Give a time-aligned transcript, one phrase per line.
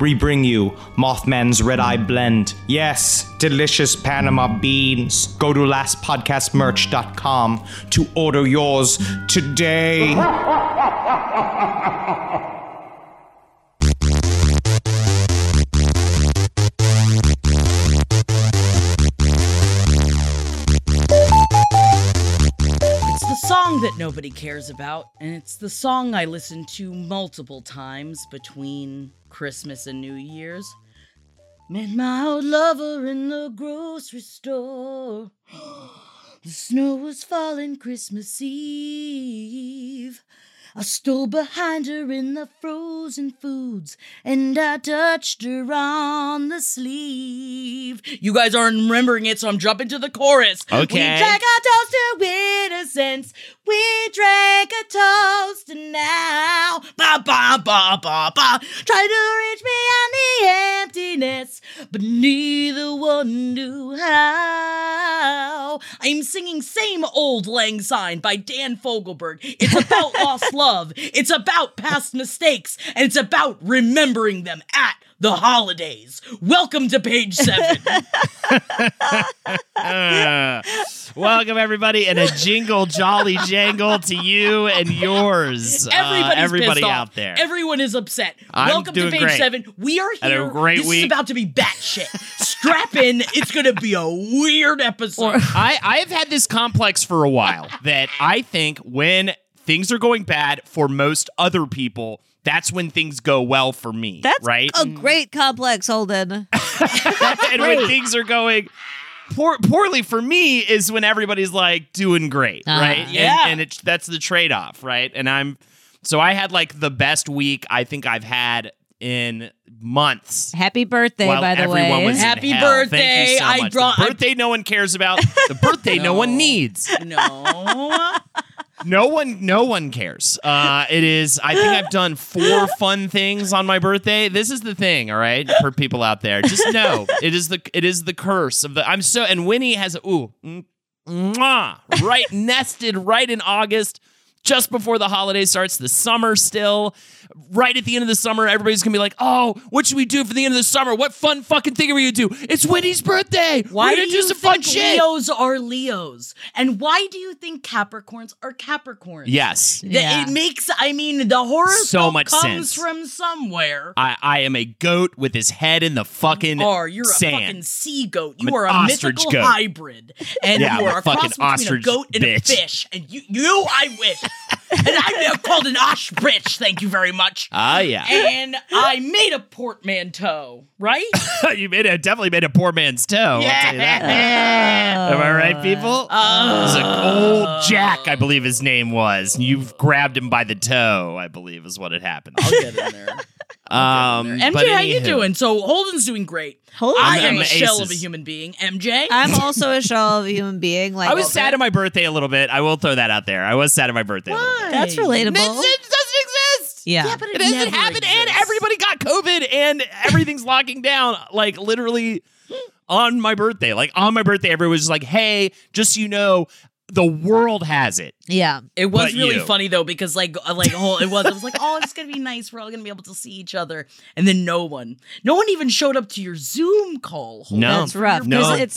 [0.00, 2.54] we bring you Mothman's Red Eye Blend.
[2.66, 5.28] Yes, delicious Panama beans.
[5.38, 10.14] Go to lastpodcastmerch.com to order yours today.
[23.18, 27.62] It's the song that nobody cares about, and it's the song I listen to multiple
[27.62, 30.66] times between Christmas and New Year's.
[31.68, 35.30] Met my old lover in the grocery store.
[36.42, 40.22] The snow was falling Christmas Eve.
[40.76, 48.00] I stole behind her in the frozen foods and I touched her on the sleeve.
[48.04, 50.64] You guys aren't remembering it, so I'm jumping to the chorus.
[50.70, 50.82] Okay.
[50.82, 53.32] We drank a toast to innocence.
[53.66, 56.80] We drank a toast to now.
[56.96, 58.60] Ba ba ba ba ba.
[58.84, 60.46] Try to reach beyond the
[60.82, 61.60] emptiness,
[61.90, 65.80] but neither one knew how.
[66.00, 69.38] I'm singing Same Old Lang Syne by Dan Fogelberg.
[69.42, 75.32] It's about lost love, it's about past mistakes, and it's about remembering them at the
[75.32, 76.20] holidays.
[76.42, 77.78] Welcome to page seven.
[79.74, 80.62] Uh,
[81.16, 85.88] welcome everybody and a jingle jolly jangle to you and yours.
[85.88, 86.90] Uh, everybody pissed off.
[87.08, 87.34] out there.
[87.38, 88.36] Everyone is upset.
[88.52, 89.38] I'm Welcome to page great.
[89.38, 89.64] seven.
[89.78, 90.50] We are Had a here.
[90.50, 90.98] great this week.
[91.00, 92.08] is about to be batshit.
[92.42, 93.22] Strap in.
[93.34, 95.36] It's gonna be a weird episode.
[95.36, 99.98] I, I have had this complex for a while that I think when things are
[99.98, 104.20] going bad for most other people, that's when things go well for me.
[104.22, 104.70] That's right.
[104.80, 106.48] a great complex, Holden.
[107.52, 108.68] and when things are going
[109.34, 112.80] poor, poorly for me is when everybody's like doing great, Ah.
[112.80, 112.98] right?
[113.00, 113.44] And- Yeah.
[113.48, 115.10] And, it's that's the trade off, right?
[115.14, 115.58] And I'm
[116.04, 118.70] so I had like the best week I think I've had
[119.00, 120.52] in months.
[120.52, 122.06] Happy birthday, while by the everyone way.
[122.06, 122.70] was in Happy hell.
[122.70, 123.32] Thank birthday.
[123.32, 123.72] you so I much.
[123.72, 125.20] brought- the I- birthday no one cares about.
[125.48, 126.14] The birthday no.
[126.14, 126.88] one needs.
[127.04, 127.18] no.
[128.84, 130.38] No one, no one cares.
[130.44, 131.40] Uh, it is.
[131.42, 134.28] I think I've done four fun things on my birthday.
[134.28, 136.42] This is the thing, all right, for people out there.
[136.42, 138.88] Just know it is the it is the curse of the.
[138.88, 140.64] I'm so and Winnie has ooh, mm,
[141.08, 144.00] mwah, right nested right in August,
[144.46, 145.76] just before the holiday starts.
[145.76, 146.94] The summer still.
[147.50, 150.04] Right at the end of the summer, everybody's gonna be like, "Oh, what should we
[150.04, 150.94] do for the end of the summer?
[150.94, 152.36] What fun fucking thing are we gonna do?
[152.48, 153.62] It's Winnie's birthday.
[153.68, 156.34] Why We're do gonna do you some fun think shit." Leos are Leos?
[156.54, 159.24] And why do you think Capricorns are Capricorns?
[159.26, 160.22] Yes, That Yeah.
[160.22, 162.74] It makes, I mean, the horoscope So much comes sense.
[162.74, 163.92] from somewhere.
[163.96, 167.62] I, I am a goat with his head in the fucking Or you're a fucking
[167.62, 168.36] sea goat.
[168.40, 169.44] I'm You an are a ostrich mythical goat.
[169.44, 170.14] hybrid,
[170.44, 172.36] and Yeah, you I'm a are a cross fucking between a ostrich goat and bitch.
[172.52, 172.86] a fish.
[172.92, 174.22] And you, you, I wish,
[174.70, 176.58] and I'm now called an ostrich.
[176.58, 177.48] Thank you very much.
[177.52, 178.04] Ah, yeah.
[178.08, 181.04] And I made a portmanteau, right?
[181.56, 183.16] you made a definitely made a poor man's toe.
[183.16, 184.02] I'll tell you that.
[185.12, 186.06] Am I right, people?
[186.10, 189.38] Uh, it was an old Jack, I believe his name was.
[189.38, 192.36] You've grabbed him by the toe, I believe, is what had happened.
[192.40, 193.08] I'll get in there.
[193.70, 195.34] Um, MJ, but how you doing?
[195.34, 196.60] So Holden's doing great.
[196.74, 198.52] Holden's I I'm- I'm a shell of a human being.
[198.54, 200.94] MJ, I'm also a shell of a human being.
[200.94, 202.50] Like I was sad at my birthday a little bit.
[202.50, 203.44] I will throw that out there.
[203.44, 204.32] I was sad at my birthday.
[204.32, 204.36] A.
[204.70, 205.28] That's relatable.
[205.28, 206.82] It doesn't exist.
[206.86, 207.06] Yeah.
[207.06, 207.74] Yeah, but It hasn't happen.
[207.74, 211.16] happened, and everybody got COVID, and everything's locking down.
[211.32, 212.22] Like literally
[212.88, 213.72] on my birthday.
[213.74, 216.46] Like on my birthday, everyone was just like, "Hey, just so you know,
[216.92, 218.14] the world has it.
[218.28, 218.60] Yeah.
[218.76, 219.44] It was really you.
[219.44, 222.12] funny though because like uh, like whole it was it was like oh it's gonna
[222.12, 223.86] be nice we're all gonna be able to see each other
[224.16, 227.42] and then no one no one even showed up to your Zoom call.
[227.44, 227.80] Holden, No.
[227.80, 228.24] That's rough.
[228.26, 228.38] No.
[228.38, 228.76] because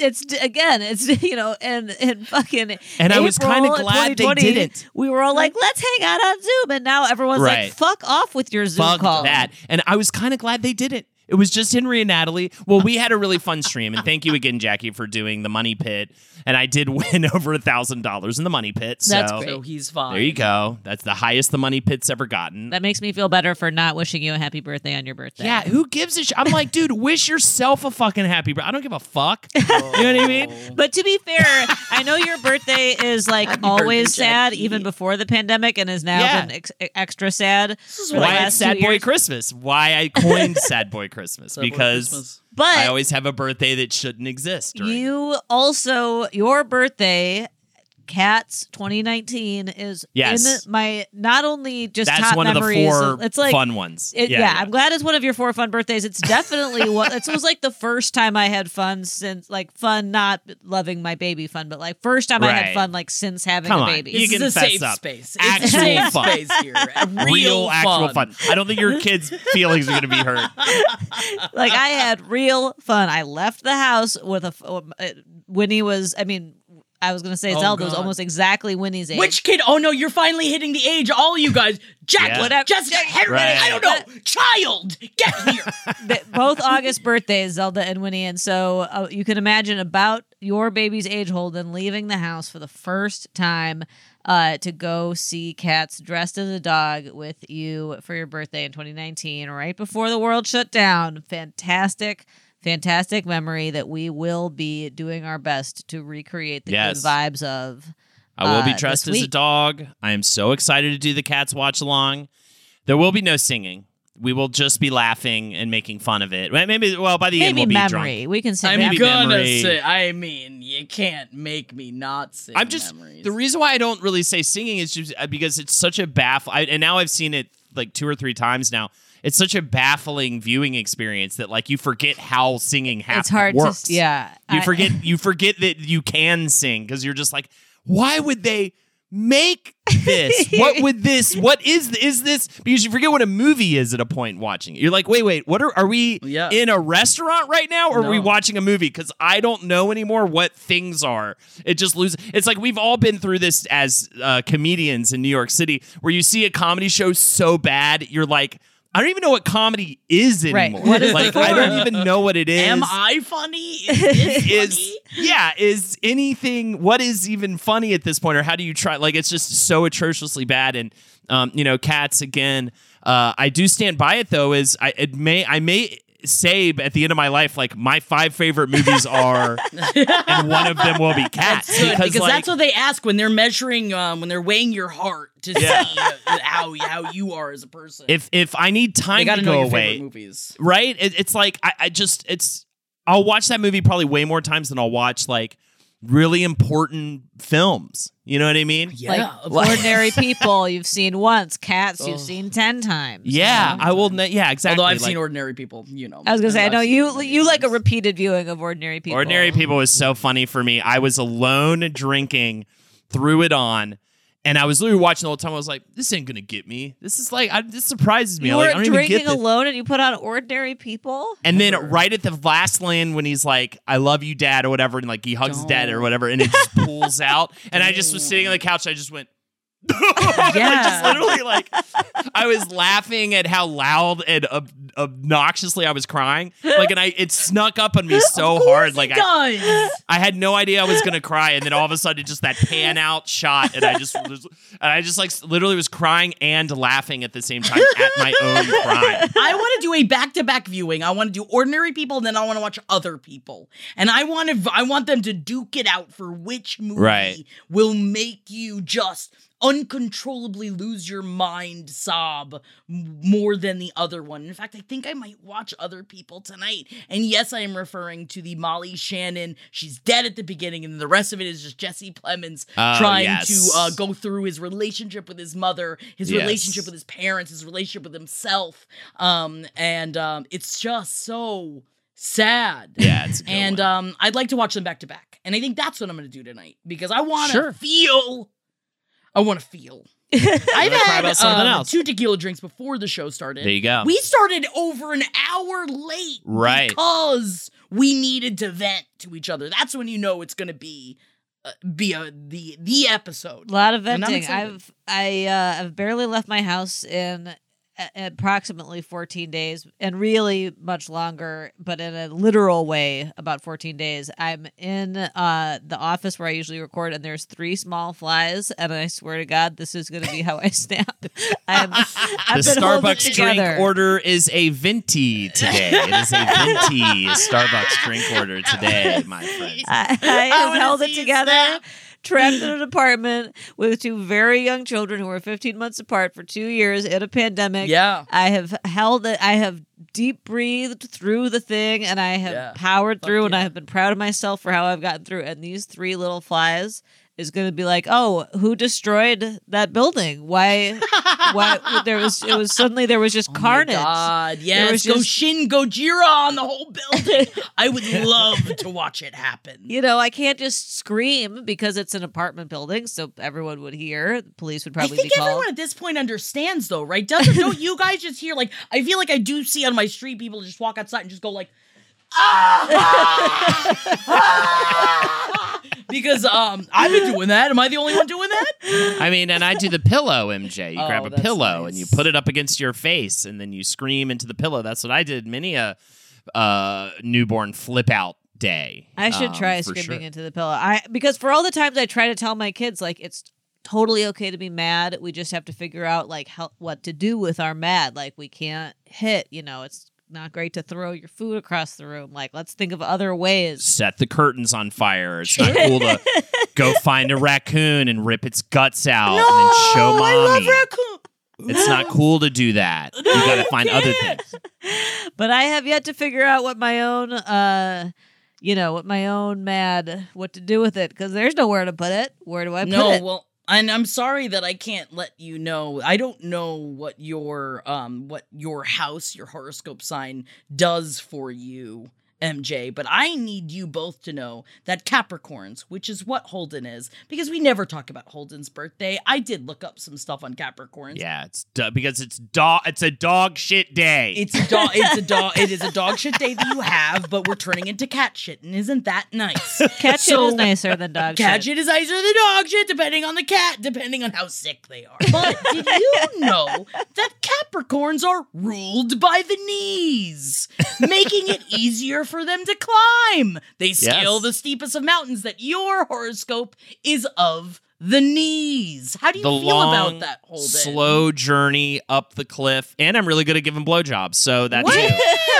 [0.00, 4.16] it's it's again it's you know and and fucking And I was kinda in glad
[4.16, 4.88] they didn't.
[4.94, 7.64] We were all like, let's hang out on Zoom, and now everyone's Right.
[7.64, 9.22] like, fuck off with your Zoom Fuck call.
[9.24, 9.50] that.
[9.68, 11.06] And I was kind of glad they did it.
[11.28, 12.50] It was just Henry and Natalie.
[12.66, 15.48] Well, we had a really fun stream, and thank you again, Jackie, for doing the
[15.48, 16.10] money pit.
[16.46, 19.02] And I did win over a thousand dollars in the money pit.
[19.02, 19.48] So That's great.
[19.48, 20.14] so he's fine.
[20.14, 20.78] there you go.
[20.84, 22.70] That's the highest the money pit's ever gotten.
[22.70, 25.44] That makes me feel better for not wishing you a happy birthday on your birthday.
[25.44, 26.38] yeah, who gives a shit?
[26.38, 28.68] I'm like, dude, wish yourself a fucking happy birthday.
[28.68, 29.46] I don't give a fuck.
[29.98, 30.52] You know what I mean?
[30.76, 34.64] But to be fair, I know your birthday is like Happy always birthday, sad, Jackie.
[34.64, 36.40] even before the pandemic, and is now Yeah.
[36.46, 37.72] been ex- extra sad.
[37.98, 39.02] is Why it's Sad Boy years.
[39.02, 39.52] Christmas.
[39.52, 41.17] Why I coined Sad Boy Christmas.
[41.26, 42.42] Sad Boy because Christmas.
[42.54, 44.76] But I always have a birthday that shouldn't exist.
[44.76, 47.46] during- you also your birthday.
[48.08, 50.66] Cats 2019 is Yes.
[50.66, 54.12] in my not only just That's top one of the four it's like fun ones.
[54.16, 56.04] It, yeah, I'm glad it's one of your four fun birthdays.
[56.04, 60.10] It's definitely what it was like the first time I had fun since like fun,
[60.10, 63.68] not loving my baby fun, but like first time I had fun like since having
[63.68, 63.88] Come a on.
[63.90, 64.12] baby.
[64.12, 64.96] You This can is a fess safe up.
[64.96, 65.36] space.
[65.38, 66.28] It's Actual a safe fun.
[66.30, 66.74] space here.
[67.12, 68.34] Real, Real, actual fun.
[68.48, 70.48] I don't think your kids' feelings are going to be hurt.
[71.52, 73.08] like I had real fun.
[73.08, 74.80] I left the house with a uh,
[75.46, 76.14] Winnie was.
[76.18, 76.54] I mean,
[77.00, 79.18] I was gonna say Oh, Zelda was almost exactly Winnie's age.
[79.18, 79.60] Which kid?
[79.66, 81.10] Oh no, you're finally hitting the age.
[81.10, 82.40] All you guys, Jack, Yeah.
[82.40, 83.56] whatever, Jessica, Henry, Right.
[83.60, 86.20] I don't know, child, get here.
[86.34, 91.06] Both August birthdays, Zelda and Winnie, and so uh, you can imagine about your baby's
[91.06, 93.84] age, Holden, leaving the house for the first time
[94.24, 98.72] uh, to go see cats dressed as a dog with you for your birthday in
[98.72, 101.22] 2019, right before the world shut down.
[101.28, 102.24] Fantastic.
[102.62, 107.02] Fantastic memory that we will be doing our best to recreate the Yes.
[107.02, 107.86] good vibes of.
[108.36, 109.84] I will be uh, dressed as a dog.
[110.02, 112.28] I am so excited to do the cats watch along.
[112.86, 113.84] There will be no singing.
[114.20, 116.52] We will just be laughing and making fun of it.
[116.52, 118.16] Maybe well by the end Maybe we'll be memory.
[118.22, 118.30] drunk.
[118.30, 119.62] We can say I'm Maybe gonna memory.
[119.62, 119.80] say.
[119.80, 122.56] I mean, you can't make me not sing.
[122.56, 123.22] I'm just memories.
[123.22, 126.06] the reason why I don't really say singing is just uh, because it's such a
[126.08, 126.52] baffle.
[126.52, 127.46] I, and now I've seen it
[127.76, 128.90] like two or three times now.
[129.22, 133.26] It's such a baffling viewing experience that like you forget how singing happens.
[133.26, 133.82] It's hard works.
[133.82, 133.92] to.
[133.94, 134.30] Yeah.
[134.50, 137.48] You I- forget you forget that you can sing because you're just like,
[137.84, 138.72] why would they
[139.10, 139.74] make
[140.04, 140.48] this?
[140.52, 141.34] what would this?
[141.34, 142.46] What is is this?
[142.62, 144.82] Because you forget what a movie is at a point watching it.
[144.82, 146.50] You're like, wait, wait, what are are we Yeah.
[146.50, 148.88] in a restaurant right now, or are we watching a movie?
[148.88, 151.36] Because I don't know anymore what things are.
[151.64, 152.16] It just loses.
[152.34, 156.12] It's like we've all been through this as uh, comedians in New York City, where
[156.12, 158.60] you see a comedy show so bad, you're like.
[158.94, 160.72] I don't even know what comedy is Right.
[160.72, 160.82] anymore.
[160.88, 163.58] What is like I don't even know what it is Am I funny?
[163.88, 165.26] Is is funny?
[165.28, 168.96] yeah is anything what is even funny at this point or how do you try
[168.96, 170.94] like it's just so atrociously bad and
[171.28, 172.70] um you know cats again
[173.04, 176.92] uh i do stand by it though is i it may i may say at
[176.92, 180.98] the end of my life like my five favorite movies are and one of them
[180.98, 184.18] will be cats Good, because, because like, that's what they ask when they're measuring, um,
[184.20, 185.84] when they're weighing your heart to Yeah.
[185.84, 188.06] see uh, how how you are as a person.
[188.08, 190.56] if if i need time to go away movies.
[190.58, 190.96] right?
[190.98, 192.66] It, it's like I, I just it's
[193.06, 195.56] I'll watch that movie probably way more times than I'll watch like
[196.02, 198.12] really important films.
[198.24, 198.92] You know what I mean?
[198.94, 203.22] Yeah, like ordinary people you've seen once, cats you've seen ten times.
[203.24, 204.10] Yeah, I will.
[204.10, 204.78] Ne- yeah, exactly.
[204.78, 206.22] Although I've like, seen ordinary people, you know.
[206.26, 209.16] I was gonna say, I know you you like a repeated viewing of ordinary people.
[209.16, 210.80] Ordinary People was so funny for me.
[210.80, 212.66] I was alone drinking,
[213.08, 213.98] threw it on,
[214.44, 215.52] and I was literally watching the whole time.
[215.52, 216.94] I was like, "This ain't gonna get me.
[217.00, 218.48] This is like, I, this surprises me.
[218.48, 220.14] You I'm like, were I don't even get drinking this." alone and you put on
[220.14, 221.36] ordinary people.
[221.44, 224.70] And then right at the last land when he's like, "I love you, Dad," or
[224.70, 227.82] whatever, and like he hugs his dad or whatever, and it just pulls out, and
[227.82, 228.86] I just was sitting on the couch.
[228.86, 229.28] I just went.
[229.90, 230.82] I Yeah.
[230.82, 231.68] just literally like
[232.34, 236.52] I was laughing at how loud and ob- obnoxiously I was crying.
[236.64, 238.96] Like, and I it snuck up on me so hard.
[238.96, 239.90] Like, I, does.
[240.08, 242.42] I had no idea I was gonna cry, and then all of a sudden, just
[242.42, 244.38] that pan out shot, and I just and
[244.80, 248.64] I just like literally was crying and laughing at the same time at my own
[248.64, 249.30] crime.
[249.38, 251.02] I want to do a back-to-back viewing.
[251.02, 254.10] I want to do ordinary people, and then I want to watch other people, and
[254.10, 254.70] I want to.
[254.72, 257.44] I want them to duke it out for which movie Right.
[257.70, 264.44] will make you just uncontrollably lose your mind, sob more than the other one.
[264.46, 266.86] In fact, I think I might watch other people tonight.
[267.08, 269.56] And yes, I am referring to the Molly Shannon.
[269.70, 272.98] She's dead at the beginning, and the rest of it is just Jesse Plemons Oh,
[272.98, 273.46] trying yes.
[273.72, 276.40] to uh, go through his relationship with his mother, his Yes.
[276.42, 278.86] relationship with his parents, his relationship with himself.
[279.16, 281.82] Um, and um, it's just so
[282.14, 282.92] sad.
[282.96, 285.54] Yeah, it's a good and um, I'd like to watch them back to back, and
[285.54, 287.72] I think that's what I'm going to do tonight because I want to Sure.
[287.72, 288.50] feel.
[289.38, 290.04] I want to feel.
[290.34, 291.90] I've wanna cry had about something um, else.
[291.90, 293.64] two tequila drinks before the show started.
[293.64, 294.02] There you go.
[294.04, 296.90] We started over an hour late, Right.
[296.90, 299.70] Because we needed to vent to each other.
[299.70, 301.16] That's when you know it's going to be
[301.64, 303.70] uh, be a the the episode.
[303.70, 304.42] A lot of And I'm venting.
[304.42, 304.74] excited.
[304.74, 307.56] I've I uh, I've barely left my house in a-
[308.14, 314.30] approximately 14 days and really much longer but in a literal way about 14 days
[314.38, 318.92] i'm in uh the office where i usually record and there's three small flies and
[318.92, 321.16] i swear to god this is going to be how i snap
[321.68, 325.90] i'm I've the been Starbucks drink order is a venti today.
[325.92, 329.84] It is a venti Starbucks drink order today, my friends.
[329.88, 331.82] I, I have held it together, snap.
[332.22, 336.42] Trapped in an apartment with two very young children who were 15 months apart for
[336.42, 337.88] two years in a pandemic.
[337.88, 338.24] Yeah.
[338.30, 339.38] I have held it.
[339.42, 339.82] I have
[340.12, 342.72] deep breathed through the thing, and I have Yeah.
[342.74, 345.42] powered Fuck through, and I have been proud of myself for how I've gotten through.
[345.42, 347.02] And these three little flies
[347.38, 350.46] is going to be like, oh, who destroyed that building?
[350.46, 351.00] Why?
[351.52, 351.78] why?
[352.04, 352.42] There was.
[352.42, 353.96] It was suddenly there was just Oh carnage.
[353.96, 357.46] God, There yes, was go just- Shin Gojira on the whole building.
[357.78, 359.76] I would love to watch it happen.
[359.82, 364.42] You know, I can't just scream because it's an apartment building, so everyone would hear.
[364.42, 365.18] The police would probably.
[365.18, 365.48] I think be called.
[365.48, 367.26] everyone at this point understands, though, right?
[367.26, 368.72] Doesn't don't you guys just hear like?
[368.90, 371.42] I feel like I do see on my street people just walk outside and just
[371.42, 371.68] go like,
[372.34, 372.88] ah,
[374.28, 375.77] ah,"
[376.08, 377.70] because um I've been doing that.
[377.70, 379.18] Am I the only one doing that?
[379.20, 380.94] I mean, and I do the pillow, MJ.
[380.94, 381.88] You Oh, grab a that's pillow nice.
[381.90, 384.82] and you put it up against your face, and then you scream into the pillow.
[384.82, 385.96] That's what I did many a
[386.54, 389.08] uh, newborn flip out day.
[389.16, 390.26] I should um, try for screaming sure.
[390.26, 390.70] into the pillow.
[390.70, 393.44] I because for all the times I try to tell my kids like it's
[393.84, 395.18] totally okay to be mad.
[395.20, 398.16] We just have to figure out like how, what to do with our mad.
[398.16, 399.46] Like we can't hit.
[399.50, 402.32] You know, it's not great to throw your food across the room.
[402.32, 403.84] Like let's think of other ways.
[403.84, 405.40] Set the curtains on fire.
[405.40, 406.20] It's not cool to
[406.74, 410.24] go find a raccoon and rip its guts out and then show mommy.
[410.24, 411.70] I love raccoon.
[411.70, 413.14] It's not cool to do that.
[413.16, 414.54] You got to find other things.
[415.36, 418.10] But I have yet to figure out what my own uh
[418.60, 421.92] you know, what my own mad what to do with it because there's nowhere to
[421.92, 422.34] put it.
[422.40, 423.22] Where do I put no, it?
[423.22, 426.00] well, and I'm sorry that I can't let you know.
[426.02, 432.10] I don't know what your um what your house, your horoscope sign does for you,
[432.40, 437.10] MJ, but I need you both to know that Capricorns, which is what Holden is,
[437.28, 439.18] because we never talk about Holden's birthday.
[439.26, 441.18] I did look up some stuff on Capricorns.
[441.18, 442.82] Yeah, it's do- because it's dog.
[442.86, 444.34] It's a dog shit day.
[444.36, 444.90] It's a dog.
[444.94, 445.58] It's a dog.
[445.58, 448.62] It is a dog shit day that you have, but we're turning into cat shit,
[448.62, 449.78] and isn't that nice?
[449.98, 451.76] cat shit so- is nicer than dog Cat shit.
[451.76, 455.04] shit is nicer than dog shit, depending on the cat, depending on how sick they
[455.06, 455.16] are.
[455.32, 460.68] But did you know that Capricorns are ruled by the knees,
[461.00, 463.58] making it easier for them to climb?
[463.78, 464.42] They scale Yes.
[464.42, 469.16] the steepest of mountains that your horoscope is of the knees.
[469.20, 470.68] How do you the feel long, about that, Holden?
[470.68, 474.92] slow journey up the cliff, and I'm really good at giving blowjobs, so that's Wow!
[474.92, 475.14] too.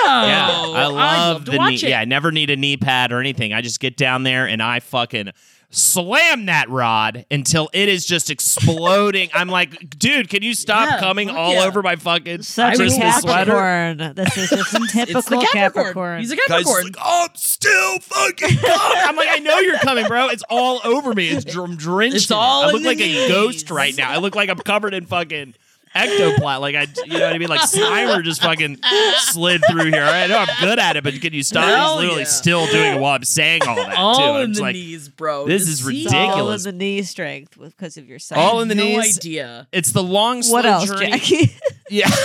[0.06, 1.74] Yeah, I I'd love the knee.
[1.74, 1.82] it.
[1.82, 3.52] Yeah, I never need a knee pad or anything.
[3.52, 5.30] I just get down there and I fucking
[5.70, 9.28] slam that rod until it is just exploding.
[9.34, 11.64] I'm like, dude, can you stop Yeah, coming all yeah.
[11.64, 13.52] over my fucking Such a Christmas sweater?
[13.52, 14.14] Capricorn.
[14.14, 15.52] This is just a It's typical Capricorn.
[15.52, 16.20] Capricorn.
[16.20, 16.84] He's a Guys, Capricorn.
[16.84, 19.02] like, oh, I'm still fucking coming.
[19.04, 20.28] I'm like, I know you're coming, bro.
[20.28, 21.28] It's all over me.
[21.28, 22.16] It's dr- drenched.
[22.16, 24.10] It's all I in look the like a ghost right now.
[24.10, 25.54] I look like I'm covered in fucking
[25.98, 26.60] ectoplasm.
[26.62, 27.48] Like I, you know what I mean?
[27.48, 28.78] Like Slimer just fucking
[29.18, 30.02] slid through here.
[30.02, 31.64] I know I'm good at it, but can you stop?
[31.64, 32.28] Hell He's literally yeah.
[32.28, 34.22] still doing it while I'm saying all that all too.
[34.22, 35.46] in I'm the like, knees, bro.
[35.46, 38.38] this To is see- It's all in the knee strength because of your size.
[38.38, 39.18] All in the no knees.
[39.18, 39.66] idea.
[39.72, 41.10] It's the long, slow what else, journey.
[41.12, 41.52] Jackie?
[41.90, 42.10] Yeah.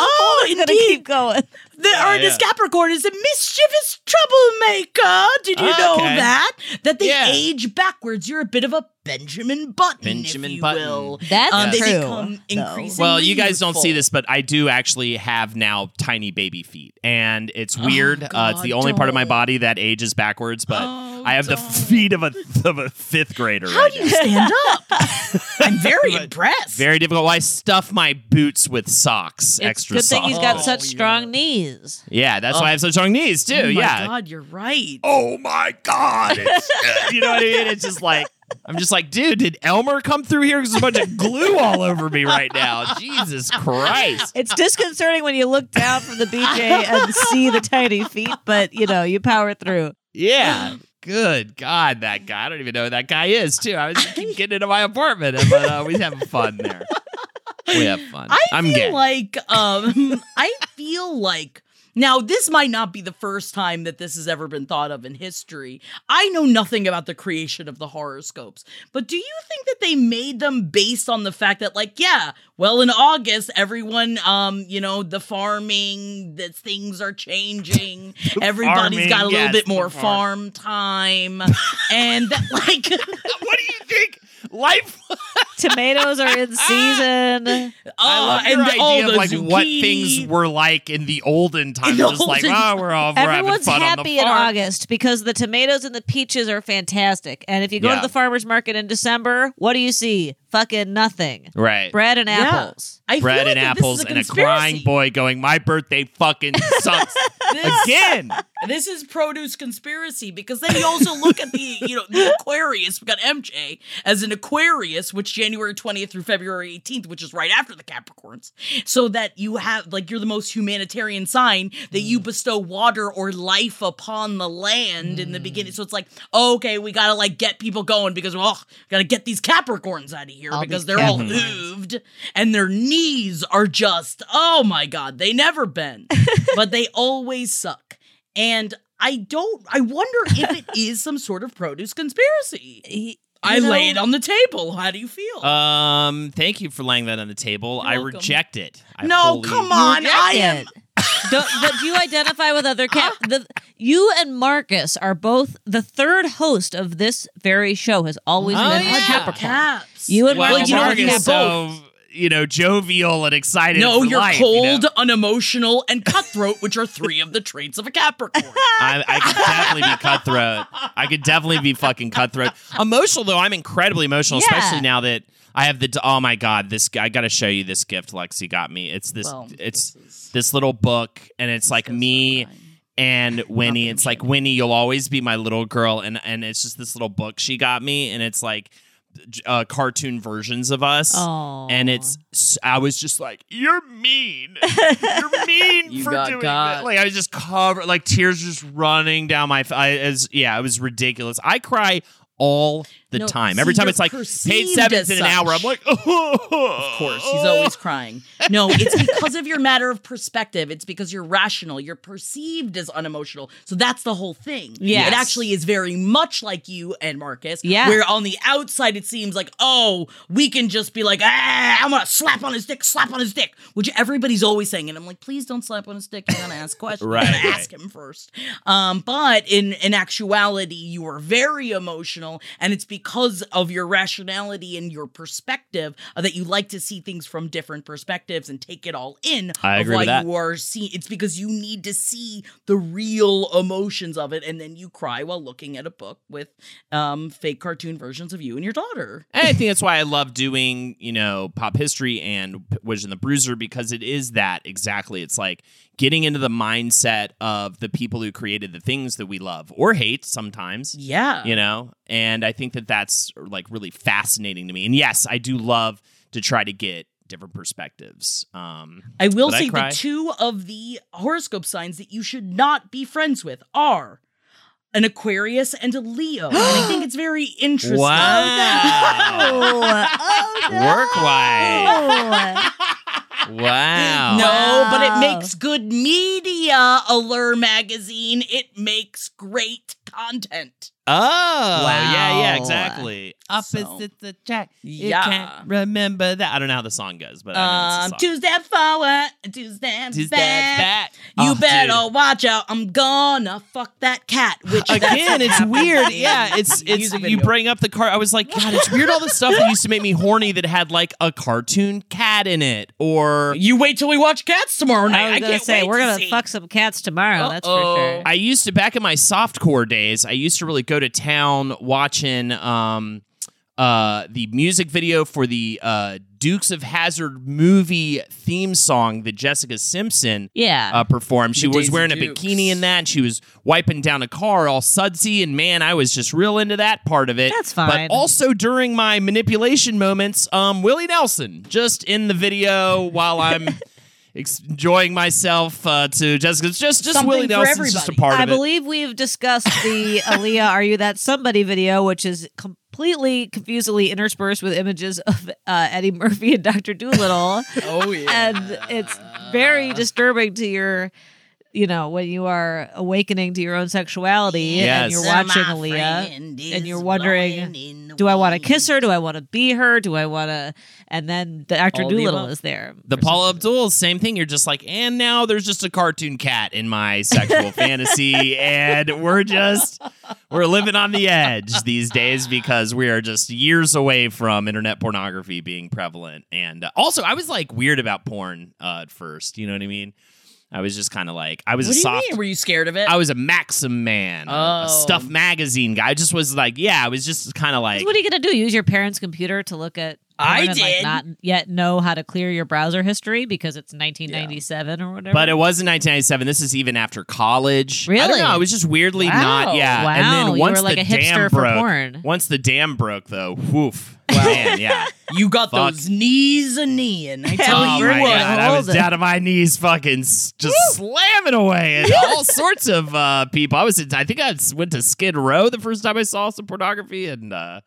[0.00, 0.86] Oh, I'm gonna indeed.
[0.88, 1.42] keep going.
[1.76, 2.48] The Yeah, artist yeah.
[2.48, 5.26] Capricorn is a mischievous troublemaker.
[5.44, 6.16] Did you ah, know Okay.
[6.16, 6.52] that?
[6.84, 7.26] That they Yeah.
[7.28, 8.28] age backwards.
[8.28, 10.82] You're a bit of a Benjamin Button, Benjamin if you Button.
[10.88, 11.18] will.
[11.28, 11.98] That's Um, they true.
[12.00, 16.30] become increasingly Well, you guys don't see this, but I do actually have now tiny
[16.30, 18.22] baby feet, and it's weird.
[18.22, 19.28] uh, it's Oh, God, the only part of my don't.
[19.28, 21.72] body that ages backwards, but Oh, I have the don't.
[21.72, 22.32] feet of a
[22.64, 23.68] of a fifth grader.
[23.68, 24.04] How right do now.
[24.04, 24.84] you stand up?
[25.60, 26.76] I'm very impressed.
[26.76, 27.24] Very difficult.
[27.24, 30.28] Well, I stuff my boots with socks, It's extra good thing soft.
[30.28, 30.90] he's got Oh, such yeah.
[30.90, 32.04] strong knees.
[32.10, 32.60] yeah, that's Oh.
[32.60, 33.54] why I have such strong knees too.
[33.54, 34.06] Oh my yeah.
[34.06, 35.00] God, you're right.
[35.02, 36.36] Oh my god!
[36.38, 36.70] It's,
[37.12, 37.66] you know what I mean?
[37.68, 38.26] It's just like
[38.64, 40.58] I'm just like, dude, did Elmer come through here?
[40.58, 42.94] Because there's a bunch of glue all over me right now.
[42.94, 44.32] Jesus Christ!
[44.34, 48.74] It's disconcerting when you look down from the BJ and see the tiny feet, but
[48.74, 49.92] you know, you power through.
[50.12, 50.76] Yeah.
[51.00, 52.46] Good God, that guy.
[52.46, 53.74] I don't even know who that guy is, too.
[53.74, 56.82] I was keep getting into my apartment, and but uh, we having fun there.
[57.68, 58.28] We have fun.
[58.30, 58.90] I am feel gay.
[58.92, 61.62] like um I feel like
[61.98, 65.04] Now, this might not be the first time that this has ever been thought of
[65.04, 65.80] in history.
[66.08, 69.96] I know nothing about the creation of the horoscopes, but do you think that they
[69.96, 74.80] made them based on the fact that, like, yeah, well, in August, everyone, um, you
[74.80, 80.02] know, the farming, that things are changing, everybody's got a little yes, bit more farm.
[80.02, 81.42] farm time,
[81.90, 82.88] and that, like,
[83.40, 84.17] what do you think?
[84.50, 84.98] Life.
[85.56, 86.64] Tomatoes are in ah.
[86.68, 87.72] season.
[87.86, 90.88] Oh, I oh, love and your the- idea the of like what things were like
[90.90, 91.96] in the olden times.
[91.98, 94.24] the Just like, olden- oh, we're all we're having Everyone's fun on the happy in
[94.24, 94.48] farm.
[94.48, 97.44] August because the tomatoes and the peaches are fantastic.
[97.48, 97.96] And if you go Yeah.
[97.96, 100.34] to the farmer's market in December, what do you see?
[100.50, 101.50] Fucking nothing.
[101.54, 101.92] Right.
[101.92, 102.38] Bread and Yeah.
[102.38, 103.02] apples.
[103.06, 107.14] I Bread like and apples is and a crying boy going, my birthday fucking sucks
[107.52, 108.30] This- again.
[108.66, 113.00] This is produce conspiracy because then you also look at the, you know, the Aquarius.
[113.00, 117.52] We got MJ as an Aquarius, which January 20th through February 18th, which is right
[117.56, 118.50] after the Capricorns.
[118.84, 122.24] So that you have, like, you're the most humanitarian sign that you mm.
[122.24, 125.44] bestow water or life upon the land in the mm.
[125.44, 125.72] beginning.
[125.72, 129.40] So it's like, okay, we gotta, like, get people going because, oh, gotta get these
[129.40, 131.74] Capricorns out of here All because they're all Capricorns.
[131.74, 132.00] hooved
[132.34, 136.10] and their knees are just, oh my God, they never bend,
[136.56, 137.98] but they always suck.
[138.36, 142.82] And I don't, I wonder if it is some sort of produce conspiracy.
[142.86, 144.72] He- I know- lay it on the table.
[144.72, 145.38] How do you feel?
[145.44, 147.80] Um, thank you for laying that on the table.
[147.84, 148.16] I welcome.
[148.16, 148.82] reject it.
[148.96, 150.04] I no, wholly- come on.
[150.04, 150.56] I am.
[150.66, 150.66] it.
[151.30, 153.12] do, but do you identify with other cat?
[153.28, 158.02] The, you and Marcus are both the third host of this very show.
[158.02, 158.96] Has always Oh, been yeah.
[158.96, 159.34] a Capricorn.
[159.36, 159.86] Caps.
[160.08, 161.74] You and Well, Marcus, you know, Marcus, you so
[162.10, 163.80] you know, jovial and excited.
[163.80, 164.88] No, for you're life, you cold, know?
[164.96, 168.44] unemotional, and cutthroat, which are three of the traits of a Capricorn.
[168.80, 170.66] I, I could definitely be cutthroat.
[170.96, 172.52] I could definitely be fucking cutthroat.
[172.80, 174.56] Emotional though, I'm incredibly emotional, Yeah.
[174.58, 175.22] especially now that
[175.54, 175.90] I have the.
[176.02, 178.90] Oh my god, this I got to show you this gift Lexi got me.
[178.90, 179.26] It's this.
[179.26, 182.46] Well, it's this is- this little book, and it's like me.
[182.96, 186.76] And Winnie, it's like Winnie, you'll always be my little girl, and and it's just
[186.78, 188.70] this little book she got me, and it's like
[189.46, 191.68] uh, cartoon versions of us, Aw.
[191.68, 192.18] and it's
[192.62, 196.74] I was just like, you're mean, you're mean You for doing got.
[196.76, 196.84] that.
[196.84, 199.60] Like I was just covered, like tears just running down my.
[199.60, 201.38] f- I, as yeah, it was ridiculous.
[201.42, 202.02] I cry
[202.38, 203.58] all the No, time.
[203.58, 206.98] Every time it's like paid perceived seventh as in an hour, I'm like, of Of
[206.98, 208.22] course, he's always crying.
[208.50, 210.70] No, it's because of your matter of perspective.
[210.70, 211.80] It's because you're rational.
[211.80, 213.50] You're perceived as unemotional.
[213.64, 214.76] So that's the whole thing.
[214.80, 215.06] Yeah.
[215.06, 217.64] It actually is very much like you and Marcus.
[217.64, 217.88] Yeah.
[217.88, 221.90] Where on the outside it seems like, oh, we can just be like, ah, I'm
[221.90, 224.88] gonna slap on his dick, slap on his dick, which everybody's always saying.
[224.88, 226.24] And I'm like, please don't slap on his dick.
[226.28, 227.08] You're gonna ask questions.
[227.08, 227.58] Right, You're gonna right.
[227.58, 228.30] ask him first.
[228.66, 232.97] Um, but in in actuality, you are very emotional, and it's because
[233.52, 237.84] of your rationality and your perspective uh, that you like to see things from different
[237.84, 239.52] perspectives and take it all in.
[239.62, 240.24] I of agree why with that.
[240.24, 240.90] you are seeing.
[240.92, 245.22] It's because you need to see the real emotions of it, and then you cry
[245.22, 246.48] while looking at a book with
[246.92, 249.26] um fake cartoon versions of you and your daughter.
[249.38, 253.12] And I think that's why I love doing, you know, pop history and Witch and
[253.12, 255.22] the Bruiser because it is that exactly.
[255.22, 255.62] It's like
[255.98, 259.92] getting into the mindset of the people who created the things that we love or
[259.92, 260.94] hate sometimes.
[260.94, 264.86] Yeah, You know, and I think that that's like really fascinating to me.
[264.86, 266.00] And yes, I do love
[266.32, 268.46] to try to get different perspectives.
[268.54, 269.90] Um, I will I say cry.
[269.90, 274.20] the two of the horoscope signs that you should not be friends with are
[274.94, 276.48] an Aquarius and a Leo.
[276.48, 277.98] and I think it's very interesting.
[277.98, 279.34] Wow.
[279.40, 280.86] Oh, no.
[280.86, 282.67] Work wise.
[283.48, 284.36] Wow.
[284.36, 288.42] No, but it makes good media, Allure magazine.
[288.48, 290.90] It makes great content.
[291.08, 292.56] Oh, yeah, yeah, Wow.
[292.60, 293.34] exactly.
[293.50, 294.68] Opposite the track.
[294.82, 295.24] You Yeah.
[295.24, 296.54] can't remember that.
[296.54, 298.40] I don't know how the song goes, but I know Um, it's a two song.
[298.42, 300.78] step forward, two steps Two back.
[300.78, 301.12] back.
[301.38, 302.14] You Oh, better dude.
[302.14, 302.64] watch out.
[302.68, 304.58] I'm gonna fuck that cat.
[304.70, 306.12] Which that's Again, what it's happens weird.
[306.12, 307.40] Yeah, it's it's music you video.
[307.44, 308.10] bring up the car.
[308.10, 309.08] I was like, God, it's weird.
[309.08, 312.46] All the stuff that used to make me horny that had like a cartoon cat
[312.46, 315.20] in it, or You wait till we watch Cats tomorrow night.
[315.26, 316.28] I was gonna can't say wait we're to gonna see.
[316.30, 317.48] fuck some cats tomorrow.
[317.48, 317.96] That's for Uh-oh.
[317.96, 318.22] sure.
[318.26, 320.26] I used to back in my softcore days.
[320.26, 323.22] I used to really go to town watching um
[323.76, 329.76] uh the music video for the uh Dukes of Hazzard movie theme song that Jessica
[329.76, 330.92] Simpson Yeah.
[330.94, 331.56] uh, performed.
[331.56, 332.98] She The was Daisy wearing a bikini in that.
[332.98, 336.58] And she was wiping down a car all sudsy, and man, I was just real
[336.58, 337.52] into that part of it.
[337.56, 338.08] That's fine.
[338.08, 343.68] But also during my manipulation moments, um, Willie Nelson just in the video while I'm.
[344.38, 348.34] ex- Enjoying myself uh, to Jessica's just just Something Willie for Nelson's just a part
[348.38, 348.52] I of it.
[348.52, 354.10] I believe we've discussed the Aaliyah "Are You That Somebody" video, which is completely confusedly
[354.10, 358.48] interspersed with images of uh, Eddie Murphy and Doctor Dolittle, Oh yeah.
[358.48, 359.18] and it's
[359.52, 361.10] very disturbing to your
[361.72, 366.36] you know, when you are awakening to your own sexuality and you're watching my Aaliyah
[366.76, 369.00] and you're wondering, blowing in the do I want to kiss her?
[369.00, 370.00] Do I want to be her?
[370.00, 370.74] Do I want to?
[371.08, 372.50] And then the actor All Dolittle above.
[372.50, 372.94] is there.
[373.04, 373.50] The for Paula.
[373.50, 374.36] Abdul, same thing.
[374.36, 379.22] You're just like, and now there's just a cartoon cat in my sexual fantasy, and
[379.22, 380.02] we're just
[380.50, 385.00] we're living on the edge these days because we are just years away from internet
[385.00, 386.44] pornography being prevalent.
[386.50, 389.58] And uh, also, I was like weird about porn uh, at first.
[389.58, 390.12] You know what I mean?
[390.70, 392.26] I was just kind of like I was What a do you soft.
[392.30, 392.36] mean?
[392.38, 393.08] Were you scared of it?
[393.08, 395.02] I was a Maxim man, a- a Oh.
[395.02, 396.08] stuff magazine guy.
[396.08, 398.40] I just was like, yeah, I was just kind of like, what are you gonna
[398.42, 398.54] do?
[398.56, 400.18] Use your parents' computer to look at?
[400.38, 401.02] I porn and, like, did.
[401.02, 405.34] not yet know how to clear your browser history because it's 1997 or whatever.
[405.34, 406.46] But it was in 1997.
[406.46, 408.08] This is even after college.
[408.08, 408.40] I don't Really?
[408.42, 408.54] know.
[408.54, 409.40] It was just weirdly Wow.
[409.64, 409.74] not.
[409.76, 410.04] Yeah.
[410.04, 412.20] Wow, And then you once were like the a hipster dam for broke, porn.
[412.24, 414.14] once the dam broke, though, woof.
[414.30, 415.06] Man, yeah.
[415.32, 415.94] you got Fuck.
[415.94, 417.46] those knees a kneeing.
[417.46, 418.28] I tell oh you what.
[418.38, 418.92] god, I was it.
[418.92, 423.78] down to my knees, fucking s- just slamming away at all sorts of uh, people.
[423.78, 426.50] I was, in, I think I went to Skid Row the first time I saw
[426.50, 427.80] some pornography and uh,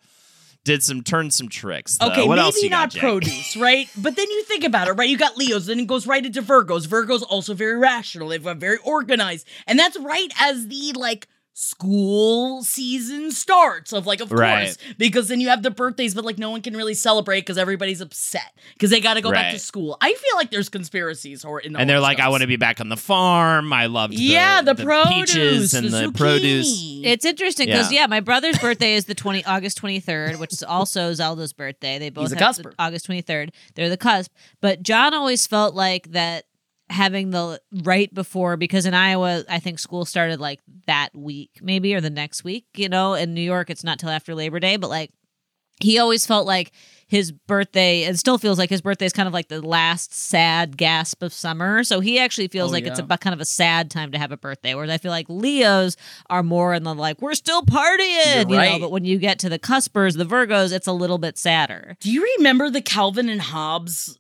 [0.64, 1.98] did some, turned some tricks.
[1.98, 2.08] though.
[2.12, 3.02] Okay, what maybe else you got, not Jake?
[3.02, 3.90] produce, right?
[3.98, 5.10] But then you think about it, right?
[5.10, 6.88] You got Leos, then it goes right into Virgos.
[6.88, 8.30] Virgos also very rational.
[8.30, 13.94] They're very organized, and that's right as the like school season starts.
[13.94, 14.66] Of like, of Right.
[14.66, 17.58] course, because then you have the birthdays, but like no one can really celebrate because
[17.58, 19.98] everybody's upset because they got to go back to school.
[20.02, 22.56] I feel like there's conspiracies or in the And they're like, I want to be
[22.56, 23.74] back on the farm.
[23.74, 26.16] I loved the, yeah, the, the produce, peaches and the, zucchini.
[26.18, 27.02] produce.
[27.04, 28.02] It's interesting because Yeah.
[28.02, 28.08] yeah.
[28.08, 32.00] my brother's birthday is the twenty August twenty third, which is also Zelda's birthday.
[32.00, 32.74] They both a have the cusper.
[32.80, 33.52] August twenty third.
[33.76, 34.32] They're the cusp.
[34.62, 36.46] But John always felt like that
[36.92, 41.96] having the right before because in Iowa I think school started like that week maybe
[41.96, 42.66] or the next week.
[42.76, 45.12] You know, in New York it's not till after Labor Day, but like
[45.80, 46.72] he always felt like
[47.12, 50.78] his birthday and still feels like his birthday is kind of like the last sad
[50.78, 51.84] gasp of summer.
[51.84, 53.04] So he actually feels Oh, like it's yeah.
[53.04, 54.74] about kind of a sad time to have a birthday.
[54.76, 55.98] Whereas I feel like Leos
[56.30, 59.40] are more in the like, we're still partying, You're you know, but when you get
[59.40, 61.98] to the cuspers, the Virgos, it's a little bit sadder.
[62.00, 64.18] Do you remember the Calvin and Hobbes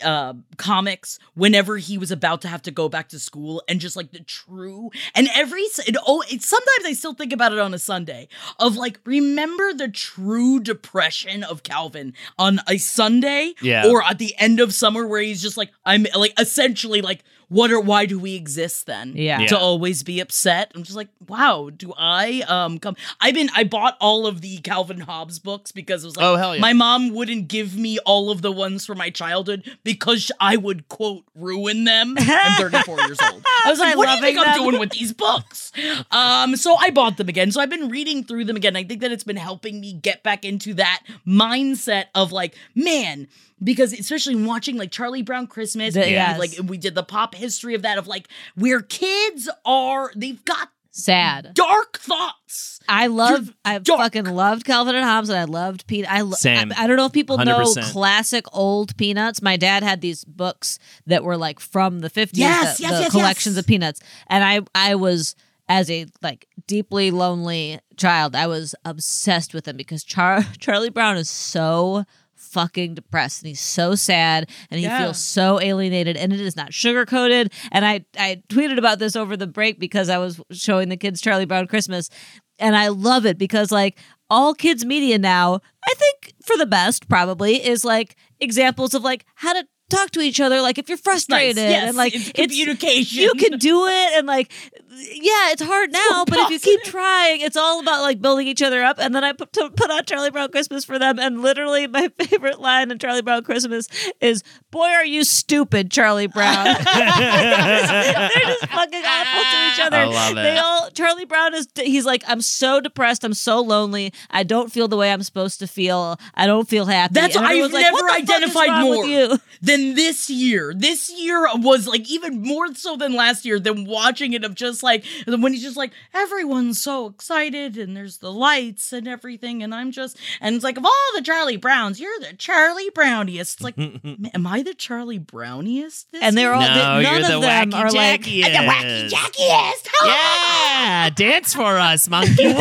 [0.00, 3.96] uh, comics whenever he was about to have to go back to school and just
[3.96, 7.74] like the true and every it, oh it, sometimes I still think about it on
[7.74, 8.28] a Sunday
[8.60, 13.86] of like remember the true depression of Calvin on a Sunday Yeah.
[13.88, 17.70] or at the end of summer where he's just like I'm like essentially like what
[17.70, 19.40] are why do we exist then Yeah.
[19.40, 19.46] Yeah.
[19.48, 23.64] to always be upset i'm just like wow do i um come i've been i
[23.64, 26.60] bought all of the calvin hobbes books because it was like Oh, hell yeah.
[26.60, 30.88] my mom wouldn't give me all of the ones from my childhood because i would
[30.88, 34.38] quote ruin them i'm 34 years old i was like By what do you think
[34.38, 35.72] loving i'm doing with these books
[36.12, 39.00] um so i bought them again so i've been reading through them again i think
[39.00, 43.26] that it's been helping me get back into that mindset of like man
[43.62, 46.38] because especially watching like Charlie Brown Christmas, The- and yes.
[46.38, 50.68] like we did the pop history of that of like where kids are they've got
[50.92, 51.52] Sad.
[51.54, 52.80] dark thoughts.
[52.88, 54.00] I love, I dark.
[54.00, 56.10] fucking loved Calvin and Hobbes, and I loved Peanut.
[56.10, 56.72] I, lo- Same.
[56.76, 57.92] I I don't know if people know 100%.
[57.92, 59.40] classic old Peanuts.
[59.40, 63.02] My dad had these books that were like from the fifties, Yes, the, yes, the
[63.02, 63.62] yes, collections yes.
[63.62, 65.36] of Peanuts, and I, I was
[65.68, 71.16] as a like deeply lonely child, I was obsessed with them because Char- Charlie Brown
[71.16, 72.04] is so
[72.50, 74.98] fucking depressed and he's so sad and he Yeah.
[75.02, 77.52] feels so alienated and it is not sugarcoated.
[77.72, 81.20] and I I tweeted about this over the break because I was showing the kids
[81.20, 82.10] Charlie Brown Christmas
[82.58, 87.08] and I love it because like all kids media now I think for the best
[87.08, 90.96] probably is like examples of like how to talk to each other like if you're
[90.98, 93.22] frustrated yes, and like it's communication.
[93.22, 94.52] you can do it and like
[95.00, 98.62] yeah it's hard now but if you keep trying it's all about like building each
[98.62, 101.42] other up and then i put, to put on charlie brown christmas for them and
[101.42, 103.88] literally my favorite line in charlie brown christmas
[104.20, 110.04] is boy are you stupid charlie brown they're just fucking awful to each other I
[110.04, 114.42] love they all charlie brown is he's like i'm so depressed i'm so lonely i
[114.42, 117.72] don't feel the way i'm supposed to feel i don't feel happy That's And I've
[117.72, 120.72] like, never "What the fuck is identified wrong with more you?" than this year.
[120.74, 123.58] This year was like even more so than last year.
[123.58, 124.89] Than watching it of just like
[125.26, 129.90] when he's just like everyone's so excited and there's the lights and everything, and I'm
[129.92, 133.40] just and it's like of all the Charlie Browns, you're the Charlie Browniest.
[133.56, 133.78] It's like,
[134.34, 136.06] am I the Charlie Browniest?
[136.10, 138.42] This and they're all No, none you're of the them wacky are like jackiest.
[138.52, 139.86] the wacky jackiest.
[140.04, 142.54] Yeah, dance for us, monkey.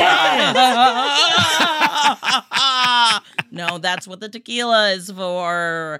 [3.51, 5.99] No, that's what the tequila is for.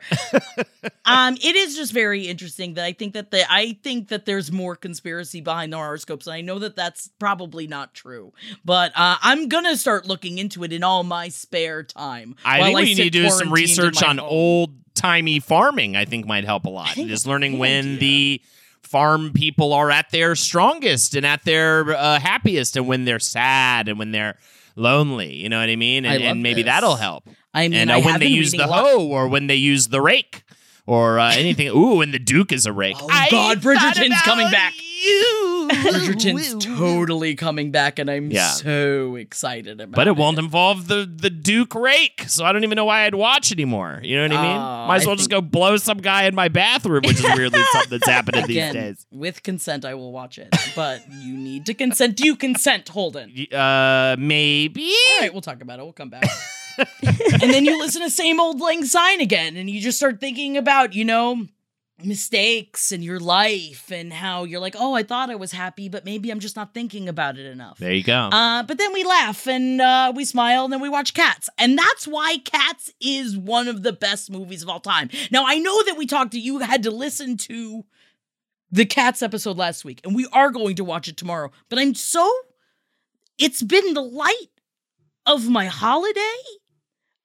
[1.06, 4.52] um, it is just very interesting that I think that the I think that there's
[4.52, 5.78] more conspiracy behind the
[6.20, 8.34] horoscopes, and I know that that's probably not true.
[8.66, 12.36] But uh, I'm gonna start looking into it in all my spare time.
[12.46, 15.96] I think we need to do some research on old timey farming.
[15.96, 16.90] I think might help a lot.
[16.96, 18.00] Just learning when idea.
[18.00, 18.42] the
[18.84, 23.88] farm people are at their strongest and at their uh, happiest, and when they're sad
[23.88, 24.38] and when they're
[24.76, 25.36] lonely.
[25.36, 26.06] You know what I mean?
[26.06, 26.72] I And, love and maybe this.
[26.72, 27.28] that'll help.
[27.54, 30.02] I mean, and uh, I when they use the hoe or when they use the
[30.02, 30.44] rake
[30.86, 31.68] or uh, anything.
[31.70, 32.96] Ooh, and the Duke is a rake.
[33.00, 34.74] Oh, I God, Bridgerton's coming back.
[35.02, 35.68] You.
[35.72, 38.50] Bridgerton's totally coming back, and I'm Yeah.
[38.50, 42.76] so excited about But it won't involve the the Duke rake, so I don't even
[42.76, 44.00] know why I'd watch anymore.
[44.04, 44.58] You know what I mean?
[44.62, 47.24] Uh, Might as I well just go blow some guy in my bathroom, which is
[47.36, 49.06] weirdly something that's happening Again, these days.
[49.12, 52.18] with consent, I will watch it, but you need to consent.
[52.18, 53.32] Do you consent, Holden?
[53.36, 54.92] Y- Uh, maybe.
[55.16, 55.84] All right, we'll talk about it.
[55.84, 56.24] We'll come back.
[57.04, 60.56] and then you listen to same old lang syne again, and you just start thinking
[60.58, 61.46] about, you know,
[62.04, 66.06] mistakes in your life and how you're like, oh, I thought I was happy, but
[66.06, 67.78] maybe I'm just not thinking about it enough.
[67.78, 68.30] There you go.
[68.32, 71.50] Uh, but then we laugh and uh, we smile and then we watch Cats.
[71.58, 75.10] And that's why Cats is one of the best movies of all time.
[75.32, 77.86] Now, I know that we talked to you, had to listen to
[78.72, 81.52] the Cats episode last week, and we are going to watch it tomorrow.
[81.70, 82.32] But I'm so,
[83.38, 84.50] it's been the light
[85.26, 86.20] of my holiday.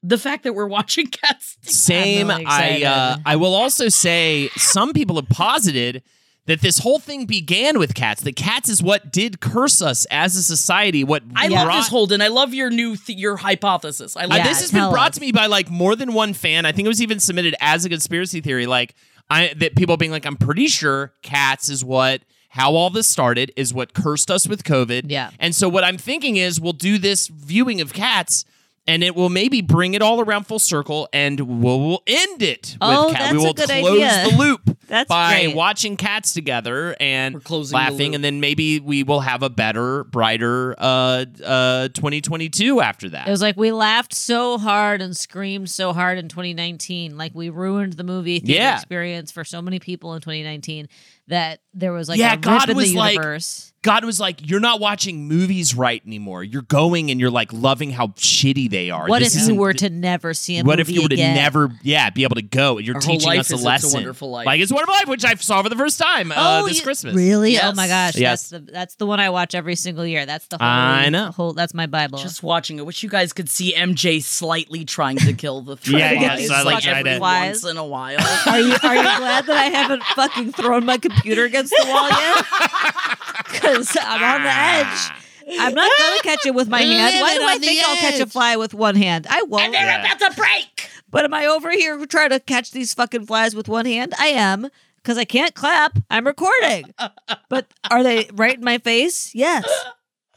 [0.07, 1.57] The fact that we're watching Cats.
[1.63, 2.29] Same.
[2.29, 3.17] really I uh.
[3.25, 6.03] I will also say some people have posited
[6.47, 8.21] that this whole thing began with cats.
[8.23, 11.03] That cats is what did curse us as a society.
[11.03, 12.21] What I brought- love this, Holden.
[12.21, 14.15] I love your new, th- your hypothesis.
[14.15, 15.15] I Uh, love Yeah, this has been brought us.
[15.15, 16.67] to me by like more than one fan.
[16.67, 18.67] I think it was even submitted as a conspiracy theory.
[18.67, 18.95] Like
[19.31, 23.51] I that people being like, I'm pretty sure cats is what how all this started
[23.57, 25.05] is what cursed us with COVID.
[25.09, 25.31] Yeah.
[25.41, 28.45] And so what I'm thinking is we'll do this viewing of cats.
[28.87, 32.77] And it will maybe bring it all around full circle, and we'll, we'll end it.
[32.83, 33.23] Oh, with cat.
[33.23, 34.31] that's we a will good close idea.
[34.31, 35.57] the loop That's by great.
[35.57, 39.49] watching cats together and We're closing the laughing, and then maybe we will have a
[39.49, 43.27] better, brighter uh, uh, 2022 after that.
[43.27, 47.17] It was like we laughed so hard and screamed so hard in 2019.
[47.17, 48.75] Like we ruined the movie theater Yeah.
[48.75, 50.89] experience for so many people in 2019
[51.29, 53.21] that there was like Yeah, a rip God in was the like-
[53.83, 56.43] God was like, "You're not watching movies right anymore.
[56.43, 59.07] You're going and you're like loving how shitty they are.
[59.09, 61.71] what This if you were to never see a What if you were to never,
[61.83, 62.79] yeah, be able to go?
[62.79, 63.93] You're Our whole teaching life us a is It's a lesson.
[63.99, 64.47] Wonderful Life.
[64.47, 66.79] Like it's a wonderful life, which I saw for the first time uh, Oh, this
[66.79, 67.15] you- Christmas.
[67.15, 67.59] Really?
[67.61, 68.17] Oh my gosh!
[68.17, 68.49] Yes.
[68.49, 70.25] That's the that's the one I watch every single year.
[70.25, 70.67] That's the whole.
[70.67, 71.33] I know.
[71.33, 72.19] Whole, that's my Bible.
[72.19, 72.87] Just watching it.
[72.87, 76.41] Wish you guys could see MJ slightly trying to kill the Yeah, flies.
[76.41, 78.17] yes, I like like trying every once in a while.
[78.47, 82.09] are you are you glad that I haven't fucking thrown my computer against the wall
[82.09, 82.45] yet?
[83.51, 84.81] Because I'm on the ah.
[84.81, 85.59] edge.
[85.61, 87.21] I'm not gonna catch it with my hand.
[87.21, 89.27] Why do I on the think I'll catch a fly with one hand?
[89.29, 89.65] I won't.
[89.65, 90.13] and they're Yeah.
[90.13, 90.89] about to break.
[91.11, 94.15] But am I over here trying to catch these fucking flies with one hand?
[94.19, 94.69] I am.
[94.97, 95.99] Because I can't clap.
[96.11, 96.95] I'm recording.
[97.49, 99.35] but are they right in my face?
[99.35, 99.65] Yes.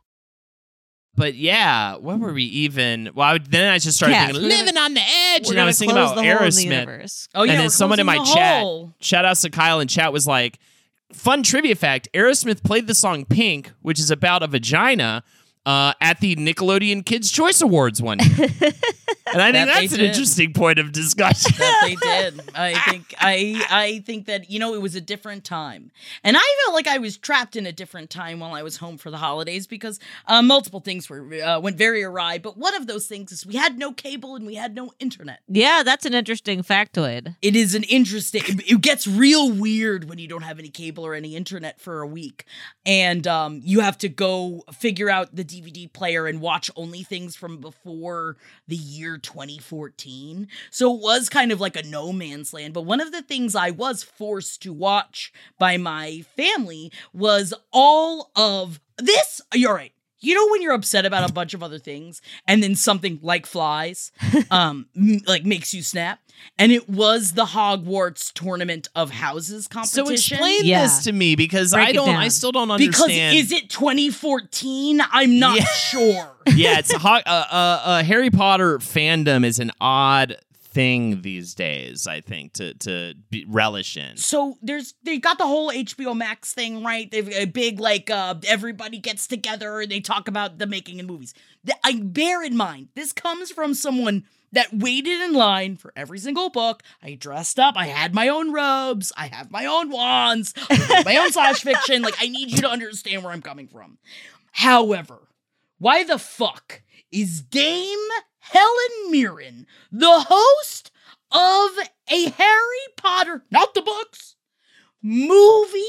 [1.15, 3.09] But yeah, what were we even?
[3.13, 4.31] Well, I would, then I just started Cats.
[4.31, 6.45] thinking, We're living on the edge, and I was thinking about the hole in the
[6.45, 7.27] Aerosmith.
[7.35, 8.93] Oh yeah, and then someone in my chat, hole.
[9.01, 10.57] shout outs to Kyle in chat, was like,
[11.11, 15.23] fun trivia fact Aerosmith played the song Pink, which is about a vagina,
[15.65, 18.49] uh, at the Nickelodeon Kids' Choice Awards one year.
[19.33, 20.09] and I think That that's an did.
[20.09, 21.51] interesting point of discussion.
[21.57, 22.41] that they did.
[22.55, 25.91] I think I I think that you know it was a different time,
[26.23, 28.97] and I felt like I was trapped in a different time while I was home
[28.97, 32.39] for the holidays because uh, multiple things were uh, went very awry.
[32.39, 35.41] But one of those things is we had no cable and we had no internet.
[35.47, 37.35] Yeah, that's an interesting factoid.
[37.41, 38.41] It is an interesting.
[38.47, 42.01] It, it gets real weird when you don't have any cable or any internet for
[42.01, 42.45] a week,
[42.85, 47.35] and um, you have to go figure out the DVD player and watch only things
[47.35, 48.37] from before
[48.67, 50.47] the year 2014.
[50.69, 52.73] So it was kind of like a no man's land.
[52.73, 58.31] But one of the things I was forced to watch by my family was all
[58.35, 59.41] of this.
[59.53, 59.93] You're right.
[60.19, 63.45] you know when you're upset about a bunch of other things and then something like
[63.47, 64.11] flies
[64.51, 66.19] um m- like makes you snap
[66.57, 69.95] and it was the hogwarts tournament of houses competition.
[69.95, 70.83] So competition explain Yeah.
[70.83, 72.09] this to me because Break I don't.
[72.09, 72.91] I still don't understand.
[72.91, 73.37] because understand.
[73.37, 75.63] is it 2014 i'm not Yeah.
[75.65, 81.53] sure yeah, it's a uh, uh, uh, Harry Potter fandom is an odd thing these
[81.53, 82.07] days.
[82.07, 84.17] I think to to be, relish in.
[84.17, 87.09] so there's they got the whole HBO Max thing right.
[87.11, 91.05] They've a big like uh everybody gets together and they talk about the making of
[91.05, 91.33] movies.
[91.65, 96.19] Th- I bear in mind this comes from someone that waited in line for every
[96.19, 96.83] single book.
[97.01, 97.75] I dressed up.
[97.77, 99.11] I had my own robes.
[99.15, 100.53] I have my own wands.
[100.69, 102.01] My own slash fiction.
[102.01, 103.97] Like I need you to understand where I'm coming from.
[104.51, 105.19] However,
[105.79, 107.97] why the fuck is Dame
[108.39, 110.91] Helen Mirren the host
[111.31, 111.71] of
[112.11, 114.35] a Harry Potter, not the books,
[115.01, 115.79] movie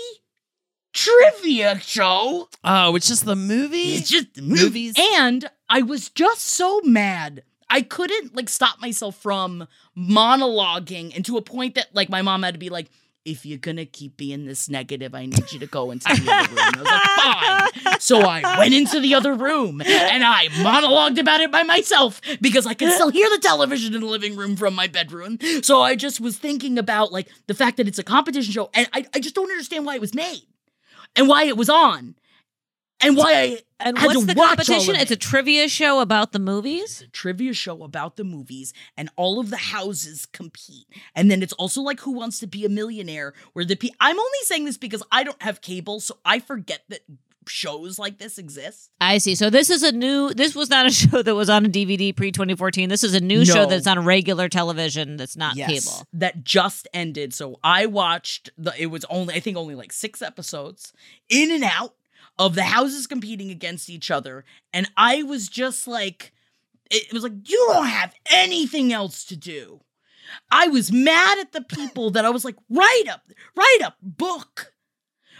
[0.92, 2.48] trivia show?
[2.62, 3.94] Oh, it's just the movie.
[3.94, 4.94] It's just Movies?
[4.98, 7.42] And I was just so mad.
[7.72, 12.42] I couldn't like stop myself from monologuing and to a point that like my mom
[12.42, 12.90] had to be like,
[13.24, 16.50] if you're gonna keep being this negative, I need you to go into the other
[16.50, 16.58] room.
[16.58, 18.00] I was like, fine.
[18.00, 22.66] So I went into the other room and I monologued about it by myself because
[22.66, 25.38] I can still hear the television in the living room from my bedroom.
[25.62, 28.86] So I just was thinking about like the fact that it's a competition show and
[28.92, 30.42] I, I just don't understand why it was made
[31.16, 32.16] and why it was on
[33.00, 34.96] and why I And what's the competition?
[34.96, 37.04] It's a trivia show about the movies.
[37.12, 41.80] trivia show about the movies and all of the houses compete and then it's also
[41.82, 45.02] like who wants to be a millionaire where the pe- i'm only saying this because
[45.12, 47.00] i don't have cable so i forget that
[47.48, 49.34] shows like this exist I see.
[49.34, 50.32] So this is a new.
[50.32, 52.88] This was not a show that was on a DVD pre 2014.
[52.88, 55.16] This is a new show that's on regular television.
[55.16, 56.06] That's not Yes, cable.
[56.12, 60.22] that just ended so i watched the it was only i think only like six
[60.22, 60.92] episodes
[61.28, 61.94] in and out
[62.38, 64.44] of the houses competing against each other.
[64.72, 66.32] And i was just like
[66.90, 69.80] it was like you don't have anything else to do.
[70.50, 73.22] I was mad at the people that i was like write up
[73.56, 74.72] write up book.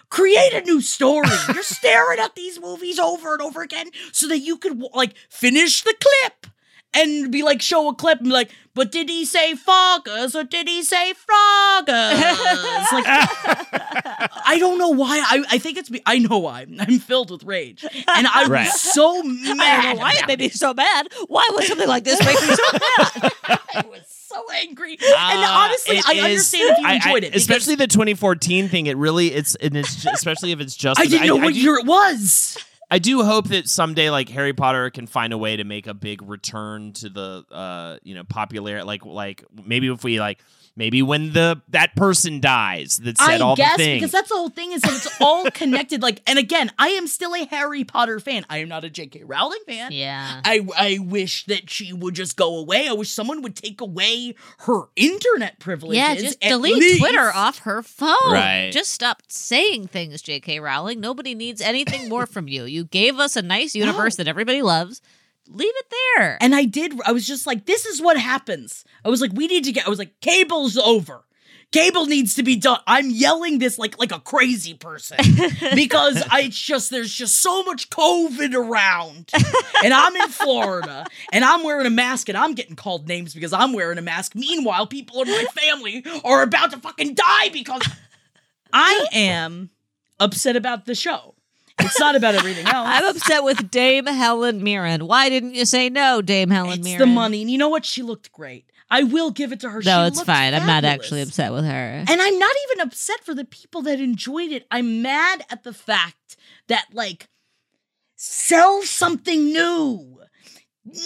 [0.08, 1.28] Create a new story.
[1.54, 5.82] You're staring at these movies over and over again so that you could like finish
[5.82, 6.52] the clip
[6.94, 10.44] and be like show a clip and be like but did he say foggers or
[10.44, 13.04] did he say froggers like
[14.46, 16.00] i don't know why i, I think it's me.
[16.06, 18.68] i know why i'm filled with rage and I'm Right.
[18.68, 21.08] so mad I don't know why it made me so mad.
[21.28, 23.32] Why would something like this make me so mad?
[23.74, 24.92] I was so angry.
[25.00, 27.34] and Uh, honestly, I is- understand if you I- I- enjoyed it.
[27.36, 28.86] especially the 2014 thing.
[28.86, 31.00] It really, it's and it's ju- especially if it's just.
[31.00, 32.58] I didn't know what year it was.
[32.92, 35.94] I do hope that someday, like Harry Potter, can find a way to make a
[35.94, 38.84] big return to the, uh, you know, popular.
[38.84, 40.40] Like, like maybe if we like,
[40.76, 44.00] maybe when the that person dies that said I all guess the things.
[44.00, 46.02] because that's the whole thing is that it's all connected.
[46.02, 48.44] Like, and again, I am still a Harry Potter fan.
[48.48, 49.24] I am not a J.K.
[49.24, 49.92] Rowling fan.
[49.92, 50.40] Yeah.
[50.44, 52.88] I I wish that she would just go away.
[52.88, 55.98] I wish someone would take away her internet privileges.
[55.98, 57.00] Yeah, just at delete least.
[57.00, 58.32] Twitter off her phone.
[58.32, 58.70] Right.
[58.72, 60.60] Just stop saying things, J.K.
[60.60, 61.00] Rowling.
[61.00, 62.64] Nobody needs anything more from you.
[62.64, 65.00] You gave us a nice universe that everybody loves.
[65.48, 66.38] Leave it there.
[66.40, 66.94] And I did.
[67.04, 68.84] I was just like, this is what happens.
[69.04, 69.86] I was like, we need to get.
[69.86, 71.24] I was like, cable's over.
[71.72, 72.80] Cable needs to be done.
[72.86, 75.16] I'm yelling this like like a crazy person
[75.74, 79.30] because I it's just there's just so much COVID around,
[79.82, 83.54] and I'm in Florida and I'm wearing a mask and I'm getting called names because
[83.54, 84.34] I'm wearing a mask.
[84.34, 87.88] Meanwhile, people in my family are about to fucking die because
[88.70, 89.70] I am
[90.20, 91.34] upset about the show.
[91.78, 92.86] It's not about everything else.
[92.86, 95.06] I'm upset with Dame Helen Mirren.
[95.06, 97.00] Why didn't you say no, Dame Helen It's Mirren?
[97.00, 97.40] It's the money.
[97.42, 97.84] And you know what?
[97.84, 98.66] She looked great.
[98.92, 99.80] I will give it to her.
[99.82, 100.52] No, She it's fine.
[100.52, 102.04] I'm not actually upset with her.
[102.06, 104.66] And I'm not even upset for the people that enjoyed it.
[104.70, 106.36] I'm mad at the fact
[106.68, 107.26] that, like,
[108.16, 110.20] sell something new,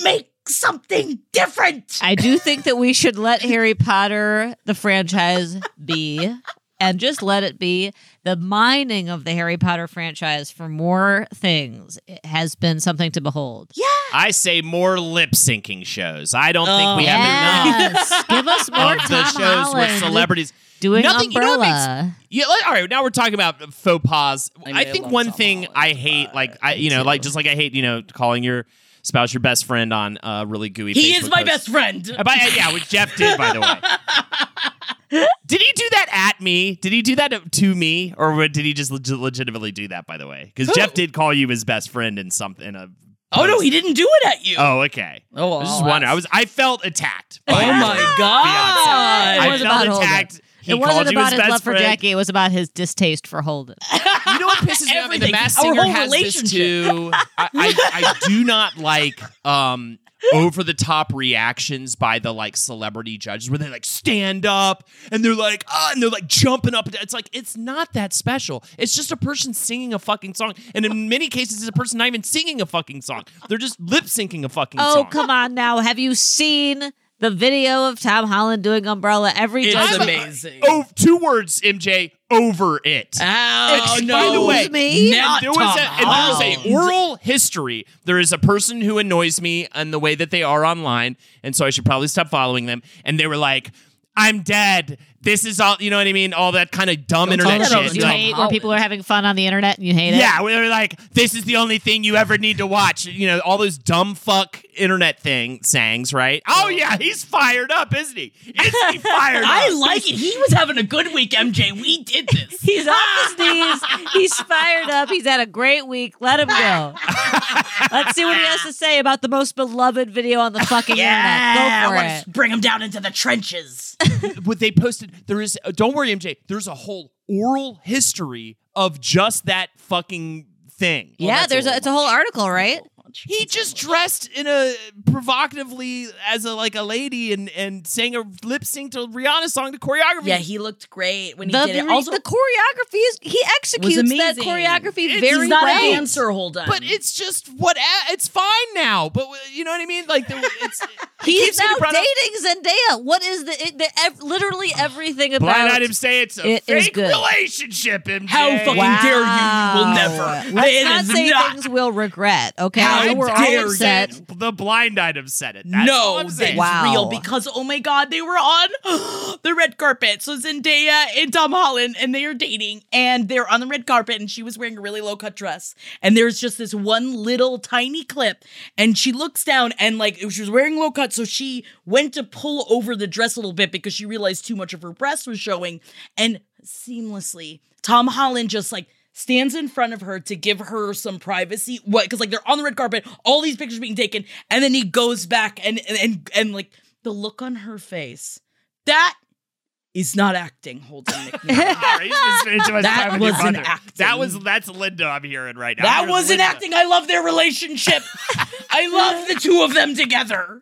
[0.02, 2.00] make something different.
[2.02, 6.34] I do think that we should let Harry Potter, the franchise, be
[6.78, 7.92] and just let it be.
[8.24, 13.70] The mining of the Harry Potter franchise for more things has been something to behold.
[13.74, 13.84] yeah.
[14.12, 16.32] I say more lip syncing shows.
[16.34, 19.78] I don't think oh, we Oh, have enough Give us more of the shows Holland
[19.92, 20.52] with celebrities.
[20.80, 22.02] doing Nothing- you know what Umbrella.
[22.04, 22.88] makes- Yeah, like, all right.
[22.90, 24.50] Now we're talking about faux pas.
[24.64, 26.90] I mean, I, I think love one Tom thing Holland, I hate, like I, you
[26.90, 28.66] know, like just like I hate, you know, calling your
[29.06, 30.92] spouse your best friend on uh, really gooey.
[30.92, 31.50] He is my posts.
[31.50, 32.14] best friend.
[32.18, 35.26] Uh, by- yeah, which Jeff did, by the way.
[35.46, 36.74] did he do that at me?
[36.74, 40.06] Did he do that to me, or did he just leg- legitimately do that?
[40.06, 42.66] By the way, because Jeff did call you his best friend in something.
[42.66, 42.88] In a
[43.32, 44.56] Oh, no, he didn't do it at you.
[44.58, 45.24] Oh, okay.
[45.34, 46.10] Oh, I was just I'll wondering.
[46.10, 46.26] I was.
[46.32, 47.40] I felt attacked.
[47.48, 47.60] Oh my
[47.96, 48.18] fiance.
[48.18, 49.38] God.
[49.38, 50.02] I was felt about Holden.
[50.08, 50.40] attacked.
[50.66, 51.74] He it wasn't about his his, best love for.
[51.74, 52.10] Jackie.
[52.10, 53.76] It was about his distaste for Holden.
[54.26, 55.08] You know what pisses me off?
[55.08, 55.30] The Everything.
[55.30, 57.10] Masked Our Singer whole has this too.
[57.14, 59.98] I, I, I do not like um
[60.32, 65.24] over the top reactions by the like celebrity judges where they like stand up and
[65.24, 66.88] they're like ah and they're like jumping up.
[66.94, 68.64] It's like it's not that special.
[68.78, 71.98] It's just a person singing a fucking song, and in many cases, it's a person
[71.98, 73.24] not even singing a fucking song.
[73.48, 74.88] They're just lip syncing a fucking song.
[74.90, 75.10] oh, song.
[75.10, 75.78] come on now.
[75.78, 79.32] Have you seen the video of Tom Holland doing Umbrella?
[79.34, 80.60] Every It's judge- amazing.
[80.64, 82.12] Oh, two words, MJ.
[82.28, 83.16] Over it.
[83.20, 84.14] Oh, And no.
[84.30, 85.12] By the way, me?
[85.12, 87.86] Not there was Tom a and there was a oral history.
[88.04, 91.54] There is a person who annoys me and the way that they are online, and
[91.54, 92.82] so I should probably stop following them.
[93.04, 93.70] And they were like,
[94.16, 94.98] "I'm dead.
[95.22, 96.32] This is all." You know what I mean?
[96.32, 97.94] All that kind of dumb Don't internet shit.
[97.94, 100.14] you Tom Like, hate where people are having fun on the internet and you hate
[100.14, 100.18] it.
[100.18, 103.26] yeah, where they're like, "This is the only thing you ever need to watch." You
[103.26, 106.42] know, all those dumb fuck internet thing sayings, right?
[106.48, 108.32] Oh yeah, he's fired up, isn't he?
[108.46, 109.50] Isn't he fired up?
[109.50, 110.16] I like it.
[110.16, 111.72] He was having a good week, MJ.
[111.72, 112.60] We did this.
[112.66, 113.80] He's off his knees.
[114.12, 115.08] He's fired up.
[115.08, 116.20] He's had a great week.
[116.20, 116.94] Let him go.
[117.92, 120.96] Let's see what he has to say about the most beloved video on the fucking
[120.96, 121.82] yeah, internet.
[121.82, 122.32] Go for it.
[122.32, 123.96] bring him down into the trenches.
[124.44, 124.70] what they
[125.06, 129.68] posted there is uh, don't worry mj there's a whole oral history of just that
[129.78, 132.80] fucking thing Well, yeah, there's a, little it's a whole article, right?
[133.26, 134.74] He just dressed in a
[135.10, 139.72] provocatively as a like a lady and and sang a lip sync to Rihanna song
[139.72, 140.26] to choreography.
[140.26, 141.88] Yeah, he looked great when he The, did it.
[141.88, 145.84] Also, the choreography is he executes that choreography It's very he's not well.
[145.92, 146.66] a dancer whole time.
[146.68, 147.76] but it's just what
[148.10, 148.44] it's fine
[148.74, 149.08] now.
[149.08, 150.06] But you know what I mean?
[150.06, 150.88] Like the, it's it
[151.24, 152.04] He's keeps now brought up.
[152.24, 153.02] dating Zendaya.
[153.04, 156.64] What is the, it, the ev- literally everything about Blind item say it's a It
[156.68, 157.08] is fake good.
[157.08, 158.04] relationship.
[158.04, 158.28] MJ.
[158.28, 159.24] How fucking dare you?
[159.24, 160.52] You will never.
[160.54, 161.52] Let's not is say not.
[161.52, 162.54] things we'll regret.
[162.58, 163.66] Okay, How I were we're dare all you.
[163.66, 164.20] upset.
[164.28, 165.66] The blind item said it.
[165.68, 166.56] That's no, I'm that's.
[166.56, 166.84] Wow.
[166.84, 168.68] real because oh my god, they were on
[169.42, 170.22] the red carpet.
[170.22, 174.20] So Zendaya and Tom Holland, and they are dating, and they're on the red carpet,
[174.20, 177.58] and she was wearing a really low cut dress, and there's just this one little
[177.58, 178.44] tiny clip,
[178.76, 182.22] and she looks down, and like she was wearing low cut, so she went to
[182.24, 185.26] pull over the dress a little bit because she realized too much of her breast
[185.26, 185.80] was showing,
[186.16, 188.86] and seamlessly, Tom Holland just like
[189.18, 191.80] stands in front of her to give her some privacy.
[191.86, 192.04] What?
[192.04, 194.84] Because like they're on the red carpet, all these pictures being taken, and then he
[194.84, 196.70] goes back and and and, and like
[197.02, 198.38] the look on her face.
[198.84, 199.14] That
[199.94, 201.58] is not acting, Holden McNeil.
[201.58, 203.66] All right, he's been spending too much That time with your wasn't mother.
[203.68, 203.92] acting.
[203.96, 205.06] That was that's Linda.
[205.06, 205.84] I'm hearing right now.
[205.84, 206.44] that wasn't Linda.
[206.44, 206.74] acting.
[206.74, 208.02] I love their relationship.
[208.70, 210.60] I love the two of them together.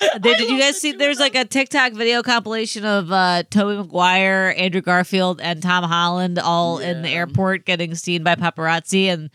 [0.00, 0.92] Did, did you guys see?
[0.92, 6.38] There's like a TikTok video compilation of uh, Tobey Maguire, Andrew Garfield, and Tom Holland
[6.38, 9.30] all in the airport getting seen by paparazzi, and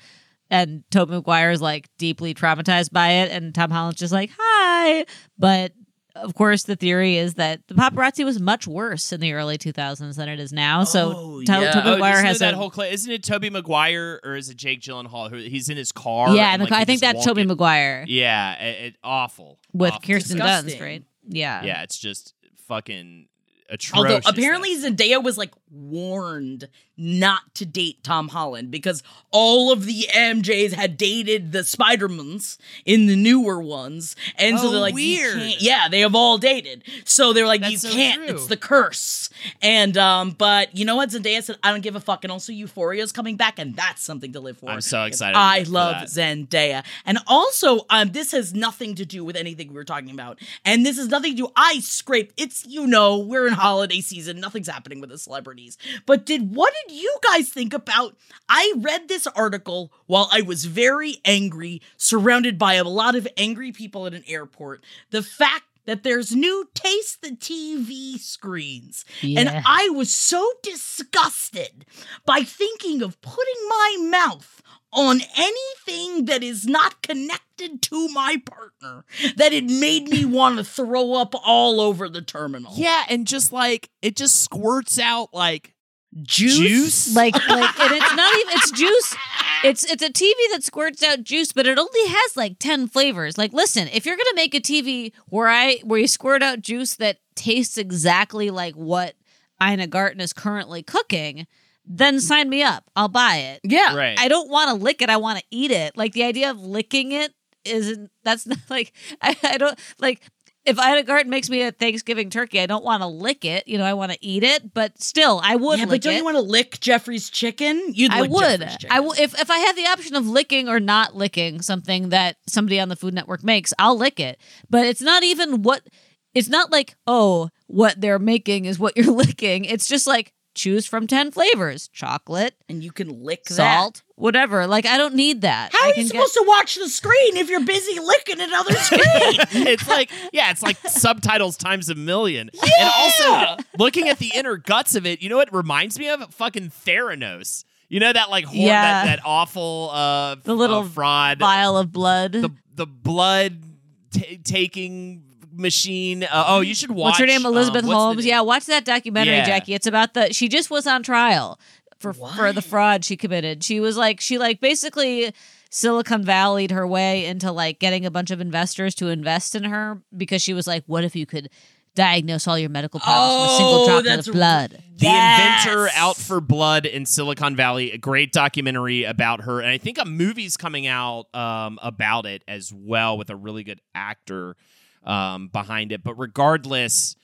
[0.50, 5.06] and Tobey Maguire is like deeply traumatized by it, and Tom Holland's just like hi.
[5.38, 5.74] But
[6.16, 10.16] of course, the theory is that the paparazzi was much worse in the early 2000s
[10.16, 10.84] than it is now.
[10.84, 11.72] So Oh, To- yeah.
[11.72, 14.50] Tobey Oh, Maguire isn't has that a- whole cla isn't it Tobey Maguire or is
[14.50, 15.30] it Jake Gyllenhaal?
[15.30, 16.34] Who he's in his car.
[16.36, 19.92] yeah, and, and like, I think that's Tobey get- Maguire Yeah, it, it- awful with
[19.94, 20.02] Awful.
[20.08, 20.80] Kirsten Disgusting.
[20.80, 21.04] Dunst, right?
[21.28, 22.34] Yeah, Yeah, it's just
[22.68, 23.28] fucking
[23.70, 24.26] atrocious.
[24.26, 30.08] Although apparently Zendaya was like warned not to date Tom Holland because all of the
[30.14, 35.18] MJs had dated the Spider-Mans in the newer ones, and so Oh, they're like, you
[35.20, 35.38] weird.
[35.38, 36.84] can't- yeah, they have all dated.
[37.04, 38.26] So they're like, That's you so can't.
[38.28, 38.36] true.
[38.36, 39.30] It's the curse.
[39.62, 41.10] And um, but you know what?
[41.10, 42.24] Zendaya said, I don't give a fuck.
[42.24, 44.70] And also, Euphoria is coming back, and that's something to live for.
[44.70, 46.08] I'm so excited I love that.
[46.10, 46.84] Zendaya.
[47.06, 50.40] And also, um, this has nothing to do with anything we were talking about.
[50.64, 54.40] And this has nothing to do, I scraped, it's, you know, we're in holiday season,
[54.40, 55.78] nothing's happening with the celebrities.
[56.06, 58.16] But did, what did you guys think about?
[58.50, 63.72] I read this article while I was very angry, surrounded by a lot of angry
[63.72, 64.84] people at an airport.
[65.12, 69.06] The fact that there's new Taste the TV screens.
[69.22, 71.86] And I was so disgusted
[72.26, 74.62] by thinking of putting my mouth
[74.92, 79.04] on anything that is not connected to my partner
[79.36, 82.74] that it made me want to throw up all over the terminal.
[82.76, 85.75] Yeah, and just like it just squirts out like
[86.22, 86.58] Juice?
[86.58, 87.16] juice.
[87.16, 89.16] like like and it's not even it's juice
[89.66, 93.38] it's it's a tv that squirts out juice but it only has like 10 flavors
[93.38, 96.96] like listen if you're gonna make a tv where i where you squirt out juice
[96.96, 99.16] that tastes exactly like what
[99.62, 101.48] ina garten is currently cooking
[101.86, 103.94] then sign me up i'll buy it Yeah.
[103.96, 104.18] right.
[104.18, 106.62] i don't want to lick it i want to eat it like the idea of
[106.62, 107.34] licking it
[107.66, 110.22] isn't that's not like i, I don't like
[110.66, 113.68] if Ina Garten makes me a Thanksgiving turkey, I don't want to lick it.
[113.68, 116.14] You know, I want to eat it, but still, I would Yeah, lick but don't
[116.14, 116.18] it.
[116.18, 117.82] you want to lick Jeffrey's chicken?
[117.94, 118.64] You'd I lick would.
[118.90, 122.38] I w- if if I had the option of licking or not licking something that
[122.48, 124.40] somebody on the Food Network makes, I'll lick it.
[124.70, 125.82] But it's not even what.
[126.34, 129.66] It's not like oh, what they're making is what you're licking.
[129.66, 134.66] It's just like choose from 10 flavors chocolate, and you can lick salt, whatever.
[134.66, 135.72] Like, I don't need that.
[135.74, 138.74] How I are you can supposed to watch the screen if you're busy licking another
[138.76, 139.02] screen?
[139.68, 142.50] it's like yeah, it's like subtitles times a million.
[142.80, 146.10] And also looking at the inner guts of it, you know what it reminds me
[146.10, 146.34] of?
[146.34, 147.66] Fucking Theranos.
[147.90, 148.82] You know that like hor- Yeah.
[148.82, 152.32] that, that awful uh The little uh, fraud vial of blood.
[152.32, 153.62] the the blood
[154.12, 155.25] ta taking
[155.56, 156.24] machine.
[156.24, 157.12] Uh, oh, you should watch.
[157.12, 157.46] What's her name?
[157.46, 158.26] um, Elizabeth the Holmes.
[158.26, 159.46] Yeah, watch that documentary, Yeah.
[159.46, 159.74] Jackie.
[159.74, 160.34] It's about the.
[160.34, 161.60] She just was on trial
[162.00, 163.64] for for the fraud she committed.
[163.64, 165.34] She was like, she like basically
[165.70, 170.02] Silicon Valleyed her way into like getting a bunch of investors to invest in her
[170.16, 171.50] because she was like, what if you could
[171.96, 174.84] diagnose all your medical problems with a single drop of blood?
[174.98, 179.78] The inventor out for blood in Silicon Valley, a great documentary about her, and I
[179.78, 184.56] think a movie's coming out um, about it as well with a really good actor
[185.06, 186.04] um, behind it.
[186.04, 187.16] But regardless,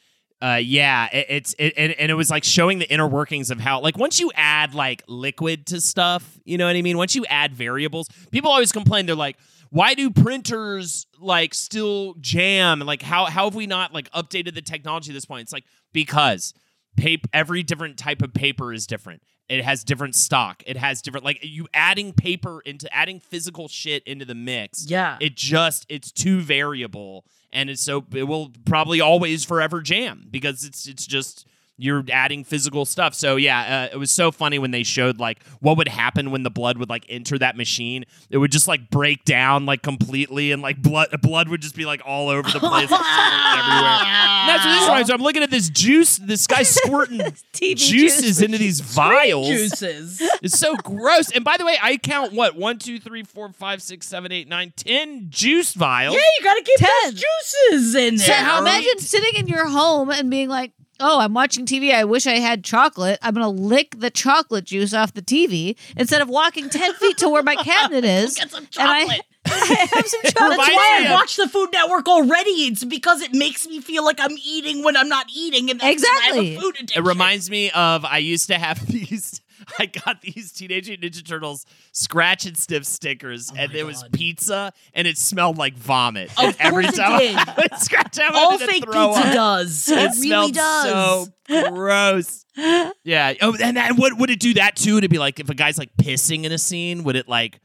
[0.42, 3.60] uh, yeah, it, it's it, and, and it was like showing the inner workings of
[3.60, 6.98] how like once you add like liquid to stuff, you know what I mean?
[6.98, 9.06] Once you add variables, people always complain.
[9.06, 9.38] They're like,
[9.70, 12.82] why do printers like still jam?
[12.82, 15.44] And like how how have we not like updated the technology at this point?
[15.44, 16.54] It's like because
[16.98, 19.22] paper every different type of paper is different.
[19.48, 20.64] It has different stock.
[20.66, 24.86] It has different like you adding paper into adding physical shit into the mix.
[24.90, 25.18] Yeah.
[25.20, 30.64] It just it's too variable and it's so it will probably always forever jam because
[30.64, 31.48] it's it's just
[31.82, 33.14] you're adding physical stuff.
[33.14, 36.44] So yeah, uh, it was so funny when they showed like what would happen when
[36.44, 38.06] the blood would like enter that machine.
[38.30, 41.86] It would just like break down like completely, and like blood blood would just be
[41.86, 44.00] like all over the place, like, everywhere.
[44.04, 45.16] And that's what this reminds me.
[45.16, 46.18] I'm looking at this juice.
[46.18, 47.20] This guy squirting
[47.54, 48.42] TV juices juice.
[48.42, 49.48] into these vials.
[49.48, 50.22] Juices.
[50.44, 51.32] It's so gross.
[51.32, 54.48] And by the way, I count what one, two, three, four, five, six, seven, eight,
[54.48, 56.16] nine, ten juice vials.
[56.16, 56.90] Yeah, you gotta keep Ten.
[57.04, 58.58] those juices in So there.
[58.60, 60.72] imagine sitting in your home and being like,
[61.02, 61.94] "Oh, I'm watching TV.
[61.94, 63.20] I wish I had chocolate.
[63.22, 67.30] I'm gonna lick the chocolate juice off the TV instead of walking ten feet to
[67.30, 69.22] where my cabinet is, Get some and I, chocolate.
[69.46, 70.58] I have some chocolate.
[70.58, 72.52] That's why I watch the Food Network already.
[72.52, 76.02] It's because it makes me feel like I'm eating when I'm not eating, and that's
[76.02, 76.56] because I have Exactly.
[76.56, 79.42] a food It reminds me of I used to have these.
[79.80, 84.04] I got these Teenage Mutant Ninja Turtles scratch and sniff stickers, and there it was
[84.12, 86.30] pizza, and it smelled like vomit.
[86.38, 87.36] Of And every it time did.
[87.36, 89.34] I would scratch, I All fake throw pizza up.
[89.34, 89.90] does.
[89.90, 91.30] It, It, really smelled does.
[91.48, 92.46] so gross.
[93.04, 93.34] Yeah.
[93.42, 95.00] Oh, and then would would it do that too?
[95.00, 97.62] To be like, if a guy's like pissing in a scene, would it like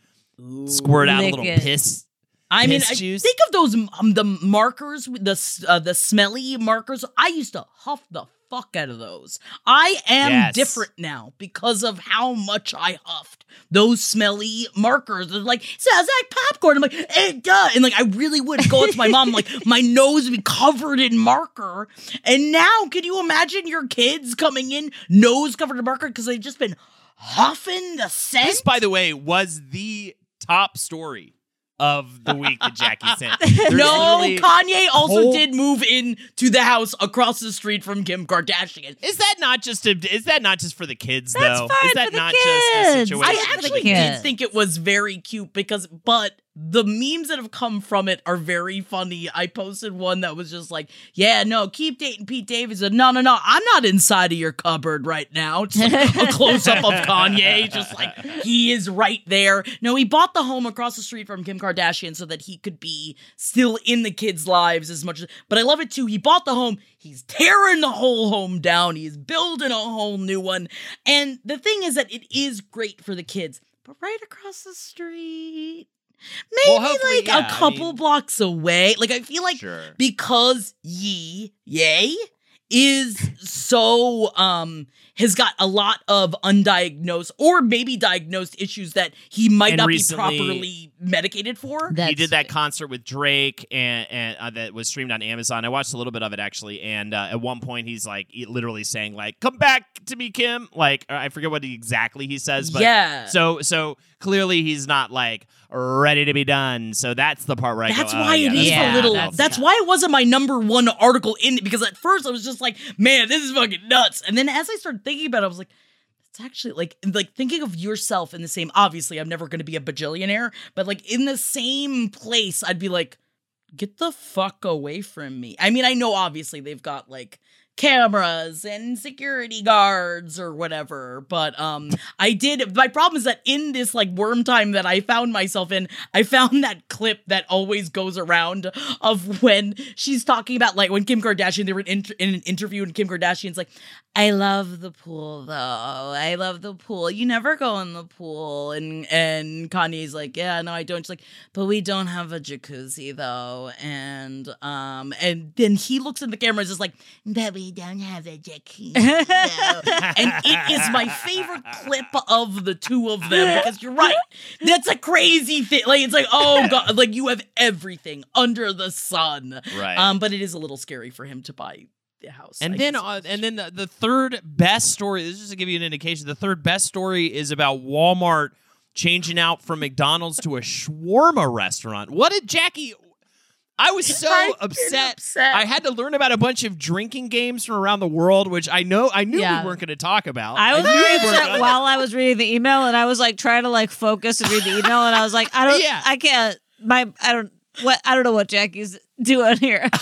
[0.66, 1.60] squirt out a little it.
[1.60, 2.04] piss?
[2.50, 7.04] I mean, I think of those um, the markers, the uh, the smelly markers.
[7.18, 9.38] I used to huff the fuck out of those.
[9.66, 10.54] I am Yes.
[10.54, 15.28] different now because of how much I huffed those smelly markers.
[15.28, 16.76] They're like, sounds like popcorn.
[16.76, 17.74] I'm like, eh, it does.
[17.74, 20.42] And like, I really would go up to my mom, like, my nose would be
[20.42, 21.88] covered in marker.
[22.24, 26.40] And now, can you imagine your kids coming in, nose covered in marker, because they've
[26.40, 26.76] just been
[27.16, 28.46] huffing the scent?
[28.46, 31.32] This, by the way, was the top story
[31.78, 33.38] of the week that Jackie sent.
[33.40, 38.04] There's no, Kanye also whole- did move in to the house across the street from
[38.04, 38.96] Kim Kardashian.
[39.04, 41.68] Is that not just a, is that not just for the kids That's though?
[41.68, 42.44] fine is that not kids.
[42.44, 43.24] just a situation?
[43.24, 47.82] I actually did think it was very cute because, but the memes that have come
[47.82, 49.28] from it are very funny.
[49.34, 53.20] I posted one that was just like, "Yeah, no, keep dating Pete Davidson." No, no,
[53.20, 55.66] no, I'm not inside of your cupboard right now.
[55.66, 59.64] Just like a close up of Kanye, just like he is right there.
[59.82, 62.80] No, he bought the home across the street from Kim Kardashian so that he could
[62.80, 65.28] be still in the kids' lives as much as.
[65.50, 66.06] But I love it too.
[66.06, 66.78] He bought the home.
[66.96, 68.96] He's tearing the whole home down.
[68.96, 70.68] He's building a whole new one.
[71.04, 73.60] And the thing is that it is great for the kids.
[73.84, 75.88] But right across the street,
[76.52, 78.94] maybe hopefully, like yeah, a I couple mean- blocks away.
[78.98, 79.82] Like I feel like Sure.
[79.98, 82.14] because Yi, yay,
[82.68, 84.86] is so um
[85.16, 89.86] has got a lot of undiagnosed or maybe diagnosed issues that he might And not
[89.86, 91.90] recently- be properly medicated for.
[91.96, 95.64] he did that concert with Drake and, and uh, that was streamed on Amazon.
[95.64, 98.26] I watched a little bit of it actually, and uh, at one point he's like
[98.30, 102.26] he- literally saying like "Come back to me, Kim." Like I forget what he, exactly
[102.26, 103.26] he says, but yeah.
[103.26, 106.94] So so clearly he's not like ready to be done.
[106.94, 108.96] So that's the part where I That's go, oh, why yeah, it is yeah, a
[108.96, 109.14] little.
[109.14, 112.30] that's- That's, why it wasn't my number one article in it because at first I
[112.30, 115.42] was just like, "Man, this is fucking nuts," and then as I started thinking about
[115.42, 115.70] it, I was like,
[116.30, 119.64] "It's actually like like thinking of yourself in the same." Obviously, I'm never going to
[119.64, 123.18] be a bajillionaire, but like in the same place, I'd be like,
[123.74, 127.40] "Get the fuck away from me." I mean, I know obviously they've got like
[127.76, 131.24] cameras and security guards or whatever.
[131.28, 135.00] But um I did my problem is that in this like worm time that I
[135.00, 138.70] found myself in, I found that clip that always goes around
[139.00, 142.82] of when she's talking about like when Kim Kardashian they were in, in an interview
[142.82, 143.68] and Kim Kardashian's like,
[144.14, 145.52] I love the pool though.
[145.54, 147.10] I love the pool.
[147.10, 148.72] You never go in the pool.
[148.72, 151.04] And and Kanye's like, Yeah, no, I don't.
[151.04, 151.22] She's like,
[151.52, 153.70] but we don't have a jacuzzi though.
[153.78, 156.94] And um and then he looks at the camera and is like,
[157.26, 158.92] But we don't have a jacuzzi.
[158.94, 164.16] though." and it is my favorite clip of the two of them because you're right.
[164.60, 165.82] That's a crazy thing.
[165.86, 169.60] Like it's like, oh god, like you have everything under the sun.
[169.76, 169.96] Right.
[169.96, 171.86] Um, but it is a little scary for him to buy
[172.20, 172.58] the house.
[172.60, 175.22] And I then, uh, and then the, the third best story.
[175.22, 176.26] This is just to give you an indication.
[176.26, 178.50] The third best story is about Walmart
[178.94, 182.10] changing out from McDonald's to a shawarma restaurant.
[182.10, 182.94] What did Jackie?
[183.78, 184.28] I was so
[184.60, 185.12] upset.
[185.14, 185.54] upset.
[185.54, 188.68] I had to learn about a bunch of drinking games from around the world, which
[188.70, 189.60] I know I knew Yeah.
[189.62, 190.58] we weren't going to talk about.
[190.58, 193.64] I was we upset while I was reading the email, and I was like trying
[193.64, 196.00] to like focus and read the email, and I was like, I don't, Yeah.
[196.04, 196.58] I can't.
[196.82, 197.52] My, I don't.
[197.82, 199.90] What I don't know what Jackie's doing here.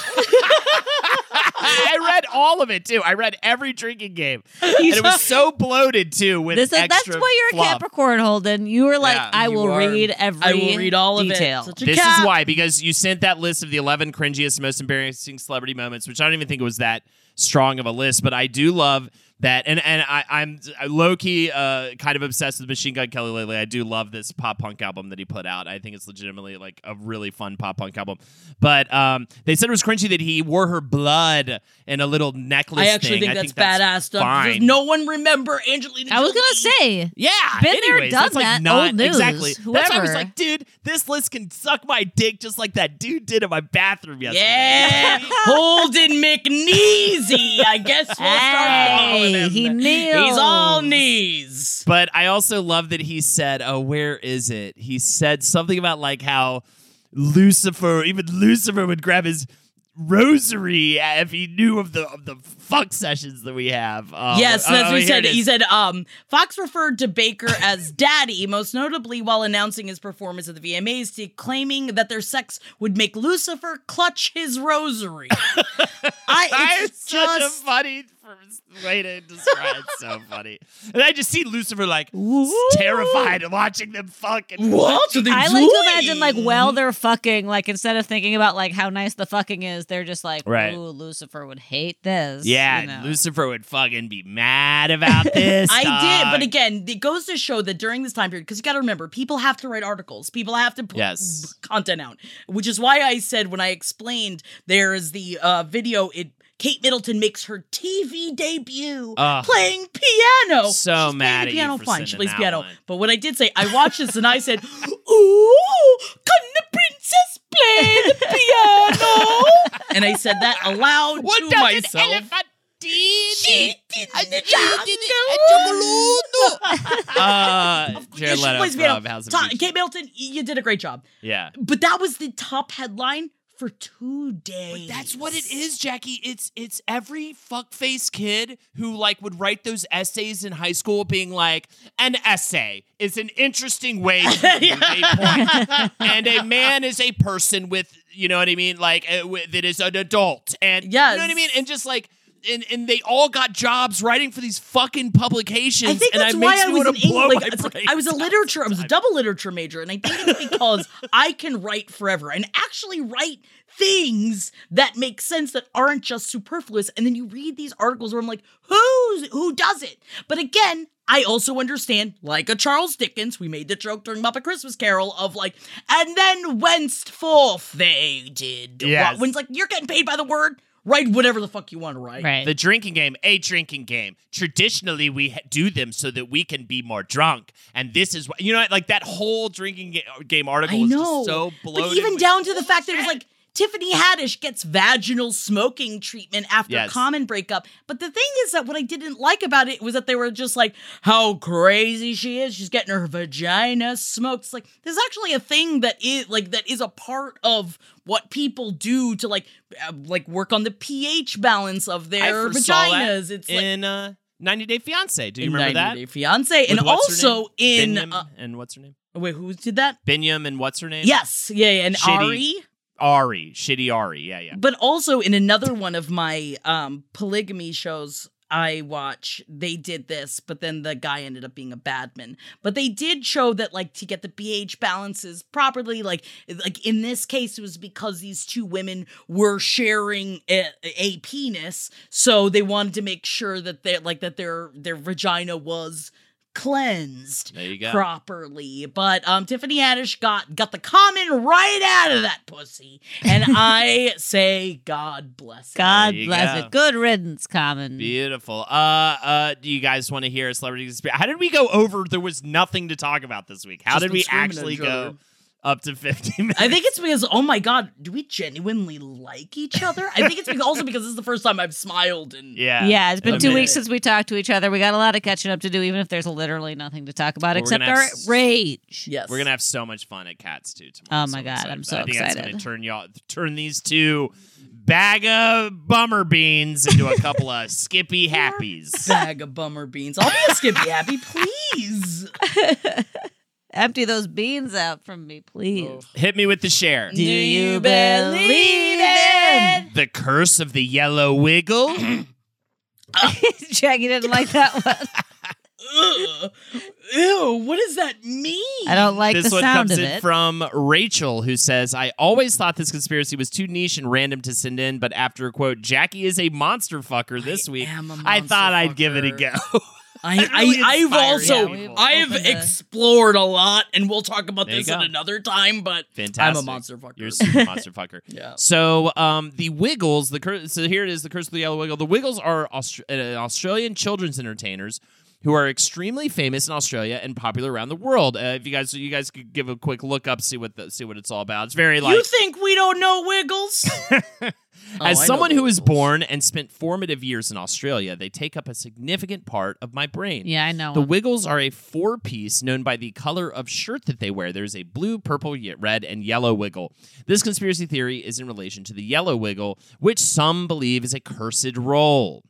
[1.34, 3.02] I read all of it too.
[3.04, 6.40] I read every drinking game, and it was so bloated too.
[6.40, 7.72] With This is, that's why you're a fluff.
[7.80, 8.66] Capricorn, Holden.
[8.66, 9.78] You were like, Yeah, I will are.
[9.78, 10.42] read every.
[10.42, 11.64] I will read all of detail.
[11.68, 11.76] it.
[11.76, 12.20] This cat.
[12.20, 16.06] is why, because you sent that list of the 11 cringiest, most embarrassing celebrity moments,
[16.08, 17.02] which I don't even think it was that
[17.36, 19.10] strong of a list, but I do love
[19.40, 19.64] that.
[19.66, 23.56] And and I, I'm low key uh, kind of obsessed with Machine Gun Kelly lately.
[23.56, 25.66] I do love this pop punk album that he put out.
[25.66, 28.18] I think it's legitimately like a really fun pop punk album.
[28.60, 32.32] But um, they said it was cringy that he wore her blood in a little
[32.32, 32.80] necklace.
[32.80, 33.34] I actually thing.
[33.34, 34.46] think, that's badass stuff.
[34.46, 36.10] Does no one remember Angelina?
[36.14, 37.30] I was gonna say, Yeah,
[37.62, 38.62] Been there, done that's like that.
[38.62, 39.06] not Old news.
[39.08, 39.52] exactly.
[39.54, 42.98] That's why I was like, dude, this list can suck my dick just like that
[42.98, 44.44] dude did in my bathroom yesterday.
[44.44, 47.60] Yeah, Holden McNeasy.
[47.64, 49.50] I guess we'll start calling Hey, him.
[49.50, 50.24] he kneels.
[50.24, 51.84] He's all knees.
[51.86, 55.98] But I also love that he said, "Oh, where is it?" He said something about
[55.98, 56.62] like how
[57.12, 59.46] Lucifer, even Lucifer, would grab his
[59.96, 64.12] rosary if he knew of the of the fuck sessions that we have.
[64.12, 65.24] Um, yes, oh, that's what he said.
[65.24, 70.48] He said, um, Fox referred to Baker as daddy, most notably while announcing his performance
[70.48, 75.28] at the VMAs, to claiming that their sex would make Lucifer clutch his rosary.
[76.28, 78.04] I, it's It's such a just funny
[78.84, 79.76] way to describe.
[79.76, 79.84] it.
[79.98, 80.58] so funny,
[80.92, 82.10] and I just see Lucifer like
[82.72, 84.52] terrified watching them fuck.
[84.52, 85.68] And what are they I like doing?
[85.70, 89.26] to imagine like while they're fucking, like instead of thinking about like how nice the
[89.26, 90.74] fucking is, they're just like, Right.
[90.74, 93.00] "Ooh, Lucifer would hate this." Yeah, you know?
[93.04, 95.70] Lucifer would fucking be mad about this.
[95.72, 98.62] I did, but again, it goes to show that during this time period, because you
[98.62, 101.54] got to remember, people have to write articles, people have to put Yes.
[101.62, 106.08] content out, which is why I said when I explained there is the uh, video,
[106.10, 106.28] it
[106.58, 109.44] Kate Middleton makes her TV debut Ugh.
[109.44, 110.68] playing piano.
[110.70, 111.78] So She's mad playing at the you piano.
[111.78, 112.58] for Fine, she plays piano.
[112.60, 112.70] one.
[112.86, 115.56] But what I did say, I watched this and I said, "Ooh,
[116.24, 119.44] can the princess play the piano?"
[119.94, 121.94] and I said that aloud What to does myself.
[121.94, 122.44] an elephant
[122.80, 123.36] did?
[123.36, 126.18] She did And the she jungle.
[127.16, 128.44] Uh, Jared she
[128.78, 129.58] Leto from House of Gucci.
[129.58, 131.04] Kate Middleton, you did a great job.
[131.20, 131.50] Yeah.
[131.58, 134.88] But that was the top headline for two days.
[134.88, 136.20] That's what it is, Jackie.
[136.22, 141.30] It's it's every fuckface kid who like would write those essays in high school, being
[141.30, 147.00] like, an essay is an interesting way to prove a point, and a man is
[147.00, 150.54] a person with, you know what I mean, like uh, wi- that is an adult,
[150.62, 152.08] and you know what I mean, and just like.
[152.50, 155.90] And, and they all got jobs writing for these fucking publications.
[155.90, 157.50] I think and that's it why I was wanna an blow English.
[157.62, 158.64] Like, like, I was a literature.
[158.64, 162.30] I was a double literature major, and I think it's because I can write forever
[162.30, 163.38] and actually write
[163.68, 166.90] things that make sense that aren't just superfluous.
[166.96, 169.98] And then you read these articles where I'm like, who's who does it?
[170.28, 170.88] But again.
[171.06, 175.12] I also understand, like a Charles Dickens, we made the joke during Muppet Christmas Carol
[175.18, 175.54] of like,
[175.86, 178.82] and then whence forth they did.
[178.82, 179.12] Yes.
[179.12, 181.78] what- When it's like, you're getting paid by the word, write whatever the fuck you
[181.78, 182.22] want to write.
[182.24, 182.44] right.
[182.44, 184.16] The drinking game, a drinking game.
[184.32, 188.28] Traditionally, we ha- do them so that we can be more drunk, and this is
[188.28, 188.64] what you know.
[188.70, 191.24] Like that whole drinking ga- game article I is know.
[191.24, 191.90] just so bloated.
[191.90, 196.00] But even down to the fact that it was like Tiffany Haddish gets vaginal smoking
[196.00, 196.90] treatment after Yes.
[196.90, 197.68] common breakup.
[197.86, 200.32] But the thing is that what I didn't like about it was that they were
[200.32, 202.56] just like, how crazy she is.
[202.56, 204.44] She's getting her vagina smoked.
[204.44, 208.30] It's like there's actually a thing that is like that is a part of what
[208.30, 209.46] people do to like
[209.86, 213.30] uh, like work on the pH balance of their vaginas.
[213.30, 215.30] It's like in uh, 90 Day Fiance.
[215.30, 215.94] Do you remember 90 that?
[215.94, 218.96] Day Fiance, and With her also in Binyam uh, and what's her name?
[219.14, 220.04] wait, who did that?
[220.04, 221.04] Binyam and what's her name?
[221.06, 222.54] Yes, yeah, yeah, and Ari.
[223.04, 224.22] Ari, shitty Ari.
[224.22, 224.54] Yeah, yeah.
[224.56, 230.38] But also in another one of my um polygamy shows I watch, they did this,
[230.38, 232.36] but then the guy ended up being a badman.
[232.62, 237.02] But they did show that like to get the pH balances properly, like like in
[237.02, 242.62] this case it was because these two women were sharing a, a penis, so they
[242.62, 246.10] wanted to make sure that they like that their their vagina was
[246.54, 247.90] cleansed There you go.
[247.90, 248.86] properly.
[248.86, 253.00] But um Tiffany Haddish got got the common right out of that pussy.
[253.22, 255.78] And I say God bless her.
[255.78, 256.66] God bless go.
[256.66, 256.70] it.
[256.70, 257.98] Good riddance, Common.
[257.98, 258.64] Beautiful.
[258.68, 261.18] Uh, uh, do you guys want to hear a celebrity conspiracy?
[261.18, 262.04] How did we go over?
[262.08, 263.82] There was nothing to talk about this week.
[263.84, 265.16] How Just did we actually go other.
[265.64, 266.60] Up to 50 minutes?
[266.60, 270.08] I think it's because oh my god, do we genuinely like each other?
[270.14, 272.86] I think it's because, also because this is the first time I've smiled and yeah.
[272.86, 273.60] Yeah, it's been two minute.
[273.62, 274.70] weeks since we talked to each other.
[274.70, 277.12] We got a lot of catching up to do, even if there's literally nothing to
[277.12, 279.06] talk about Well, we're except gonna our s- rage.
[279.08, 279.28] yes.
[279.30, 281.24] We're gonna have so much fun at Cats too tomorrow.
[281.24, 282.02] Oh my God, excited I'm for so that.
[282.02, 282.60] I think that's gonna excited.
[282.62, 284.30] turn y'all turn these two
[284.86, 289.08] bag of bummer beans into a couple of Skippy Happies.
[289.08, 290.18] bag of bummer beans.
[290.18, 292.30] I'll be a Skippy Happy, please.
[293.74, 296.06] Empty those beans out from me, please.
[296.14, 297.10] Hit me with the share.
[297.12, 299.84] Do you believe it?
[299.94, 301.94] The curse of the yellow wiggle.
[303.70, 304.96] Jackie didn't like that one.
[305.96, 306.50] Ugh.
[307.14, 308.88] Ew, what does that mean?
[308.88, 310.20] I don't like this the one sound comes of in it.
[310.20, 314.54] from Rachel, who says, I always thought this conspiracy was too niche and random to
[314.54, 318.10] send in, but after a quote, Jackie is a monster fucker this I week, am
[318.10, 319.72] a I monster thought I'd give it a fucker.
[319.72, 319.78] go.
[320.24, 321.94] I, really I, I've also people.
[321.98, 325.82] I've the- explored a lot, and we'll talk about There this at another time.
[325.82, 326.42] But Fantastic.
[326.42, 327.12] I'm a monster fucker.
[327.16, 328.20] You're a super monster fucker.
[328.26, 328.54] Yeah.
[328.56, 331.78] So, um, the Wiggles, the cur- so here it is, the Curse of the Yellow
[331.78, 331.96] Wiggle.
[331.98, 335.00] The Wiggles are Aust- uh, Australian children's entertainers
[335.42, 338.34] who are extremely famous in Australia and popular around the world.
[338.34, 340.90] Uh, if you guys, you guys could give a quick look up, see what the,
[340.90, 341.66] see what it's all about.
[341.66, 343.90] It's very like you think we don't know Wiggles?
[345.00, 348.56] Oh, As I someone who was born and spent formative years in Australia, they take
[348.56, 350.46] up a significant part of my brain.
[350.46, 350.94] Yeah, I know.
[350.94, 351.08] The him.
[351.08, 354.52] Wiggles are a four piece known by the color of shirt that they wear.
[354.52, 356.92] There's a blue, purple, red, and yellow Wiggle.
[357.26, 361.20] This conspiracy theory is in relation to the yellow Wiggle, which some believe is a
[361.20, 362.44] cursed role.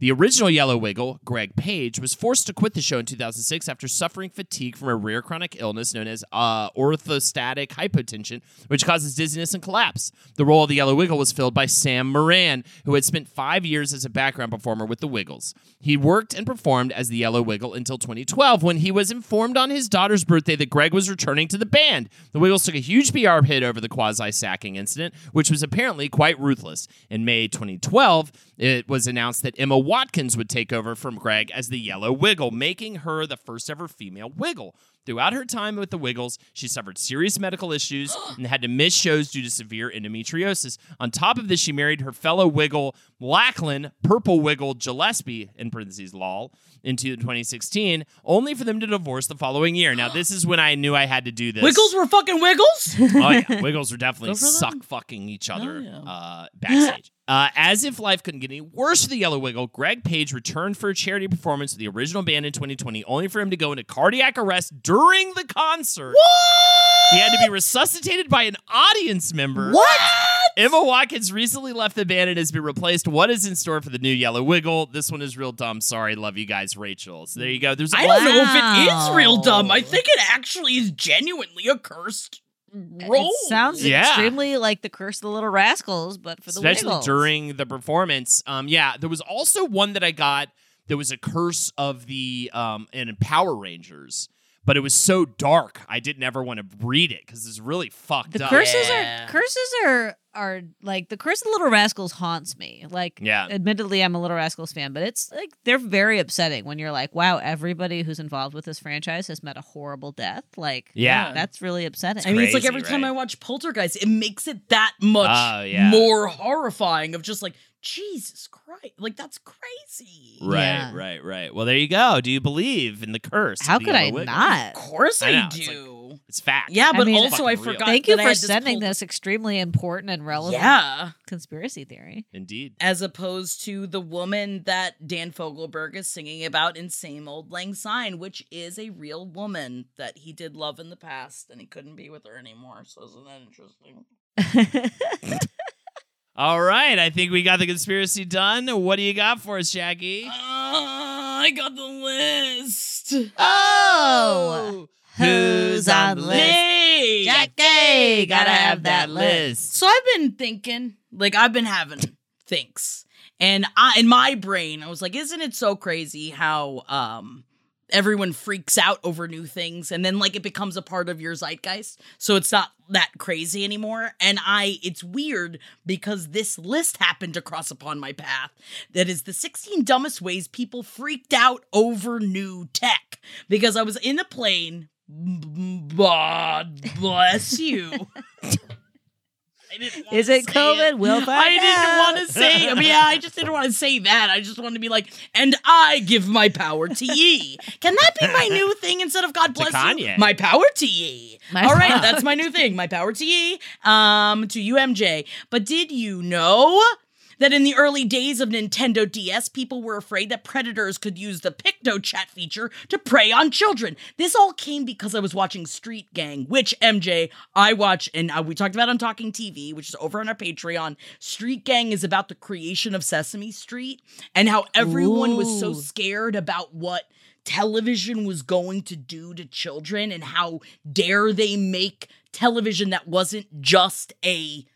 [0.00, 3.88] The original Yellow Wiggle, Greg Page, was forced to quit the show in 2006 after
[3.88, 9.54] suffering fatigue from a rare chronic illness known as uh, orthostatic hypotension, which causes dizziness
[9.54, 10.12] and collapse.
[10.36, 13.66] The role of the Yellow Wiggle was filled by Sam Moran, who had spent five
[13.66, 15.52] years as a background performer with the Wiggles.
[15.80, 19.70] He worked and performed as the Yellow Wiggle until 2012 when he was informed on
[19.70, 22.08] his daughter's birthday that Greg was returning to the band.
[22.30, 26.08] The Wiggles took a huge PR hit over the quasi sacking incident, which was apparently
[26.08, 26.86] quite ruthless.
[27.10, 31.70] In May 2012, it was announced that Emma Watkins would take over from Greg as
[31.70, 34.76] the Yellow Wiggle, making her the first ever female Wiggle.
[35.08, 38.92] Throughout her time with the Wiggles, she suffered serious medical issues and had to miss
[38.94, 40.76] shows due to severe endometriosis.
[41.00, 46.12] On top of this, she married her fellow Wiggle, Lachlan Purple Wiggle Gillespie, in parentheses,
[46.12, 46.52] lol,
[46.84, 49.94] into 2016, only for them to divorce the following year.
[49.94, 51.62] Now, this is when I knew I had to do this.
[51.62, 52.96] Wiggles were fucking Wiggles.
[53.00, 54.52] oh yeah, Wiggles were definitely Good for them.
[54.52, 55.98] suck fucking each other Oh, yeah.
[56.12, 57.10] uh, backstage.
[57.26, 60.76] uh, as if life couldn't get any worse for the Yellow Wiggle, Greg Page returned
[60.76, 63.72] for a charity performance of the original band in 2020, only for him to go
[63.72, 66.14] into cardiac arrest during the concert.
[67.10, 69.70] He had to be resuscitated by an audience member.
[69.72, 70.00] What?
[70.56, 73.06] Emma Watkins recently left the band and has been replaced.
[73.08, 74.86] What is in store for the new Yellow Wiggle?
[74.86, 75.80] This one is real dumb.
[75.80, 77.26] Sorry, love you guys, Rachel.
[77.26, 77.74] So there you go.
[77.74, 79.70] There's a I don't know if it is real dumb.
[79.70, 82.42] I think it actually is genuinely a cursed
[82.74, 83.30] role.
[83.44, 84.00] It sounds Yeah.
[84.00, 87.04] extremely like the Curse of the Little Rascals, but for the Wiggle, especially Wiggles.
[87.06, 88.42] during the performance.
[88.46, 90.48] Um, yeah, there was also one that I got.
[90.88, 94.28] There was a curse of the um in Power Rangers,
[94.68, 97.88] but it was so dark I didn't ever want to read it because it's really
[97.88, 98.50] fucked The up.
[98.50, 99.24] curses Yeah.
[99.24, 102.84] are curses are are like the curse of the Little Rascals haunts me.
[102.88, 103.48] Like, Yeah.
[103.50, 107.12] admittedly, I'm a Little Rascals fan, but it's like they're very upsetting when you're like,
[107.12, 110.44] wow, everybody who's involved with this franchise has met a horrible death.
[110.56, 111.32] Like, Yeah.
[111.32, 112.22] that's really upsetting.
[112.24, 113.02] I mean, it's like crazy, every time?
[113.04, 115.90] I watch Poltergeist, it makes it that much Oh, yeah.
[115.90, 117.16] more horrifying.
[117.16, 120.38] Of just like Jesus Christ, like that's crazy.
[120.42, 120.94] Right, Yeah.
[120.94, 121.54] right, right.
[121.54, 122.20] Well, there you go.
[122.20, 123.60] Do you believe in the curse?
[123.64, 124.68] How could I Yellow not?
[124.68, 126.18] Of course I I, know, it's do.
[126.28, 126.70] It's fact.
[126.72, 127.86] yeah, but mean, also I forgot.
[127.86, 131.10] Thank you that I for had this sending this extremely important and relevant Yeah.
[131.26, 132.26] conspiracy theory.
[132.32, 132.74] Indeed.
[132.80, 137.74] as opposed to the woman that Dan Fogelberg is singing about in Same Old Lang
[137.74, 141.66] Syne, which is a real woman that he did love in the past and he
[141.66, 142.82] couldn't be with her anymore.
[142.84, 144.04] So isn't that interesting?
[146.38, 147.00] All right.
[147.00, 148.68] I think we got the conspiracy done.
[148.84, 150.26] What do you got for us, Shaggy?
[150.26, 153.12] Uh, I got the list.
[153.36, 157.24] Oh, who's on the list?
[157.24, 157.52] Jackie.
[157.56, 159.74] Jackie, gotta have that list.
[159.74, 162.00] So I've been thinking, like I've been having
[162.46, 163.04] thinks,
[163.40, 167.42] and I in my brain I was like, isn't it so crazy how um
[167.90, 171.34] everyone freaks out over new things and then like it becomes a part of your
[171.34, 172.00] zeitgeist.
[172.18, 174.12] So it's not that crazy anymore.
[174.20, 178.50] And i it's weird because this list happened to cross upon my path
[178.92, 183.18] that is the 16 dumbest ways people freaked out over new tech.
[183.48, 184.88] Because i was in a plane
[185.96, 188.08] God bless you
[190.12, 190.98] Is it COVID?
[190.98, 192.68] We'll find I didn't want to say.
[192.68, 194.28] I mean, yeah, I just didn't want to say that.
[194.30, 197.56] I just wanted to be like, and I give my power to ye.
[197.80, 200.14] Can that be my new thing instead of God bless you?
[200.18, 201.38] My power to ye.
[201.52, 202.76] My All right, that's my new thing.
[202.76, 203.58] My power to ye.
[203.84, 205.26] Um, to you, MJ.
[205.50, 206.82] But did you know?
[207.38, 211.40] That in the early days of Nintendo DS, people were afraid that predators could use
[211.40, 213.96] the Picto Chat feature to prey on children.
[214.16, 218.42] This all came because I was watching Street Gang, which MJ I watch, and uh,
[218.44, 220.96] we talked about on Talking TV, which is over on our Patreon.
[221.18, 224.02] Street Gang is about the creation of Sesame Street
[224.34, 227.04] and how everyone was so scared about what
[227.44, 230.60] television was going to do to children and how
[230.90, 234.66] dare they make television that wasn't just a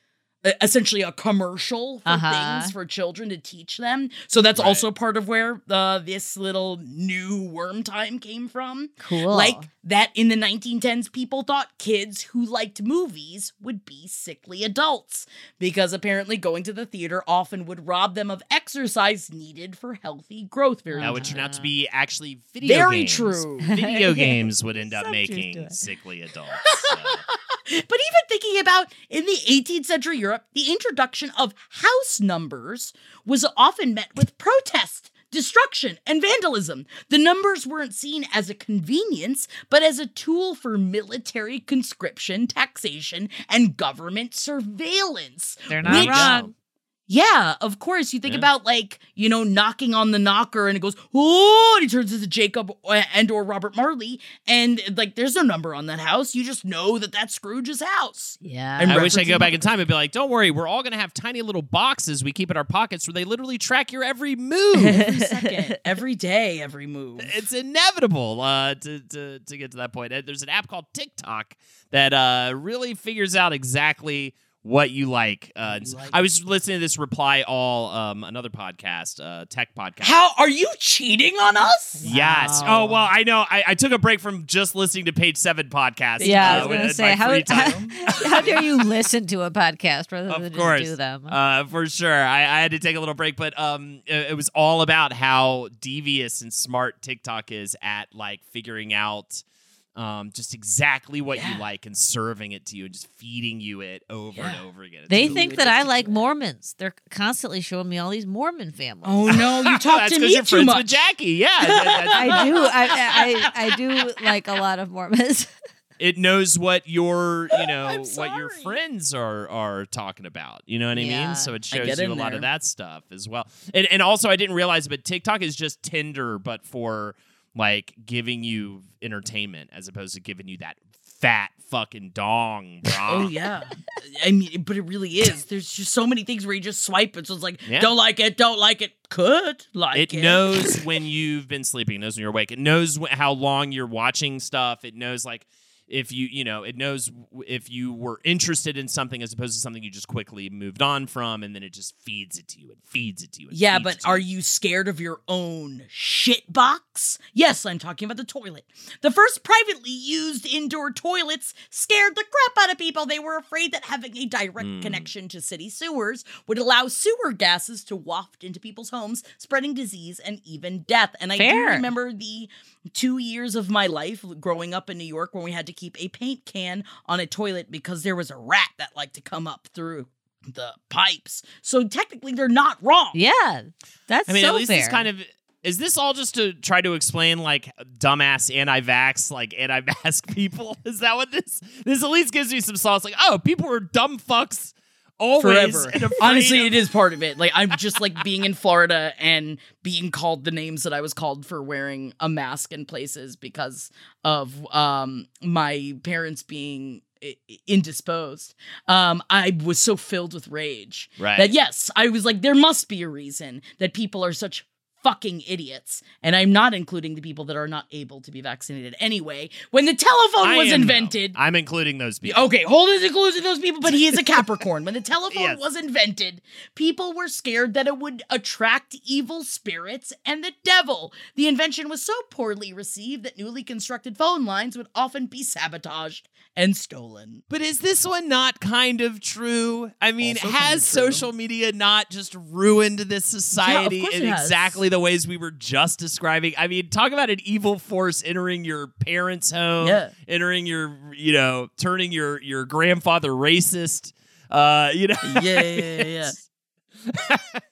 [0.60, 2.60] essentially a commercial for Uh-huh.
[2.60, 4.10] things for children to teach them.
[4.28, 4.66] So that's Right.
[4.66, 8.90] also part of where uh, this little new worm time came from.
[8.98, 9.34] Cool.
[9.34, 15.26] Like that in the 1910s, people thought kids who liked movies would be sickly adults
[15.58, 20.44] because apparently going to the theater often would rob them of exercise needed for healthy
[20.44, 20.82] growth.
[20.82, 23.12] Very That would turn out to be actually video Very games.
[23.14, 23.60] true.
[23.60, 26.50] Video games would end up Some making sickly adults.
[26.88, 26.96] so.
[27.64, 32.92] But even thinking about in the 18th century Europe, the introduction of house numbers
[33.24, 36.86] was often met with protest, destruction, and vandalism.
[37.08, 43.28] The numbers weren't seen as a convenience, but as a tool for military conscription, taxation,
[43.48, 45.56] and government surveillance.
[45.68, 46.54] They're not Which- wrong.
[47.12, 48.14] Yeah, of course.
[48.14, 48.38] You think Yeah.
[48.38, 52.10] about like, you know, knocking on the knocker and it goes, oh, and he turns
[52.12, 54.18] into Jacob uh, and or Robert Marley.
[54.46, 56.34] And like, there's no number on that house.
[56.34, 58.38] You just know that that's Scrooge's house.
[58.40, 58.78] Yeah.
[58.80, 59.64] I'm I wish I could go back in numbers.
[59.66, 62.50] time and be like, "Don't worry, we're all gonna have tiny little boxes we keep
[62.50, 66.86] in our pockets where they literally track your every move." Every second, every day, every
[66.86, 67.20] move.
[67.34, 70.12] it's inevitable uh, to, to to get to that point.
[70.12, 71.54] Uh, There's an app called TikTok
[71.90, 75.50] that uh, really figures out exactly what you like.
[75.56, 75.80] Uh,
[76.12, 80.04] I was listening to this Reply All, um, another podcast, uh, tech podcast.
[80.04, 82.02] How are you cheating on us?
[82.04, 82.62] Yes.
[82.64, 83.44] Oh well, I know.
[83.48, 86.26] I, I took a break from just listening to Page Seven podcast.
[86.26, 90.12] Yeah, I uh, was gonna say how how, how dare you listen to a podcast
[90.12, 91.26] rather of than course, just do them?
[91.28, 92.12] Uh, for sure.
[92.12, 95.12] I, I had to take a little break, but um, it, it was all about
[95.12, 99.42] how devious and smart TikTok is at like figuring out
[99.94, 101.52] um just exactly what Yeah.
[101.54, 104.52] you like and serving it to you and just feeding you it over Yeah.
[104.56, 105.00] and over again.
[105.02, 106.08] It's they really think that I like.
[106.08, 106.74] Mormons.
[106.78, 109.04] They're constantly showing me all these Mormon families.
[109.06, 110.76] Oh no, you talk That's to 'cause me you're too friends much.
[110.78, 111.32] with Jackie.
[111.32, 112.56] Yeah, that- I do.
[112.56, 115.46] I, I I do like a lot of Mormons.
[115.98, 120.88] it knows what your you know what your friends are are talking about you know
[120.88, 121.26] what i Yeah.
[121.28, 124.02] mean so it shows you in a lot of that stuff as well and, and
[124.02, 127.14] also i didn't realize but tiktok is just tinder but for
[127.54, 130.76] like giving you entertainment as opposed to giving you that
[131.20, 133.62] fat fucking dong bro Oh yeah,
[134.24, 135.46] I mean, but it really is.
[135.46, 137.26] There's just so many things where you just swipe it.
[137.26, 137.80] So it's like, Yeah.
[137.80, 140.22] don't like it, don't like it, could like it it.
[140.22, 141.96] knows when you've been sleeping.
[141.96, 142.52] It knows when you're awake.
[142.52, 144.84] It knows wh- how long you're watching stuff.
[144.84, 145.46] It knows like
[145.92, 147.10] if you you know it knows
[147.46, 151.06] if you were interested in something as opposed to something you just quickly moved on
[151.06, 153.48] from, and then it just feeds it to you and feeds it to you.
[153.50, 157.18] And Yeah, but are you scared of your own shit box?
[157.34, 158.64] Yes, I'm talking about the toilet.
[159.02, 163.06] The first privately used indoor toilets scared the crap out of people.
[163.06, 164.80] They were afraid that having a direct Hmm.
[164.80, 170.18] connection to city sewers would allow sewer gases to waft into people's homes, spreading disease
[170.18, 171.14] and even death.
[171.20, 172.48] And I do remember the
[172.92, 176.02] two years of my life growing up in New York when we had to keep
[176.02, 179.46] a paint can on a toilet because there was a rat that liked to come
[179.46, 180.06] up through
[180.46, 181.42] the pipes.
[181.62, 183.10] So technically, they're not wrong.
[183.14, 183.62] yeah,
[184.08, 184.78] that's I mean, so at least fair.
[184.78, 185.20] it's kind of.
[185.62, 190.76] Is this all just to try to explain like dumbass anti-vax, like anti-mask people?
[190.84, 191.60] Is that what this?
[191.84, 193.04] This at least gives me some sauce.
[193.04, 194.72] Like, oh, people were dumb fucks
[195.22, 195.42] always.
[195.84, 196.10] forever.
[196.20, 197.38] Honestly, of- it is part of it.
[197.38, 201.14] Like I'm just like being in Florida and being called the names that I was
[201.14, 203.90] called for wearing a mask in places because
[204.24, 207.02] of um my parents being
[207.66, 208.54] indisposed.
[208.88, 211.36] Um I was so filled with rage Right.
[211.38, 214.66] that yes, I was like there must be a reason that people are such
[215.02, 216.02] fucking idiots.
[216.22, 219.50] And I'm not including the people that are not able to be vaccinated anyway.
[219.70, 222.44] When the telephone I was am, invented, I'm including those people.
[222.44, 224.84] Okay, Holden's including those people, but he is a Capricorn.
[224.84, 225.58] when the telephone Yes.
[225.58, 226.40] was invented,
[226.74, 231.12] people were scared that it would attract evil spirits and the devil.
[231.34, 236.28] The invention was so poorly received that newly constructed phone lines would often be sabotaged
[236.54, 237.42] and stolen.
[237.48, 239.92] But is this one not kind of true?
[240.02, 241.12] I mean, Also kind has of true.
[241.12, 245.98] social media not just ruined this society course in exactly the ways we were just
[245.98, 246.54] describing?
[246.56, 250.10] I mean, talk about an evil force entering your parents' home, Yeah.
[250.28, 254.12] entering your, you know, turning your your grandfather racist.
[254.50, 256.30] Uh, you know, Yeah, yeah, yeah,
[257.24, 257.38] yeah.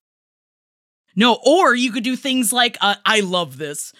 [1.21, 3.93] No, or you could do things like uh, I love this.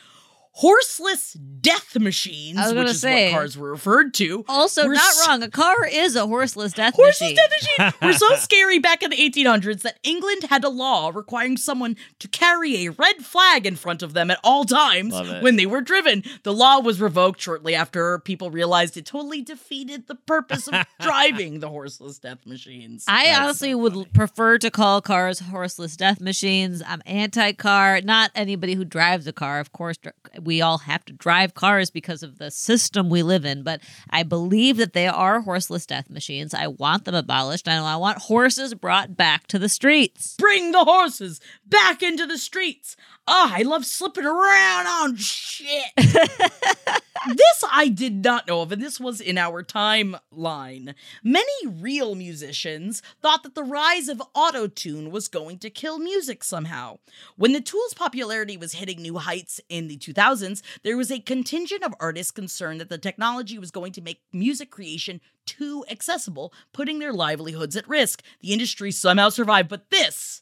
[0.53, 3.31] Horseless death machines, I was gonna which is say.
[3.31, 4.43] what cars were referred to.
[4.49, 5.41] Also, were not s- wrong.
[5.43, 7.37] A car is a horseless death Horseless machine.
[7.37, 11.09] Horseless death machine were so scary back in the 1800s that England had a law
[11.13, 15.55] requiring someone to carry a red flag in front of them at all times when
[15.55, 16.21] they were driven.
[16.43, 21.61] The law was revoked shortly after people realized it totally defeated the purpose of driving
[21.61, 23.05] the horseless death machines.
[23.07, 26.83] I That's honestly so would prefer to call cars horseless death machines.
[26.85, 28.01] I'm anti-car.
[28.01, 29.59] Not anybody who drives a car.
[29.61, 30.13] Of course, dr-
[30.43, 33.63] we all have to drive cars because of the system we live in.
[33.63, 36.53] But I believe that they are horseless death machines.
[36.53, 37.67] I want them abolished.
[37.67, 40.35] I want horses brought back to the streets.
[40.37, 42.95] Bring the horses back into the streets.
[43.27, 45.91] Ah, I love slipping around on shit.
[45.95, 50.95] this I did not know of, and this was in our timeline.
[51.23, 56.97] Many real musicians thought that the rise of autotune was going to kill music somehow.
[57.35, 61.83] When the tool's popularity was hitting new heights in the 2000s, there was a contingent
[61.83, 66.97] of artists concerned that the technology was going to make music creation too accessible, putting
[66.97, 68.23] their livelihoods at risk.
[68.41, 70.41] The industry somehow survived, but this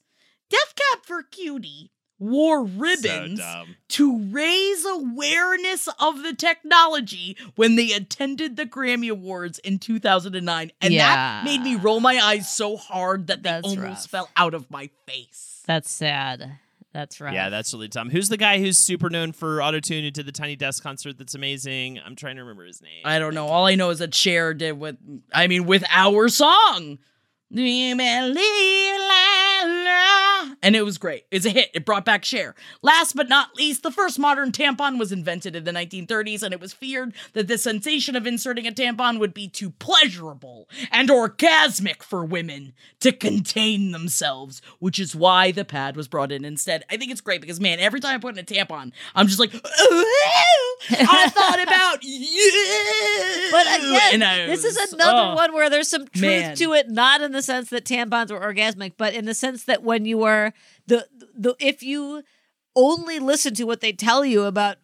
[0.49, 3.75] Death Cab for Cutie wore ribbons dumb.
[3.87, 10.71] to raise awareness of the technology when they attended the Grammy Awards in 2009.
[10.81, 11.15] And Yeah.
[11.15, 14.07] that made me roll my eyes so hard that they That's almost rough.
[14.09, 15.63] fell out of my face.
[15.65, 16.59] That's sad.
[16.91, 17.33] That's right.
[17.35, 18.09] Yeah, that's really dumb.
[18.09, 21.35] Who's the guy who's super known for autotune who did the Tiny Desk concert that's
[21.35, 21.99] amazing?
[22.03, 23.03] I'm trying to remember his name.
[23.05, 23.45] I don't know.
[23.47, 24.97] All I know is that Cher did with,
[25.31, 26.97] I mean, with our song.
[27.51, 28.35] Do you believe
[28.99, 29.38] la, la?
[30.61, 31.25] And it was great.
[31.31, 31.69] It's a hit.
[31.73, 32.55] It brought back Cher.
[32.81, 36.59] Last but not least, the first modern tampon was invented in the 1930s, and it
[36.59, 42.03] was feared that the sensation of inserting a tampon would be too pleasurable and orgasmic
[42.03, 46.83] for women to contain themselves, which is why the pad was brought in instead.
[46.89, 49.39] I think it's great because, man, every time I put in a tampon, I'm just
[49.39, 53.49] like, I thought about you.
[53.51, 55.35] But again, I this is another oh.
[55.35, 56.55] one where there's some truth man.
[56.55, 59.83] to it, not in the sense that tampons were orgasmic, but in the sense that
[59.83, 60.53] when you are
[60.87, 62.23] the the if you
[62.75, 64.77] only listen to what they tell you about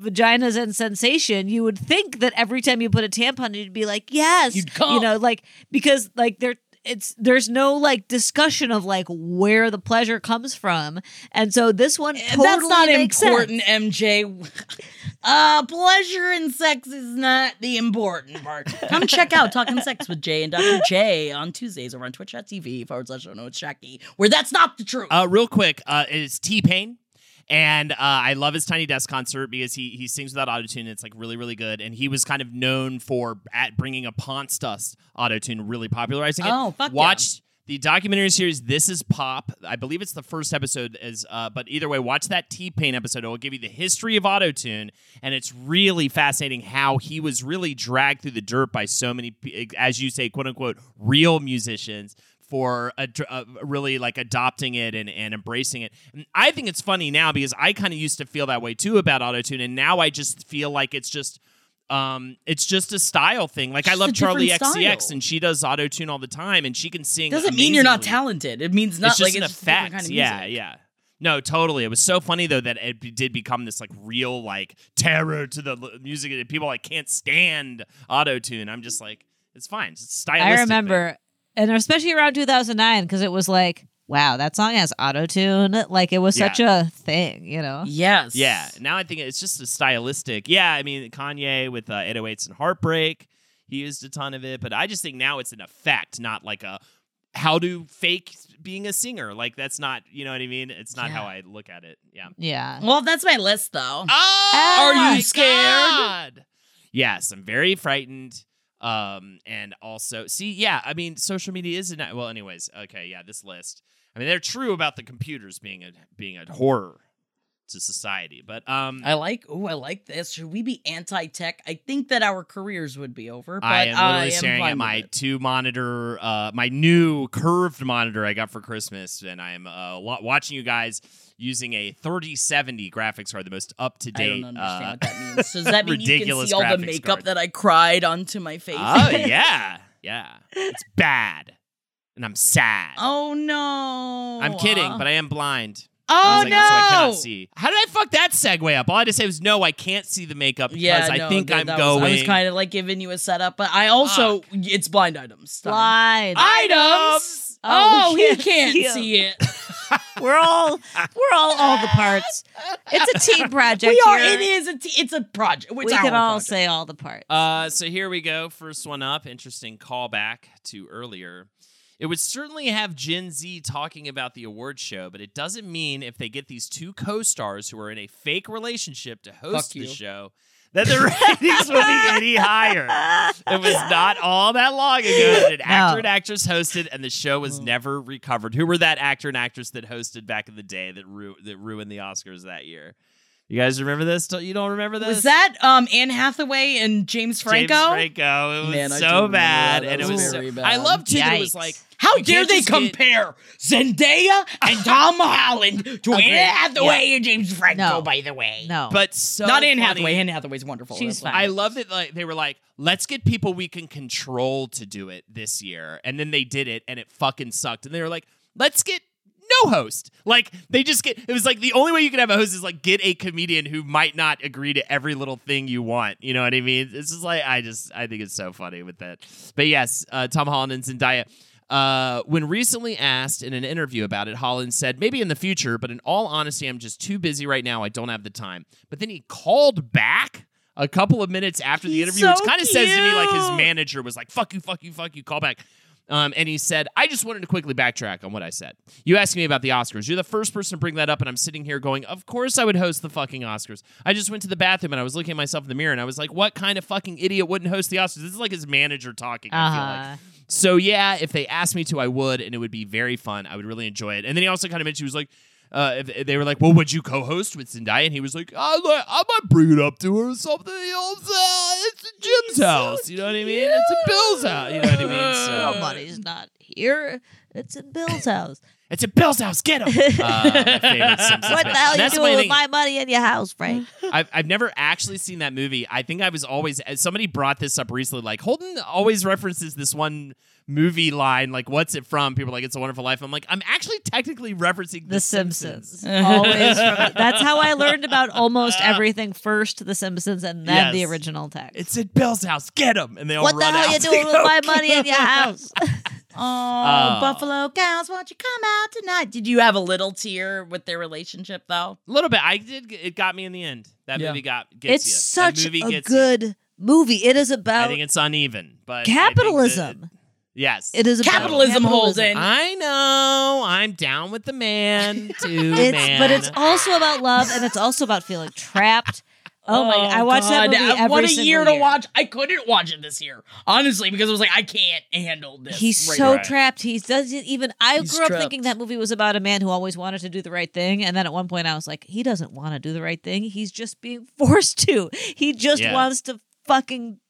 [0.00, 3.86] vaginas and sensation, you would think that every time you put a tampon, you'd be
[3.86, 4.94] like, yes, You'd come.
[4.94, 6.56] you know, like because like there.
[6.88, 11.00] It's there's no like discussion of like where the pleasure comes from,
[11.32, 13.96] and so this one totally That's not makes important, sense.
[14.00, 14.50] MJ.
[15.20, 18.66] Uh, pleasure and sex is not the important part.
[18.88, 20.80] Come check out Talking Sex with Jay and Dr.
[20.88, 24.84] J on Tuesdays over on twitch.tv forward slash no it's Jackie, where that's not the
[24.84, 25.08] truth.
[25.10, 26.98] Uh, real quick, uh, it's T-Pain.
[27.50, 30.86] And uh, I love his Tiny Desk concert because he he sings without autotune.
[30.86, 34.12] It's like really really good, and he was kind of known for at bringing a
[34.12, 36.50] Ponce Dust autotune, really popularizing it.
[36.52, 36.96] Oh, fuck yeah.
[36.96, 38.62] Watch the documentary series.
[38.62, 39.52] This is Pop.
[39.66, 40.98] I believe it's the first episode.
[41.00, 43.24] Is uh, but either way, watch that T-Pain episode.
[43.24, 44.90] It will give you the history of autotune,
[45.22, 49.34] and it's really fascinating how he was really dragged through the dirt by so many,
[49.76, 52.14] as you say, quote unquote, real musicians
[52.48, 55.92] for a, uh, really like adopting it and, and embracing it.
[56.12, 58.74] And I think it's funny now because I kind of used to feel that way
[58.74, 61.40] too about autotune, and now I just feel like it's just
[61.90, 65.12] um it's just a style thing like i love Charli XCX style.
[65.12, 67.72] and she does auto tune all the time and she can sing It Doesn't mean
[67.72, 68.60] you're not talented.
[68.60, 70.56] It means not it's just like an it's just effect kind of yeah music.
[70.56, 70.76] yeah
[71.18, 74.76] no totally it was so funny though that it did become this like real like
[74.96, 79.24] terror to the music and people like can't stand auto tune i'm just like
[79.54, 81.16] it's fine it's stylistic I remember,
[81.58, 85.76] and especially around 2009, because it was like, wow, that song has auto tune.
[85.90, 86.46] Like it was Yeah.
[86.46, 87.84] such a thing, you know?
[87.86, 88.34] Yes.
[88.34, 88.68] Yeah.
[88.80, 90.48] Now I think it's just a stylistic.
[90.48, 90.72] Yeah.
[90.72, 93.28] I mean, Kanye with uh, 808s and Heartbreak,
[93.66, 94.60] he used a ton of it.
[94.62, 96.78] But I just think now it's an effect, not like a
[97.34, 99.34] how to fake being a singer.
[99.34, 100.70] Like that's not, you know what I mean?
[100.70, 101.98] It's not how I look at it.
[102.12, 102.28] Yeah.
[102.38, 102.80] Yeah.
[102.82, 104.06] Well, that's my list though.
[104.08, 105.44] Oh, Are you scared?
[105.44, 106.44] God.
[106.92, 108.42] Yes, I'm very frightened.
[108.80, 112.28] Um, and also, see, yeah, I mean, social media is an well.
[112.28, 113.82] Anyways, okay, yeah, this list.
[114.14, 117.00] I mean, they're true about the computers being a being a horror
[117.70, 119.44] to society, but um, I like.
[119.48, 120.32] Oh, I like this.
[120.32, 121.60] Should we be anti-tech?
[121.66, 123.60] I think that our careers would be over.
[123.60, 128.24] But I am literally am staring at my two monitor, uh, my new curved monitor
[128.24, 131.02] I got for Christmas, and I am uh, watching you guys
[131.38, 134.22] using a 3070 graphics card, the most up to date.
[134.24, 134.40] I date.
[134.42, 135.48] don't understand uh, what that means.
[135.48, 137.24] So does that mean you can ridiculous see all the makeup card.
[137.26, 138.76] that I cried onto my face?
[138.78, 141.52] Oh yeah, yeah, it's bad,
[142.16, 142.94] and I'm sad.
[142.98, 144.40] Oh no!
[144.42, 145.86] I'm kidding, but I am blind.
[146.10, 147.12] Oh It's like, So I cannot no!
[147.12, 147.48] see.
[147.54, 148.88] How did I fuck that segue up?
[148.88, 149.62] All I had to say was no.
[149.62, 152.00] I can't see the makeup because Yeah, I no, think that- I'm that going.
[152.00, 155.18] Was, I was kind of like giving you a setup, but I also it's blind
[155.18, 155.60] items.
[155.60, 155.70] time.
[156.34, 156.38] Blind.
[156.38, 157.58] items.
[157.62, 158.92] Oh, Oh, he can't can't see 'em.
[158.94, 159.44] see it.
[160.20, 162.44] We're all we're all all the parts.
[162.92, 163.90] It's a team project.
[163.92, 164.18] we are.
[164.18, 164.34] here.
[164.34, 164.78] It is a.
[164.78, 165.72] T- it's a project.
[165.72, 166.46] It's We our can all project.
[166.48, 167.24] say all the parts.
[167.30, 168.48] Uh, so here we go.
[168.48, 169.26] First one up.
[169.26, 171.46] Interesting callback to earlier.
[171.98, 176.02] It would certainly have Gen Z talking about the award show, but it doesn't mean
[176.02, 179.68] if they get these two co-stars who are in a fake relationship to host Fuck
[179.72, 179.86] the you.
[179.88, 180.32] show,
[180.72, 182.86] that the ratings would be any higher.
[183.46, 185.98] It was not all that long ago that an actor No.
[185.98, 187.64] and actress hosted, and the show was mm.
[187.64, 188.54] never recovered.
[188.54, 191.56] Who were that actor and actress that hosted back in the day that ru- that
[191.56, 192.94] ruined the Oscars that year?
[193.48, 194.28] You guys remember this?
[194.30, 195.08] You don't remember this?
[195.08, 197.74] Was that um Anne Hathaway and James Franco?
[197.74, 198.52] James Franco.
[198.52, 200.32] It was Man, so bad, and That it was was.
[200.32, 200.64] very so, bad.
[200.66, 201.74] I love too that it was like.
[202.00, 206.26] How dare they just get- compare Zendaya and Tom Holland to Agreed.
[206.30, 207.82] Anne Hathaway and James Franco?
[207.88, 208.02] No.
[208.02, 208.88] By the way, no.
[208.92, 209.82] But so not Anne funny.
[209.88, 210.14] Hathaway.
[210.14, 210.96] Anne Hathaway's wonderful.
[210.96, 211.32] She's fine.
[211.34, 215.08] I love that like they were like, let's get people we can control to do
[215.08, 217.84] it this year, and then they did it, and it fucking sucked.
[217.86, 219.00] And they were like, let's get
[219.64, 220.10] no host.
[220.24, 221.18] Like they just get.
[221.18, 223.14] It was like the only way you could have a host is like get a
[223.14, 226.18] comedian who might not agree to every little thing you want.
[226.20, 226.90] You know what I mean?
[226.92, 229.18] It's just like I just I think it's so funny with that.
[229.54, 231.24] But yes, uh, Tom Holland and Zendaya.
[231.70, 235.76] Uh, when recently asked in an interview about it, Holland said, maybe in the future,
[235.76, 237.82] but in all honesty, I'm just too busy right now.
[237.82, 238.64] I don't have the time.
[238.88, 240.46] But then he called back
[240.78, 243.12] a couple of minutes after the He's interview, so which kind of says to me
[243.12, 245.58] like his manager was like, fuck you, fuck you, fuck you, call back.
[246.08, 248.76] Um, and he said, I just wanted to quickly backtrack on what I said.
[249.04, 250.08] You asked me about the Oscars.
[250.08, 252.56] You're the first person to bring that up, and I'm sitting here going, Of course
[252.58, 253.82] I would host the fucking Oscars.
[254.06, 255.92] I just went to the bathroom and I was looking at myself in the mirror
[255.92, 258.16] and I was like, What kind of fucking idiot wouldn't host the Oscars?
[258.16, 260.00] This is like his manager talking, I feel like.
[260.00, 260.16] Uh-huh.
[260.48, 263.46] So yeah, if they asked me to, I would, and it would be very fun.
[263.46, 264.24] I would really enjoy it.
[264.24, 265.28] And then he also kind of mentioned he was like,
[265.72, 268.34] uh, if- if they were like, "Well, would you co-host with Zendaya?" And he was
[268.34, 270.72] like, "I, like, I might bring it up to her or something.
[270.72, 271.78] You know what I'm?
[271.92, 273.10] It's in Jim's house.
[273.10, 273.70] You know what I mean?
[273.70, 274.72] It's in Bill's house.
[274.72, 275.34] You know what I mean?
[275.46, 277.20] So Nobody's not here.
[277.54, 278.60] It's in Bill's house.
[278.90, 279.60] It's in Bill's house.
[279.62, 279.88] Get him.
[280.28, 283.20] Uh, my favorite Simpsons what the hell you That's doing with my money in your
[283.20, 283.86] house, Frank?
[284.12, 285.86] I've, I've never actually seen that movie.
[285.90, 288.22] I think I was always somebody brought this up recently.
[288.22, 290.34] Like Holden always references this one
[290.66, 293.46] movie line, like "What's it from?" People are like, "It's a Wonderful Life." I'm like,
[293.48, 296.00] I'm actually technically referencing The, The Simpsons.
[296.00, 296.26] Simpsons.
[296.26, 296.78] Always.
[296.78, 299.32] From, that's how I learned about almost everything.
[299.32, 301.76] First, The Simpsons, and then the original text.
[301.76, 302.70] It's at Bill's house.
[302.70, 303.16] Get him!
[303.18, 305.14] And they all what the hell out you to doing with my money in your
[305.16, 305.70] house?
[306.38, 307.20] Oh, Oh.
[307.20, 309.30] Buffalo Cows, won't you come out tonight?
[309.30, 311.98] Did you have a little tear with their relationship though?
[312.06, 312.40] A little bit.
[312.42, 312.92] I did.
[312.92, 313.88] It got me in the end.
[314.06, 314.28] That Yeah.
[314.28, 315.12] movie got gets it's you.
[315.18, 316.14] such movie a gets you.
[316.16, 317.24] good movie.
[317.24, 317.84] It is about.
[317.84, 320.10] I think it's uneven, but I that- capitalism.
[320.54, 322.36] yes, It is about Capitalism, Holden.
[322.36, 323.62] I know.
[323.64, 326.20] I'm down with the man too, It's, man.
[326.20, 329.22] but it's also about love, and it's also about feeling trapped.
[329.68, 329.94] Oh, my!
[329.96, 332.06] I watched that God, movie uh, every What a single year to watch!
[332.14, 335.76] I couldn't watch it this year, honestly, because I was like, I can't handle this.
[335.78, 336.44] He's right so right.
[336.44, 336.82] trapped.
[336.82, 337.72] He doesn't even.
[337.80, 338.40] I He's grew up trapped.
[338.42, 341.04] thinking that movie was about a man who always wanted to do the right thing,
[341.04, 343.22] and then at one point I was like, he doesn't want to do the right
[343.22, 343.42] thing.
[343.44, 345.10] He's just being forced to.
[345.12, 345.92] He just Yeah.
[345.92, 347.20] wants to fucking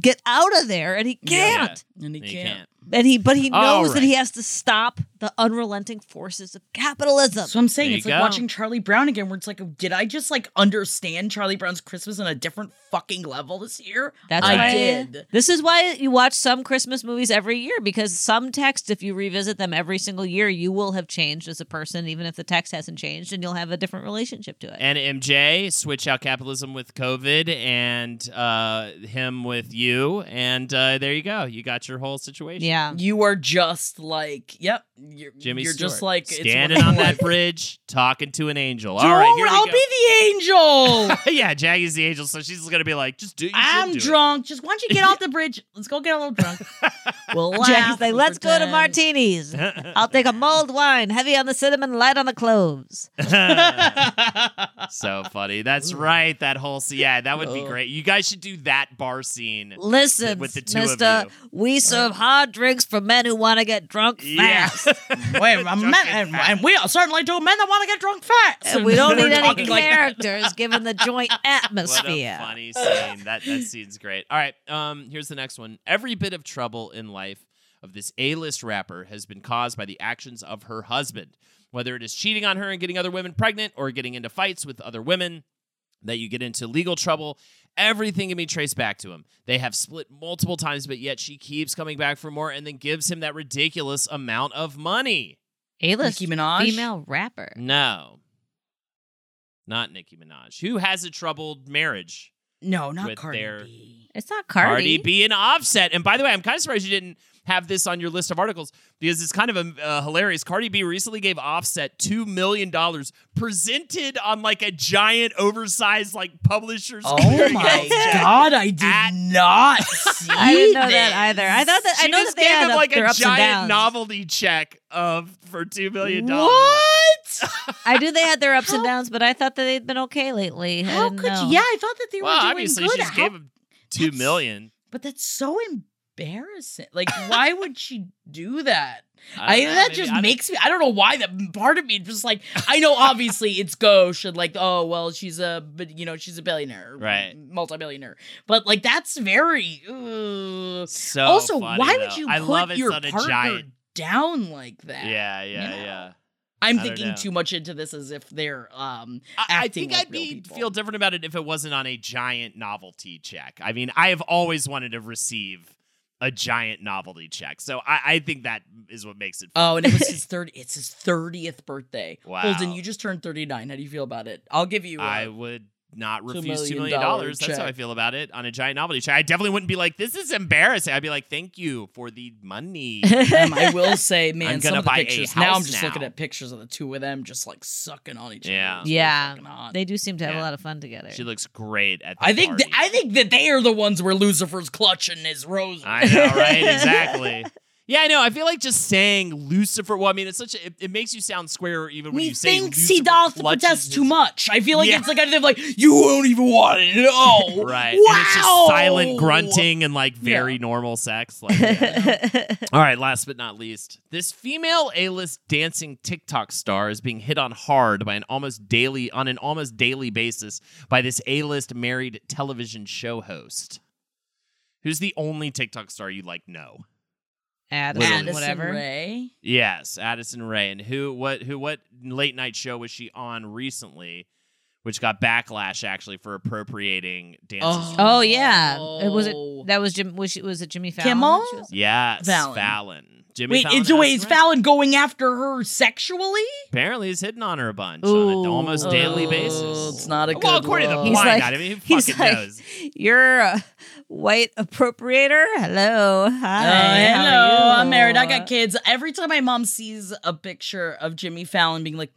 [0.00, 1.84] get out of there, and he can't.
[2.02, 2.56] And he You can't.
[2.56, 2.68] can't.
[2.92, 6.60] And he, but he All knows that he has to stop the unrelenting forces of
[6.74, 7.46] capitalism.
[7.46, 8.20] So I'm saying There it's like go.
[8.20, 12.20] watching Charlie Brown again, where it's like, did I just like understand Charlie Brown's Christmas
[12.20, 14.12] on a different fucking level this year?
[14.28, 15.26] That's I why did.
[15.30, 19.14] This is why you watch some Christmas movies every year because some text, if you
[19.14, 22.44] revisit them every single year, you will have changed as a person, even if the
[22.44, 24.76] text hasn't changed, and you'll have a different relationship to it.
[24.78, 30.22] And MJ, switch out capitalism with COVID and uh, him with you.
[30.22, 31.44] And uh, there you go.
[31.44, 32.62] You got your whole situation.
[32.66, 32.94] yeah.
[32.96, 35.90] You are just like, yep, you're, Jimmy you're Stewart.
[35.90, 38.96] just like standing one on of that bridge, talking to an angel.
[38.98, 39.72] Don't, All right, here I'll go.
[39.72, 41.16] be the angel.
[41.34, 43.46] yeah, Jackie's the angel, so she's gonna be like, just do.
[43.46, 44.02] You I'm do it.
[44.02, 44.46] drunk.
[44.46, 45.62] Just why don't you get off the bridge?
[45.74, 46.60] Let's go get a little drunk.
[47.34, 47.66] We'll laugh.
[47.66, 49.56] Jackie's like, let's go to martinis.
[49.96, 53.10] I'll take a mulled wine, heavy on the cinnamon, light on the cloves.
[54.90, 55.62] so funny.
[55.62, 56.38] That's right.
[56.40, 56.98] That whole scene.
[56.98, 57.66] Yeah, that would be Oh.
[57.66, 57.88] great.
[57.88, 59.63] You guys should do that bar scene.
[59.76, 61.48] Listen, With the two of mister, you.
[61.52, 64.68] we serve hard drinks for men who want to get drunk Yeah.
[64.68, 64.86] fast.
[65.40, 68.00] Wait, Drunk men, and and, and we are certainly two men that want to get
[68.00, 68.76] drunk fast.
[68.76, 72.38] And we don't need any talking like characters given the joint What a atmosphere.
[72.38, 73.24] funny scene.
[73.24, 74.24] That that scene's great.
[74.30, 75.78] All right, um, here's the next one.
[75.86, 77.44] Every bit of trouble in life
[77.82, 81.36] of this A-list rapper has been caused by the actions of her husband.
[81.70, 84.64] Whether it is cheating on her and getting other women pregnant, or getting into fights
[84.64, 85.42] with other women,
[86.04, 87.36] that you get into legal trouble.
[87.76, 89.24] Everything can be traced back to him.
[89.46, 92.76] They have split multiple times, but yet she keeps coming back for more and then
[92.76, 95.38] gives him that ridiculous amount of money.
[95.82, 96.64] A-list Nicki Minaj?
[96.64, 97.52] female rapper.
[97.56, 98.20] No,
[99.66, 102.32] not Nicki Minaj, who has a troubled marriage.
[102.62, 104.08] No, not With Cardi their- B.
[104.14, 104.68] It's not Cardi.
[104.68, 105.92] Cardi B and Offset.
[105.92, 108.30] And by the way, I'm kind of surprised you didn't have this on your list
[108.30, 110.44] of articles because it's kind of a, uh, hilarious.
[110.44, 112.70] Cardi B recently gave Offset $2 million
[113.34, 117.04] presented on like a giant, oversized, like publisher's.
[117.06, 117.88] Oh my
[118.22, 120.92] god, I did At- not see I didn't know this.
[120.92, 121.46] that either.
[121.46, 123.18] I thought that I She know just that they gave had him like a ups
[123.20, 126.26] and giant novelty check of for $2 million.
[126.26, 127.42] What?
[127.84, 130.32] I knew they had their ups and downs, but I thought that they'd been okay
[130.32, 130.82] lately.
[130.82, 131.46] How could know.
[131.46, 131.52] you?
[131.54, 132.92] Yeah, I thought that they were Well, doing obviously, good.
[132.92, 133.50] she just How- gave him
[133.90, 134.70] 2 That's- million.
[134.90, 135.84] But that's so embarrassing.
[136.92, 139.02] Like, why would she do that?
[139.38, 140.58] I I, know, that just I makes me.
[140.62, 141.16] I don't know why.
[141.16, 142.94] That part of me just like I know.
[142.94, 146.94] Obviously, it's gauche and like oh well, she's a but you know she's a billionaire,
[146.98, 147.34] Right.
[147.48, 148.16] multi-billionaire.
[148.46, 149.82] But like that's very.
[149.88, 152.04] Uh, So also, funny, why though.
[152.04, 153.66] would you I put your partner giant.
[153.94, 155.06] down like that?
[155.06, 155.76] Yeah, yeah, know?
[155.76, 156.12] yeah.
[156.60, 157.14] I'm thinking know.
[157.14, 160.34] too much into this as if they're um I, I acting think like I'd be
[160.36, 160.56] people.
[160.56, 163.58] feel different about it if it wasn't on a giant novelty check.
[163.62, 165.74] I mean, I have always wanted to receive
[166.24, 169.50] a giant novelty check, so I, I think that is what makes it.
[169.52, 169.62] Fun.
[169.72, 170.50] Oh, and it was his third.
[170.54, 172.18] It's his thirtieth birthday.
[172.24, 172.40] Wow.
[172.40, 173.68] Holden, you just turned thirty nine.
[173.68, 174.42] How do you feel about it?
[174.50, 175.00] I'll give you.
[175.00, 177.38] uh, I would not $2 refuse two million million dollars.
[177.38, 177.64] That's how.
[177.64, 179.14] I feel about it on a giant novelty check.
[179.14, 182.32] I definitely wouldn't be like, "This is embarrassing." I'd be like, "Thank you for the
[182.42, 183.02] money."
[183.34, 185.34] Um, I will say, man, I'm some gonna of the buy pictures.
[185.34, 188.16] Now I'm house just looking at pictures of the two of them just like sucking
[188.16, 188.72] on each Yeah.
[188.72, 188.80] other.
[188.82, 190.40] It's really Yeah, they do seem to have Yeah.
[190.40, 191.10] a lot of fun together.
[191.10, 192.18] she looks great at.
[192.20, 192.64] The I think party.
[192.64, 195.82] th- I think that they are the ones where Lucifer's clutching his rose.
[195.84, 196.62] I know, right?
[196.74, 197.44] exactly.
[197.86, 198.22] Yeah, I know.
[198.22, 199.94] I feel like just saying Lucifer.
[199.94, 200.66] Well, I mean, it's such a.
[200.66, 203.34] It, it makes you sound square even when he you say thinks Lucifer he does
[203.34, 204.48] protest too much.
[204.50, 205.00] I feel like Yeah.
[205.00, 207.64] it's like kind of like you won't even want to know.
[207.74, 207.94] Right.
[207.98, 208.14] Wow.
[208.14, 210.58] And it's just silent grunting and like very Yeah.
[210.60, 211.42] normal sex.
[211.42, 211.60] Like,
[212.72, 217.36] All right, last but not least, this female A-list dancing TikTok star is being hit
[217.36, 222.20] on hard by an almost daily on an almost daily basis by this A-list married
[222.28, 223.80] television show host.
[224.84, 226.78] Who's the only TikTok star you like know?
[227.74, 228.72] Addison, Addison whatever.
[228.72, 229.30] Rae.
[229.42, 230.70] Yes, Addison Rae.
[230.70, 234.26] And who what who what late night show was she on recently?
[234.82, 237.94] Which got backlash actually for appropriating dances.
[237.98, 239.34] Oh, oh yeah, it was it.
[239.34, 239.64] Oh.
[239.66, 240.14] That was Jim.
[240.14, 241.10] Was, she, was it Jimmy Fallon?
[241.10, 241.38] Kimmel?
[241.54, 242.54] was- Yes, Fallon.
[242.54, 243.06] Fallon.
[243.34, 244.28] Jimmy Wait, Fallon it's, wait, is Rae?
[244.28, 246.42] Fallon going after her sexually?
[246.68, 249.94] Apparently, he's hitting on her a bunch on an almost daily Oh, basis.
[249.94, 251.06] It's not a good Well, according to the look.
[251.08, 252.62] He's like- guy, I mean, who he's fucking like, knows?
[252.94, 253.64] You're a
[254.14, 255.44] white appropriator.
[255.56, 257.06] Hello, Oh, hi.
[257.08, 257.70] how hello.
[257.76, 258.16] I'm married.
[258.16, 258.76] I got kids.
[258.86, 262.12] Every time my mom sees a picture of Jimmy Fallon being like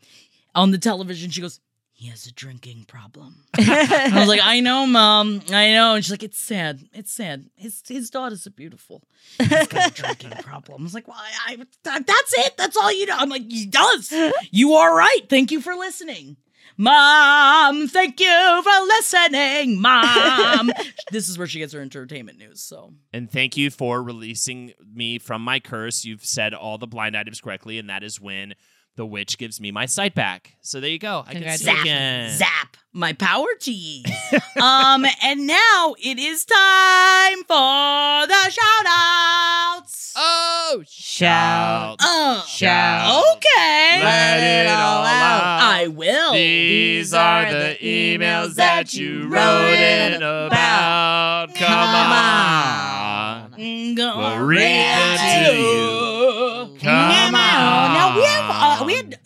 [0.55, 1.59] on the television, she goes,
[1.91, 3.43] he has a drinking problem.
[3.57, 5.41] I was like, I know, mom.
[5.51, 5.95] I know.
[5.95, 6.87] And she's like, it's sad.
[6.93, 7.49] It's sad.
[7.55, 9.01] His his daughters are beautiful.
[9.39, 10.81] He's got a drinking problem.
[10.81, 11.17] I was like, well,
[11.47, 12.55] I, I, that's it.
[12.55, 13.15] That's all you know.
[13.17, 14.13] I'm like, he does.
[14.51, 15.21] You are right.
[15.27, 16.37] Thank you for listening.
[16.75, 20.71] Mom, thank you for listening, Mom.
[21.11, 22.61] this is where she gets her entertainment news.
[22.61, 26.03] So And thank you for releasing me from my curse.
[26.03, 28.53] You've said all the blind items correctly, and that is when
[28.97, 30.55] the witch gives me my sight back.
[30.61, 31.23] So there you go.
[31.25, 32.35] I can see again.
[32.35, 34.03] Zap my power to ye.
[34.61, 40.13] um, and now it is time for the shout outs.
[40.17, 41.97] Oh, Shout.
[42.01, 43.23] Oh, Shout.
[43.35, 44.01] okay.
[44.03, 45.59] Let it all out.
[45.61, 46.33] I will.
[46.33, 51.53] These are the emails that you wrote in about.
[51.53, 52.77] Come on.
[53.95, 55.86] Go We'll read them to you.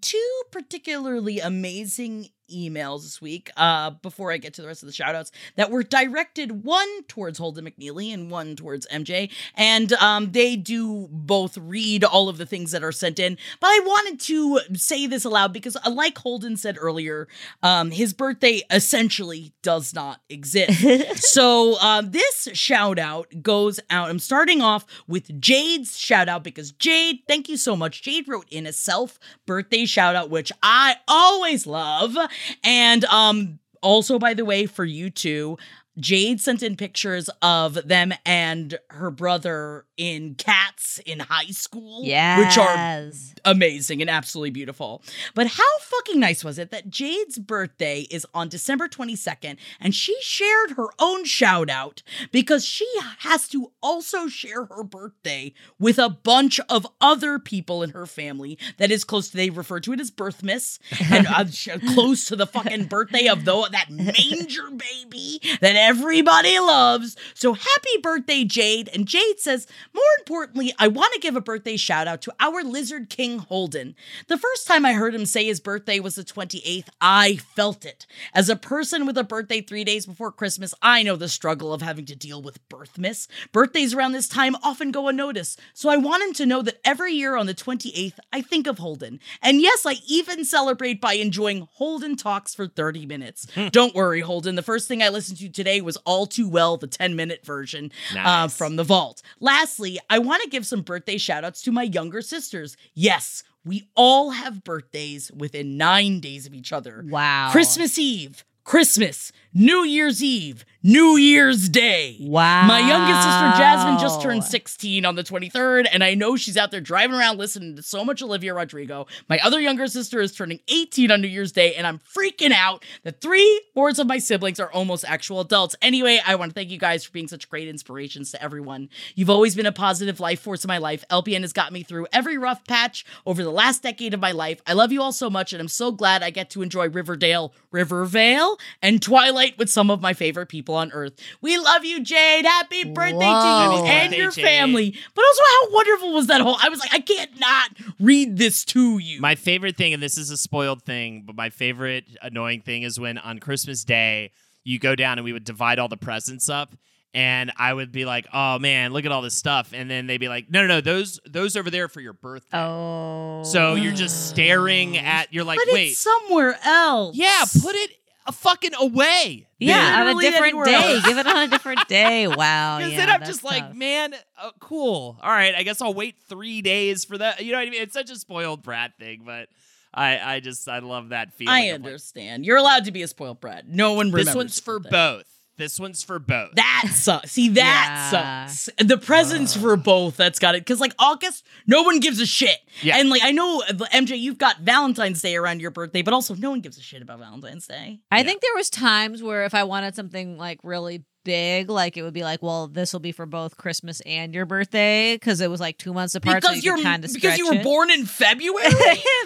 [0.00, 3.50] two particularly amazing emails this week.
[3.56, 7.02] Uh, before I get to the rest of the shout outs that were directed one
[7.04, 12.38] towards Holden McNeely and one towards MJ, and um, they do both read all of
[12.38, 13.36] the things that are sent in.
[13.60, 17.28] But I wanted to say this aloud because, uh, like Holden said earlier,
[17.62, 21.16] um, his birthday essentially does not exist.
[21.32, 24.10] so um, this shout out goes out.
[24.10, 28.02] I'm starting off with Jade's shout out because Jade, thank you so much.
[28.02, 32.16] Jade wrote in a self birthday shout out, which I always love.
[32.62, 35.58] And um, also, by the way, for you two,
[35.98, 42.38] Jade sent in pictures of them and her brother in Cats in high school, Yes.
[42.38, 43.10] which are
[43.52, 45.02] amazing and absolutely beautiful.
[45.34, 50.16] But how fucking nice was it that Jade's birthday is on December 22nd and she
[50.20, 52.02] shared her own shout out
[52.32, 52.86] because she
[53.20, 58.58] has to also share her birthday with a bunch of other people in her family
[58.78, 60.78] that is close to, they refer to it as birthmas
[61.10, 61.44] and uh,
[61.94, 67.16] close to the fucking birthday of the, that manger baby that everybody loves.
[67.34, 68.88] So happy birthday, Jade.
[68.92, 69.66] And Jade says,
[69.96, 73.96] more importantly, I want to give a birthday shout out to our Lizard King Holden.
[74.28, 78.06] The first time I heard him say his birthday was the 28th, I felt it.
[78.34, 81.80] As a person with a birthday three days before Christmas, I know the struggle of
[81.80, 83.26] having to deal with birthmas.
[83.52, 87.14] Birthdays around this time often go unnoticed, so I want him to know that every
[87.14, 89.18] year on the 28th, I think of Holden.
[89.40, 93.46] And yes, I even celebrate by enjoying Holden Talks for 30 minutes.
[93.70, 94.56] Don't worry, Holden.
[94.56, 97.90] The first thing I listened to today was All Too Well, the 10 minute version
[98.14, 99.22] uh, from the vault.
[99.40, 102.76] Lastly, I want to give some birthday shout outs to my younger sisters.
[102.94, 107.04] Yes, we all have birthdays within nine days of each other.
[107.08, 107.50] Wow.
[107.52, 112.16] Christmas Eve, Christmas, New Year's Eve, New Year's Day.
[112.20, 112.68] Wow.
[112.68, 116.70] My youngest sister Jasmine just turned 16 on the 23rd, and I know she's out
[116.70, 119.08] there driving around listening to so much Olivia Rodrigo.
[119.28, 122.84] My other younger sister is turning 18 on New Year's Day, and I'm freaking out
[123.02, 125.74] that three fourths of my siblings are almost actual adults.
[125.82, 128.88] Anyway, I want to thank you guys for being such great inspirations to everyone.
[129.16, 131.04] You've always been a positive life force in my life.
[131.10, 134.62] LPN has got me through every rough patch over the last decade of my life.
[134.68, 137.52] I love you all so much, and I'm so glad I get to enjoy Riverdale,
[137.72, 141.14] Rivervale, and Twilight with some of my favorite people on earth.
[141.40, 142.44] We love you, Jade.
[142.44, 143.84] Happy birthday to you Whoa.
[143.86, 144.44] And your Jade.
[144.44, 144.94] family.
[145.14, 146.56] But also, how wonderful was that whole?
[146.62, 149.20] I was like, I can't not read this to you.
[149.20, 153.00] My favorite thing, and this is a spoiled thing, but my favorite annoying thing is
[153.00, 154.30] when on Christmas Day
[154.64, 156.74] you go down and we would divide all the presents up.
[157.14, 160.18] And I would be like, "Oh man, look at all this stuff!" And then they'd
[160.18, 163.42] be like, "No, no, no, those those over there for your birthday." Oh.
[163.42, 165.32] So you're just staring at.
[165.32, 167.16] You're like, Put "Wait, it somewhere else.
[167.16, 167.90] yeah, put it
[168.26, 171.00] a fucking away." Yeah, on a different day.
[171.04, 172.26] Give it on a different day.
[172.26, 172.78] Wow.
[172.78, 175.18] Because yeah, then I'm that's just like, man, uh, cool.
[175.22, 177.44] All right, I guess I'll wait three days for that.
[177.44, 177.82] You know what I mean?
[177.82, 179.48] It's such a spoiled brat thing, but
[179.94, 181.54] I, I just, I love that feeling.
[181.54, 182.44] I of, like, understand.
[182.44, 183.66] You're allowed to be a spoiled brat.
[183.66, 184.26] No one remembers.
[184.26, 184.90] this one's for birthday.
[184.90, 185.35] both.
[185.58, 186.52] This one's for both.
[186.54, 187.32] That sucks.
[187.32, 188.46] See, that Yeah.
[188.46, 188.68] sucks.
[188.78, 190.16] The presents for both.
[190.16, 190.60] That's got it.
[190.60, 192.58] Because like August, no one gives a shit.
[192.82, 192.98] Yeah.
[192.98, 196.34] And like I know uh, MJ, you've got Valentine's Day around your birthday, but also
[196.34, 198.00] no one gives a shit about Valentine's Day.
[198.10, 202.02] I think there was times where if I wanted something like really big, like it
[202.02, 205.50] would be like, well, this will be for both Christmas and your birthday because it
[205.50, 206.36] was like two months apart.
[206.40, 208.70] because so you you're kind of because you were born in February.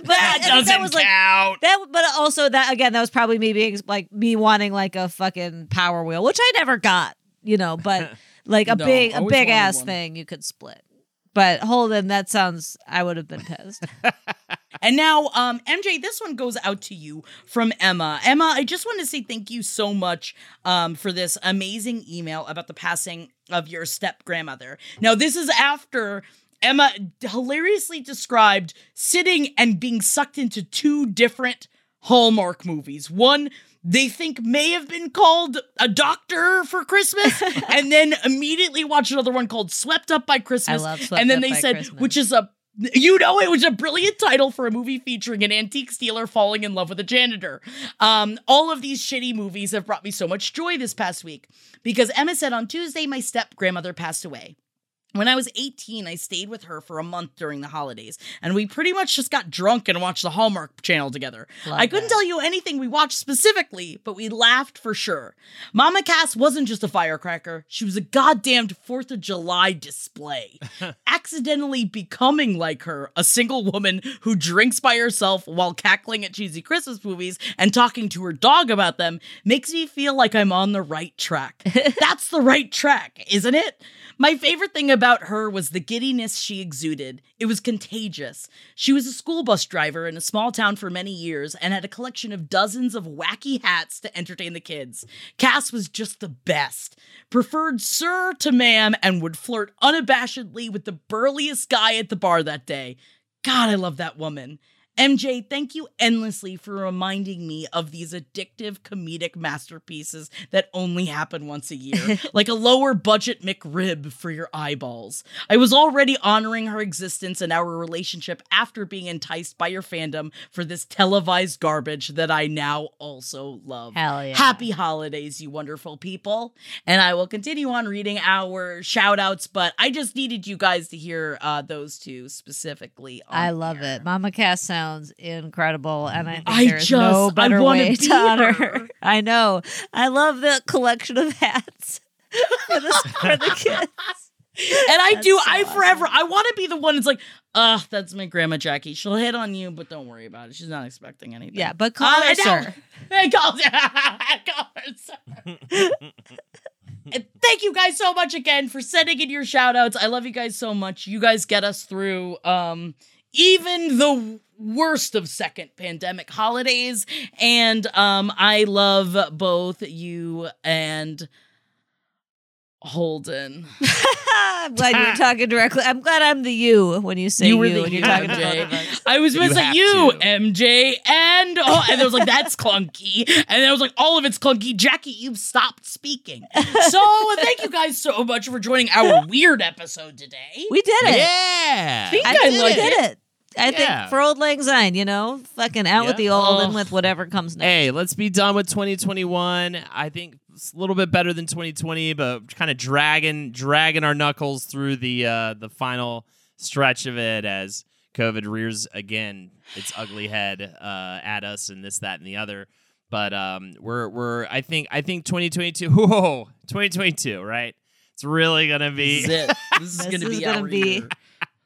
[0.02, 1.60] But that doesn't that was, like, count.
[1.60, 5.08] That, but also that again, that was probably me being like me wanting like a
[5.10, 7.76] fucking Power Wheel, which I never got, you know.
[7.76, 8.10] But
[8.46, 9.86] like a No, big, a big ass one.
[9.86, 10.82] thing you could split.
[11.34, 12.76] But Holden, that sounds.
[12.86, 13.84] I would have been pissed.
[14.82, 18.20] And now, um, MJ, this one goes out to you from Emma.
[18.24, 20.34] Emma, I just want to say thank you so much
[20.64, 24.78] um, for this amazing email about the passing of your step grandmother.
[25.00, 26.22] Now, this is after
[26.62, 26.90] Emma
[27.20, 31.68] hilariously described sitting and being sucked into two different
[32.04, 33.10] Hallmark movies.
[33.10, 33.50] One
[33.82, 39.32] they think may have been called A Doctor for Christmas, and then immediately watch another
[39.32, 40.82] one called Swept Up by Christmas.
[40.82, 42.00] love Swept and then they said, Christmas.
[42.00, 42.50] which is a
[42.94, 46.64] you know it was a brilliant title for a movie featuring an antique stealer falling
[46.64, 47.60] in love with a janitor.
[47.98, 51.48] Um, all of these shitty movies have brought me so much joy this past week
[51.82, 54.56] because Emma said on Tuesday my step grandmother passed away.
[55.12, 58.54] When I was 18, I stayed with her for a month during the holidays, and
[58.54, 61.48] we pretty much just got drunk and watched the Hallmark channel together.
[61.66, 62.10] Love I couldn't that.
[62.10, 65.34] tell you anything we watched specifically, but we laughed for sure.
[65.72, 70.58] Mama Cass wasn't just a firecracker, she was a goddamned 4th of July display.
[71.06, 76.62] Accidentally becoming like her, a single woman who drinks by herself while cackling at cheesy
[76.62, 80.72] Christmas movies and talking to her dog about them, makes me feel like I'm on
[80.72, 81.62] the right track.
[82.00, 83.82] That's the right track, isn't it?
[84.20, 87.22] My favorite thing about her was the giddiness she exuded.
[87.38, 88.48] It was contagious.
[88.74, 91.86] She was a school bus driver in a small town for many years and had
[91.86, 95.06] a collection of dozens of wacky hats to entertain the kids.
[95.38, 96.98] Cass was just the best.
[97.30, 102.42] Preferred sir to ma'am and would flirt unabashedly with the burliest guy at the bar
[102.42, 102.98] that day.
[103.42, 104.58] God, I love that woman.
[105.00, 111.46] MJ, thank you endlessly for reminding me of these addictive comedic masterpieces that only happen
[111.46, 115.24] once a year, like a lower budget McRib for your eyeballs.
[115.48, 120.32] I was already honoring her existence and our relationship after being enticed by your fandom
[120.50, 123.94] for this televised garbage that I now also love.
[123.94, 124.36] Hell yeah.
[124.36, 126.54] Happy holidays, you wonderful people.
[126.86, 130.88] And I will continue on reading our shout outs, but I just needed you guys
[130.88, 133.22] to hear uh, those two specifically.
[133.26, 133.96] I love air.
[133.96, 134.04] it.
[134.04, 136.98] Mama Cass sounds incredible, and I think I there's no
[137.28, 138.78] just- I better way be to honor her.
[138.80, 138.88] her.
[139.02, 139.62] I know.
[139.92, 142.00] I love the collection of hats
[142.66, 144.30] for the, for the kids.
[144.58, 145.74] And I That's do, so I awesome.
[145.74, 147.20] forever, I want to be the one that's like,
[147.54, 148.92] ugh, that's my grandma Jackie.
[148.94, 150.54] She'll hit on you, but don't worry about it.
[150.56, 151.54] She's not expecting anything.
[151.56, 152.44] Yeah, but call Uh, her no.
[152.44, 152.74] sir.
[153.32, 155.90] Call, call her sir.
[157.12, 159.96] And Thank you guys so much again for sending in your shout outs.
[159.96, 161.06] I love you guys so much.
[161.06, 162.94] You guys get us through um
[163.32, 167.06] even the worst of second pandemic holidays
[167.40, 171.26] and um I love both you and
[172.82, 173.66] Holden.
[174.34, 175.82] I'm glad you're talking directly.
[175.84, 178.34] I'm glad I'm the you when you say you, were the when you're talking to
[178.34, 178.42] MJ.
[178.42, 179.00] both of us.
[179.06, 180.18] I was You missing have you, to.
[180.18, 184.16] MJ, and oh, and I was like, that's clunky, and then I was like, all
[184.18, 184.74] of it's clunky.
[184.74, 186.44] Jackie, you've stopped speaking.
[186.90, 187.00] So
[187.36, 190.64] thank you guys so much for joining our weird episode today.
[190.70, 191.18] We did it.
[191.18, 192.10] Yeah.
[192.10, 193.18] think I I think we like did it.
[193.58, 194.00] I Yeah.
[194.02, 196.64] think for old lang syne, you know, fucking out with the old Ugh.
[196.66, 197.66] and with whatever comes next.
[197.66, 199.76] Hey, let's be done with 2021.
[199.92, 204.14] I think it's a little bit better than 2020, but kind of dragging dragging our
[204.14, 206.26] knuckles through the uh, the final
[206.58, 211.98] stretch of it as COVID rears again its ugly head uh, at us and this,
[212.00, 212.66] that, and the other.
[213.10, 215.90] But um, we're we're I think I think 2022.
[215.90, 217.74] Whoa, 2022, right?
[218.14, 219.22] It's really gonna be.
[219.22, 219.56] This is it.
[219.80, 221.02] This is This gonna is be gonna our be-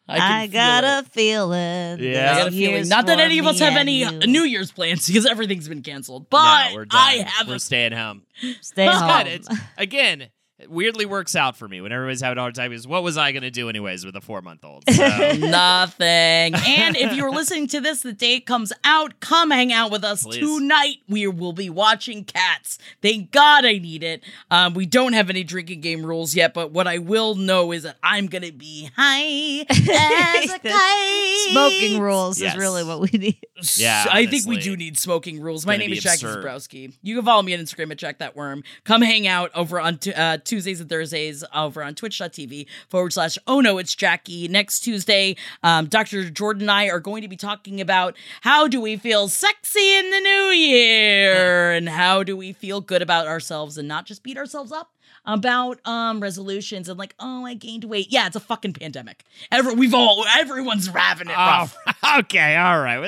[0.08, 0.16] year.
[0.16, 1.06] I, can feel got it.
[1.06, 1.98] a feeling.
[2.00, 2.32] Yeah.
[2.34, 2.88] I got a feeling.
[2.88, 4.10] Not that any of us have any you.
[4.26, 6.28] New Year's plans because everything's been canceled.
[6.30, 7.00] But no, we're done.
[7.00, 8.22] I have We're a staying home.
[8.60, 9.22] Stay It's home.
[9.24, 9.26] good.
[9.32, 9.48] It's
[9.78, 10.28] again.
[10.64, 12.70] It weirdly works out for me when everybody's having a hard time.
[12.70, 14.84] Because what was I going to do anyways with a four month old?
[14.94, 16.54] So, Nothing.
[16.54, 20.04] And if you're listening to this the day it comes out, come hang out with
[20.04, 20.38] us Please.
[20.38, 20.96] tonight.
[21.08, 22.78] We will be watching Cats.
[23.02, 24.22] Thank God I need it.
[24.50, 27.82] Um, we don't have any drinking game rules yet, but what I will know is
[27.82, 31.50] that I'm gonna be high as a kite.
[31.50, 32.54] Smoking rules Yes.
[32.54, 33.38] is really what we need.
[33.76, 35.66] Yeah, I think we do need smoking rules.
[35.66, 36.44] My name is Jackie absurd.
[36.44, 36.94] Zebrowski.
[37.02, 38.62] You can follow me on Instagram at Jack That Worm.
[38.84, 43.36] Come hang out over on t- uh, Tuesdays and Thursdays over on twitch.tv forward slash
[43.48, 44.46] oh no, it's Jackie.
[44.46, 46.30] Next Tuesday, um, Dr.
[46.30, 50.10] Jordan and I are going to be talking about how do we feel sexy in
[50.10, 54.38] the new year and how do we feel good about ourselves and not just beat
[54.38, 54.92] ourselves up
[55.26, 58.12] about um resolutions and like oh I gained weight.
[58.12, 59.24] Yeah, it's a fucking pandemic.
[59.50, 61.68] Every we've all everyone's having it oh,
[62.20, 63.00] okay, all right.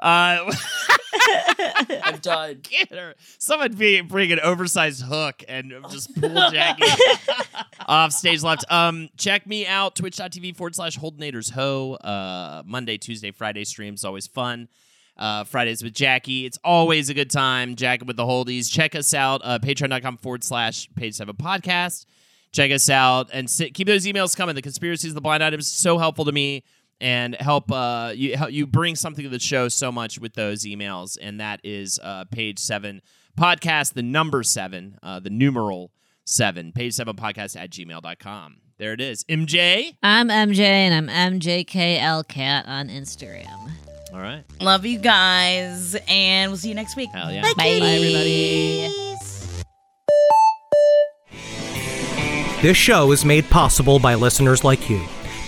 [0.00, 1.98] What is it gonna?
[1.98, 2.60] Uh, I'm done.
[2.62, 3.14] get her.
[3.38, 6.84] Someone be, bring an oversized hook and just pull Jackie
[7.86, 8.64] off stage left.
[8.70, 11.94] Um, check me out twitch.tv forward slash Holdenators Ho.
[11.94, 14.68] Uh, Monday, Tuesday, Friday streams always fun.
[15.16, 16.46] Uh, Fridays with Jackie.
[16.46, 17.76] It's always a good time.
[17.76, 18.70] Jackie with the Holdies.
[18.70, 19.42] Check us out.
[19.44, 22.06] Uh, Patreon.com forward slash page seven podcast.
[22.52, 24.54] Check us out and sit, keep those emails coming.
[24.54, 26.64] The conspiracies, the blind items, so helpful to me
[27.00, 30.64] and help uh, you help you bring something to the show so much with those
[30.64, 31.16] emails.
[31.20, 33.02] And that is uh, page seven
[33.38, 35.92] podcast, the number seven, uh, the numeral
[36.24, 38.56] seven, page seven podcast at gmail.com.
[38.78, 39.24] There it is.
[39.24, 39.96] MJ.
[40.02, 43.72] I'm MJ and I'm MJKLCat on Instagram.
[44.12, 44.42] All right.
[44.60, 47.10] Love you guys, and we'll see you next week.
[47.12, 47.42] Hell yeah.
[47.56, 48.88] Bye, everybody.
[52.60, 55.00] This show is made possible by listeners like you.